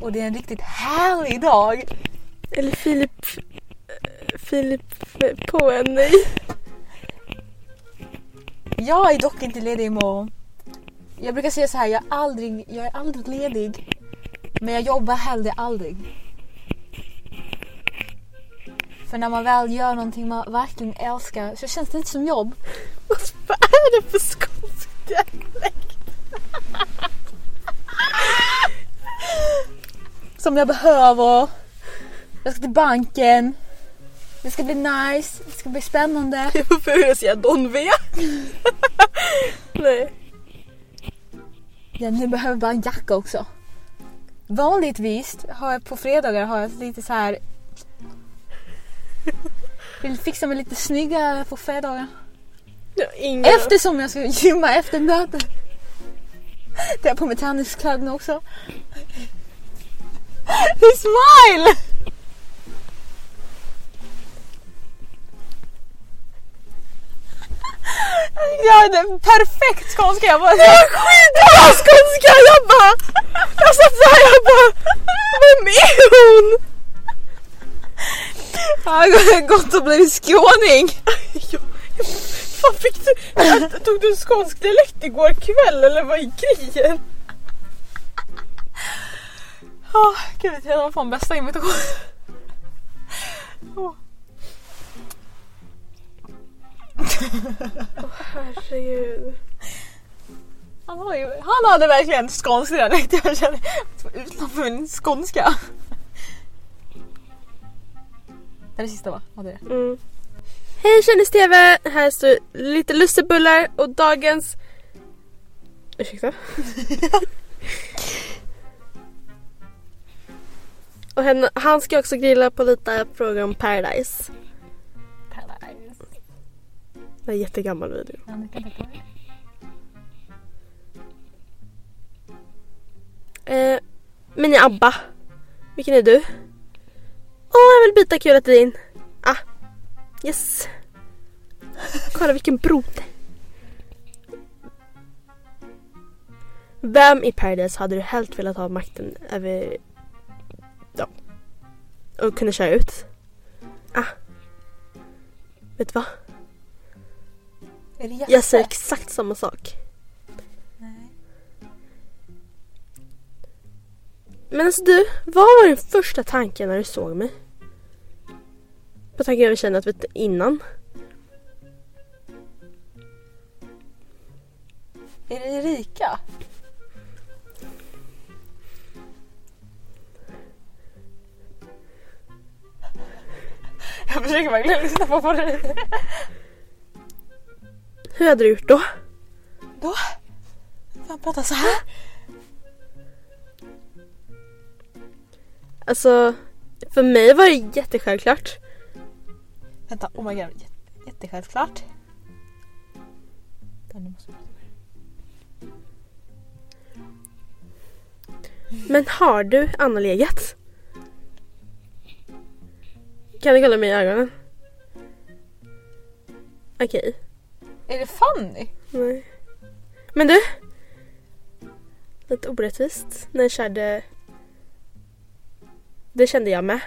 Och 0.00 0.12
det 0.12 0.20
är 0.20 0.26
en 0.26 0.34
riktigt 0.34 0.60
härlig 0.60 1.40
dag. 1.40 1.84
Eller 2.50 2.70
Filip... 2.70 3.26
eh, 3.88 4.38
Filip 4.38 4.82
på 5.48 5.70
en 5.70 5.94
nej. 5.94 6.12
Jag 8.76 9.14
är 9.14 9.18
dock 9.18 9.42
inte 9.42 9.60
ledig 9.60 9.84
imorgon. 9.84 10.30
Jag 11.20 11.34
brukar 11.34 11.50
säga 11.50 11.68
så 11.68 11.78
här, 11.78 11.86
jag 11.86 12.02
är 12.02 12.08
aldrig, 12.08 12.64
jag 12.68 12.86
är 12.86 12.96
aldrig 12.96 13.28
ledig. 13.28 13.88
Men 14.60 14.74
jag 14.74 14.82
jobbar 14.82 15.14
heller 15.14 15.52
aldrig. 15.56 15.96
För 19.10 19.18
när 19.18 19.28
man 19.28 19.44
väl 19.44 19.72
gör 19.72 19.94
någonting 19.94 20.28
man 20.28 20.52
verkligen 20.52 20.94
älskar 20.94 21.54
så 21.54 21.66
känns 21.66 21.88
det 21.88 21.98
inte 21.98 22.10
som 22.10 22.26
jobb. 22.26 22.54
Vad 23.46 23.58
är 23.58 24.02
det 24.02 24.10
för 24.10 24.18
skånsk 24.18 25.06
dialekt? 25.08 25.51
Som 30.38 30.56
jag 30.56 30.68
behöver. 30.68 31.48
Jag 32.44 32.52
ska 32.52 32.60
till 32.60 32.70
banken. 32.70 33.54
Det 34.42 34.50
ska 34.50 34.62
bli 34.62 34.74
nice. 34.74 35.42
Det 35.46 35.52
ska 35.52 35.68
bli 35.68 35.80
spännande. 35.80 36.50
Varför 36.70 36.92
vill 36.96 37.08
jag 37.08 37.16
säga 37.16 37.34
Don 37.34 37.72
V? 37.72 37.88
nej. 39.72 40.12
Ja, 41.92 42.10
nu 42.10 42.26
behöver 42.26 42.50
jag 42.50 42.58
bara 42.58 42.70
en 42.70 42.80
jacka 42.80 43.16
också. 43.16 43.46
Vanligtvis 44.46 45.36
har 45.48 45.72
jag 45.72 45.84
på 45.84 45.96
fredagar 45.96 46.44
har 46.44 46.60
jag 46.60 46.70
lite 46.80 47.02
så 47.02 47.12
här. 47.12 47.38
Vill 50.02 50.18
fixa 50.18 50.46
mig 50.46 50.56
lite 50.56 50.74
snyggare 50.74 51.44
på 51.44 51.56
fredagar. 51.56 52.06
Eftersom 53.44 54.00
jag 54.00 54.10
ska 54.10 54.24
gymma 54.24 54.74
efter 54.74 55.00
mötet. 55.00 55.61
Tar 56.76 57.08
jag 57.08 57.16
på 57.16 57.26
mig 57.26 57.36
tenniskläderna 57.36 58.14
också? 58.14 58.40
His 60.80 61.00
smile! 61.00 61.76
Jag 68.64 68.72
hade 68.72 69.18
perfekt 69.18 69.96
skånska. 69.96 70.26
Jag 70.26 70.40
bara... 70.40 70.50
Det 70.50 70.58
var 70.58 70.88
skitbra 70.98 71.64
skånska! 71.82 72.32
Jag 72.48 72.68
bara... 72.68 72.92
Jag 73.56 73.74
satt 73.74 73.94
såhär 74.02 74.20
jag 74.32 74.44
bara... 74.44 74.68
Vem 75.42 75.66
är 75.66 75.94
hon? 76.12 76.58
Jag 78.84 78.92
har 78.92 79.48
gått 79.48 79.74
och 79.74 79.84
blivit 79.84 80.12
skåning. 80.12 81.02
Fan 82.62 82.74
fick 82.74 83.04
du... 83.04 83.14
Tog 83.78 84.00
du 84.00 84.16
skånsk 84.16 84.60
dialekt 84.60 85.04
igår 85.04 85.34
kväll 85.34 85.84
eller 85.84 86.04
vad 86.04 86.18
är 86.18 86.32
grejen? 86.72 87.00
Oh, 89.94 90.18
gud, 90.42 90.60
jag 90.64 90.76
var 90.76 90.92
fan 90.92 91.10
bästa 91.10 91.36
imitation. 91.36 91.70
Oh. 93.76 93.94
Herregud. 98.34 99.34
Han, 100.86 100.98
har 100.98 101.14
ju, 101.14 101.26
han 101.26 101.70
hade 101.70 101.86
verkligen 101.86 102.28
skånsk 102.28 102.72
dialekt. 102.72 103.12
Jag 103.24 103.36
känner 103.36 103.60
utanför 104.14 104.64
min 104.64 104.88
skånska. 104.88 105.54
Det 108.76 108.82
är 108.82 108.82
det 108.82 108.88
sista 108.88 109.10
va? 109.10 109.22
Ja, 109.34 109.42
det 109.42 109.50
är 109.50 109.58
det. 109.60 109.74
Mm. 109.74 109.98
Hej 110.84 111.02
kändis-tv! 111.02 111.78
Här 111.84 112.10
står 112.10 112.38
lite 112.52 112.94
lussebullar 112.94 113.68
och 113.76 113.90
dagens... 113.90 114.56
Ursäkta? 115.98 116.28
och 121.14 121.22
henne, 121.22 121.50
han 121.54 121.80
ska 121.80 121.98
också 121.98 122.16
grilla 122.16 122.50
på 122.50 122.62
lite 122.62 123.06
frågor 123.14 123.42
om 123.42 123.54
Paradise. 123.54 124.32
Paradise. 125.30 126.04
Det 127.24 127.30
är 127.30 127.34
en 127.34 127.40
jättegammal 127.40 127.92
video. 127.92 128.16
Eh, 133.44 133.78
jag 134.34 134.64
Abba. 134.64 134.94
Vilken 135.76 135.94
är 135.94 136.02
du? 136.02 136.16
Åh, 137.54 137.72
jag 137.80 137.86
vill 137.86 137.94
byta 137.94 138.18
kula 138.18 138.40
till 138.40 138.54
din. 138.54 138.72
Yes. 140.24 140.68
Kolla 142.12 142.32
vilken 142.32 142.56
broder. 142.56 143.04
Vem 146.80 147.24
i 147.24 147.32
Paradise 147.32 147.78
hade 147.78 147.94
du 147.94 148.00
helt 148.00 148.38
velat 148.38 148.56
ha 148.56 148.68
makten 148.68 149.16
över... 149.30 149.76
Ja. 150.92 151.08
Och 152.22 152.38
kunna 152.38 152.52
köra 152.52 152.70
ut? 152.70 153.04
Ah. 153.94 154.04
Vet 155.76 155.88
du 155.88 155.92
vad? 155.92 156.04
Är 157.98 158.08
det 158.08 158.14
Jasse? 158.14 158.32
Jag 158.32 158.44
säger 158.44 158.64
exakt 158.64 159.10
samma 159.10 159.34
sak. 159.34 159.74
Nej. 160.78 161.08
Men 164.50 164.66
alltså 164.66 164.84
du, 164.84 165.04
vad 165.24 165.34
var 165.34 165.68
din 165.68 165.76
första 165.76 166.24
tanke 166.24 166.66
när 166.66 166.78
du 166.78 166.84
såg 166.84 167.16
mig? 167.16 167.30
På 169.22 169.26
tanken 169.26 169.48
jag 169.48 169.58
känner 169.58 169.78
att 169.78 169.86
vet, 169.86 170.04
innan. 170.14 170.62
Är 175.28 175.40
det 175.40 175.46
Erika? 175.46 176.18
Jag 184.14 184.22
försöker 184.22 184.50
verkligen 184.50 184.82
lyssna 184.82 185.06
på 185.06 185.20
vad 185.20 185.36
det 185.36 185.42
är. 185.42 185.74
Hur 188.14 188.28
hade 188.28 188.44
du 188.44 188.50
gjort 188.50 188.68
då? 188.68 188.82
Då? 189.80 189.94
Fan 191.08 191.18
prata 191.18 191.42
så 191.42 191.54
här? 191.54 191.74
Alltså, 195.86 196.34
för 196.94 197.02
mig 197.02 197.34
var 197.34 197.44
det 197.44 197.76
jättesjälvklart. 197.76 198.61
Vänta, 199.92 200.10
oh 200.14 200.24
my 200.24 200.34
god. 200.34 200.52
Jätte, 200.52 200.66
jättesjälvklart. 201.06 201.84
Måste 203.94 204.32
med. 204.32 204.42
Men 208.88 209.04
har 209.08 209.44
du 209.44 209.68
Anna 209.78 210.00
legat? 210.00 210.56
Kan 213.40 213.54
du 213.54 213.62
kolla 213.62 213.76
mig 213.76 213.88
i 213.88 213.92
ögonen? 213.92 214.30
Okej. 216.80 217.14
Är 217.88 217.98
det 217.98 218.06
Fanny? 218.06 218.68
Nej. 218.90 219.24
Men 220.14 220.26
du? 220.26 220.40
Lite 222.26 222.48
orättvist 222.48 223.28
när 223.32 223.42
jag 223.42 223.50
körde... 223.50 224.02
Det 226.12 226.26
kände 226.26 226.50
jag 226.50 226.64
med. 226.64 226.80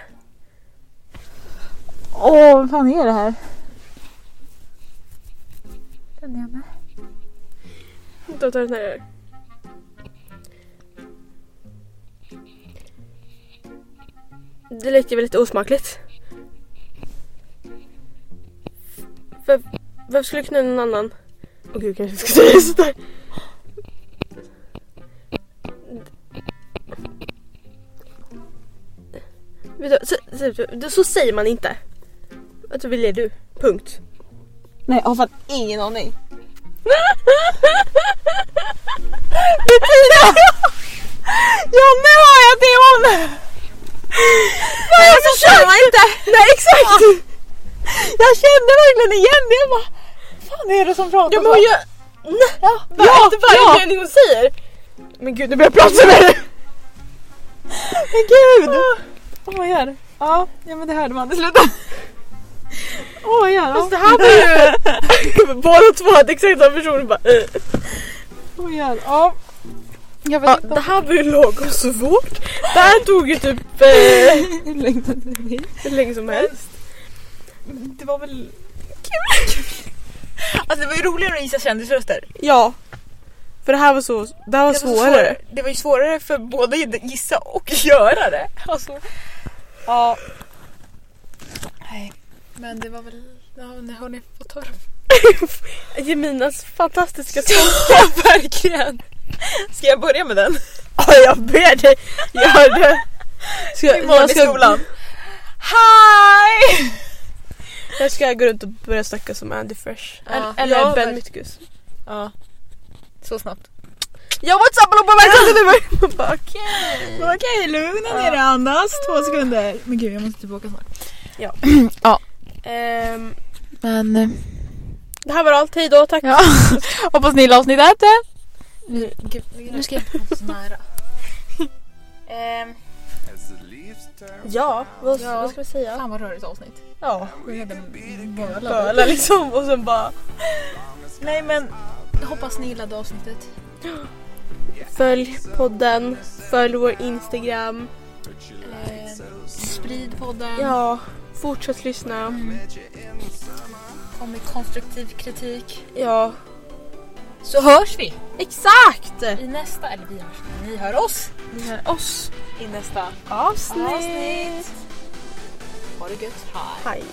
Åh, 2.18 2.54
vad 2.54 2.70
fan 2.70 2.88
är 2.88 3.04
det 3.04 3.12
här? 3.12 3.34
Den 6.20 6.36
är 6.36 6.40
jag 6.40 6.50
med. 6.50 6.62
Då 8.40 8.50
tar 8.50 8.60
den 8.60 8.72
här. 8.72 9.02
Det 14.70 14.90
luktar 14.90 15.16
väl 15.16 15.22
lite 15.22 15.38
osmakligt. 15.38 15.98
För, 19.46 19.62
varför 20.08 20.22
skulle 20.22 20.40
jag 20.40 20.46
knulla 20.46 20.68
någon 20.68 20.78
annan? 20.94 21.10
Åh 21.74 21.80
gud, 21.80 21.96
kanske 21.96 22.12
jag 22.12 22.18
ska 22.18 22.40
säga 22.40 22.60
sådär. 22.60 22.94
Så, 30.02 30.16
så, 30.38 30.66
så, 30.80 30.90
så 30.90 31.04
säger 31.04 31.32
man 31.32 31.46
inte. 31.46 31.76
Att 32.76 32.82
du 32.82 32.88
vill 32.88 33.04
är 33.04 33.12
du. 33.12 33.30
Punkt. 33.60 33.98
Nej, 34.86 35.00
jag 35.02 35.08
har 35.08 35.16
fan 35.16 35.28
ingen 35.46 35.80
aning. 35.80 36.12
Ja, 41.72 41.86
nu 42.04 42.14
har 42.24 42.38
jag 42.46 42.56
det 42.64 42.76
hon! 42.84 43.02
Nej, 44.90 45.08
känner 45.42 45.66
man 45.66 45.78
inte. 45.86 46.02
Nej 46.36 46.46
exakt! 46.54 47.00
Jag 48.22 48.32
kände 48.42 48.72
verkligen 48.82 49.12
igen 49.20 49.44
det. 49.50 49.56
Jag 49.62 49.68
bara, 49.74 49.86
fan 50.48 50.70
är 50.70 50.84
det 50.84 50.94
som 50.94 51.10
pratar 51.10 51.36
Ja 51.36 51.42
men 51.42 51.52
så? 51.52 51.58
Nej! 51.58 51.78
Ja, 52.60 52.80
ja, 52.96 53.24
inte 53.24 53.38
varje 53.46 53.60
ja. 53.60 53.78
mening 53.78 53.98
hon 53.98 54.08
säger. 54.08 54.52
Men 55.18 55.34
gud 55.34 55.50
nu 55.50 55.56
börjar 55.56 55.70
jag 55.70 55.80
prata 55.80 56.06
med 56.06 56.22
dig! 56.22 56.38
Men 58.12 58.22
gud! 58.34 58.70
Oh, 59.44 59.68
gör. 59.68 59.96
Ja, 60.18 60.46
ja 60.64 60.76
men 60.76 60.88
det 60.88 60.94
hörde 60.94 61.14
man. 61.14 61.28
Det 61.28 61.36
slutade. 61.36 61.70
Åh 63.26 63.44
oh, 63.44 63.52
gör. 63.52 63.74
Fast 63.74 63.90
det 63.90 63.96
här 63.96 64.18
var 64.18 65.54
ju... 65.54 65.54
Båda 65.60 65.92
två 65.96 66.14
hade 66.14 66.32
exakt 66.32 66.58
samma 66.58 66.70
person 66.76 67.06
bara... 67.06 67.18
eh. 67.24 67.44
Åh 68.56 68.76
gör. 68.76 68.98
Ja. 69.04 69.34
Jag 70.22 70.40
vet 70.40 70.48
Ja, 70.50 70.54
inte 70.62 70.68
det 70.74 70.80
här 70.80 71.02
var 71.02 71.12
ju 71.14 71.22
lagom 71.22 71.70
svårt. 71.70 72.38
Det 72.74 72.78
här 72.80 73.04
tog 73.04 73.28
ju 73.28 73.36
typ 73.36 73.58
eh, 73.80 73.86
hur 74.64 74.74
länge 74.74 75.02
hur 75.84 75.90
länge 75.90 76.14
som 76.14 76.28
helst. 76.28 76.68
Det 77.68 78.04
var 78.04 78.18
väl 78.18 78.48
kul. 79.02 79.64
Alltså 80.66 80.80
det 80.80 80.86
var 80.86 80.94
ju 80.96 81.02
roligare 81.02 81.34
att 81.36 81.42
gissa 81.42 81.58
kändisröster. 81.58 82.24
Ja. 82.40 82.72
För 83.64 83.72
det 83.72 83.78
här 83.78 83.94
var 83.94 84.00
så... 84.00 84.26
Det 84.46 84.56
här 84.56 84.64
var 84.66 84.72
Det 84.72 84.78
var, 84.84 84.94
svårare. 84.94 85.12
svårare. 85.12 85.36
det 85.52 85.62
var 85.62 85.68
ju 85.68 85.74
svårare 85.74 86.20
för 86.20 86.38
både 86.38 86.76
gissa 87.02 87.38
och 87.38 87.72
göra 87.84 88.30
det. 88.30 88.48
Alltså, 88.66 88.98
ja. 89.86 90.16
Nej, 91.92 92.12
men 92.58 92.80
det 92.80 92.88
var 92.88 93.02
väl... 93.02 93.22
Ja, 93.56 93.64
har 93.98 94.08
ni 94.08 94.20
fått 94.38 94.52
höra. 94.52 94.66
Jeminas 96.06 96.64
fantastiska. 96.64 97.42
Ja, 97.88 98.06
verkligen. 98.24 99.02
Ska 99.72 99.86
jag 99.86 100.00
börja 100.00 100.24
med 100.24 100.36
den? 100.36 100.58
Ja, 100.96 101.14
jag 101.24 101.38
ber 101.38 101.76
dig. 101.76 101.94
Gör 102.32 102.80
det. 102.80 103.02
Ska, 103.76 103.98
Imorgon 103.98 104.16
jag, 104.16 104.30
i 104.30 104.34
ska, 104.34 104.42
skolan. 104.42 104.80
Hi! 105.58 106.92
jag 108.00 108.12
ska 108.12 108.32
gå 108.32 108.44
runt 108.44 108.62
och 108.62 108.68
börja 108.68 109.04
snacka 109.04 109.34
som 109.34 109.52
Andy 109.52 109.74
Fresh. 109.74 110.22
Ja. 110.26 110.54
Eller 110.56 110.76
Ja, 110.76 110.92
Ben 110.94 111.14
Mitkus. 111.14 111.58
Ja. 112.06 112.30
Så 113.22 113.38
snabbt. 113.38 113.70
Ja 114.40 114.54
what's 114.54 114.84
up 114.84 114.92
allihopa 114.92 115.12
välkomna 115.22 115.72
till 115.72 116.08
okej. 116.18 117.34
Okej, 117.34 117.66
lugna 117.68 118.22
ner 118.22 118.30
dig 118.30 118.40
andas. 118.40 118.90
Två 119.06 119.22
sekunder. 119.22 119.76
Men 119.84 119.98
gud, 119.98 120.12
jag 120.12 120.22
måste 120.22 120.40
tillbaka 120.40 120.68
snart. 120.68 120.86
Ja. 121.36 121.54
ja. 122.02 122.20
Ehm, 122.66 123.34
Men... 123.80 124.16
eh, 124.16 124.28
det 125.24 125.32
här 125.32 125.44
var 125.44 125.52
allt, 125.52 125.74
hej 125.74 125.88
då, 125.88 126.06
tack. 126.06 126.24
Ja. 126.24 126.40
Hoppas 127.12 127.34
ni 127.34 127.42
gillar 127.42 127.58
avsnittet. 127.58 127.86
Nu, 128.88 129.10
gud, 129.18 129.42
nu 129.72 129.82
ska 129.82 129.94
jag 129.94 130.06
prata 130.06 130.36
så 130.36 130.44
nära. 130.44 130.76
Ehm, 132.28 132.74
Ja, 134.44 134.86
vad, 135.02 135.20
Ja. 135.20 135.40
vad 135.40 135.50
ska 135.50 135.60
vi 135.60 135.64
säga? 135.64 135.96
fan 135.96 136.10
vad 136.10 136.20
rörigt 136.20 136.44
avsnitt. 136.44 136.82
Ja, 137.00 137.28
Vi 137.46 137.58
hade 137.60 137.74
bölar. 138.26 138.60
böla 138.60 139.06
liksom 139.06 139.52
och 139.52 139.64
sen 139.64 139.84
bara... 139.84 140.10
Nej 141.20 141.42
men 141.42 141.68
jag 142.20 142.28
hoppas 142.28 142.58
ni 142.58 142.68
gillade 142.68 142.96
avsnittet. 142.96 143.48
Följ 144.96 145.38
podden, 145.56 146.16
följ 146.50 146.76
vår 146.76 147.02
Instagram. 147.02 147.88
Eh, 148.86 149.24
sprid 149.46 150.16
podden. 150.18 150.58
Ja, 150.60 150.98
fortsätt 151.40 151.84
lyssna. 151.84 152.26
Kom 154.18 154.30
med 154.30 154.40
konstruktiv 154.52 155.06
kritik. 155.06 155.84
Ja, 155.94 156.32
Så 157.42 157.60
hörs 157.62 157.98
vi 157.98 158.14
exakt! 158.38 159.22
i 159.22 159.46
nästa, 159.46 159.88
eller 159.88 160.06
vi 160.06 160.14
hörs, 160.14 160.36
ni 160.66 160.76
hör 160.76 161.04
oss 161.04 161.30
Ni 161.54 161.62
hör 161.62 161.80
oss 161.88 162.30
i 162.60 162.66
nästa 162.68 163.08
avsnitt. 163.28 163.82
avsnitt. 163.86 164.72
Ha 165.98 166.08
det 166.08 166.22
gött, 166.22 166.46
hej. 166.54 166.62
Hej. 166.84 167.04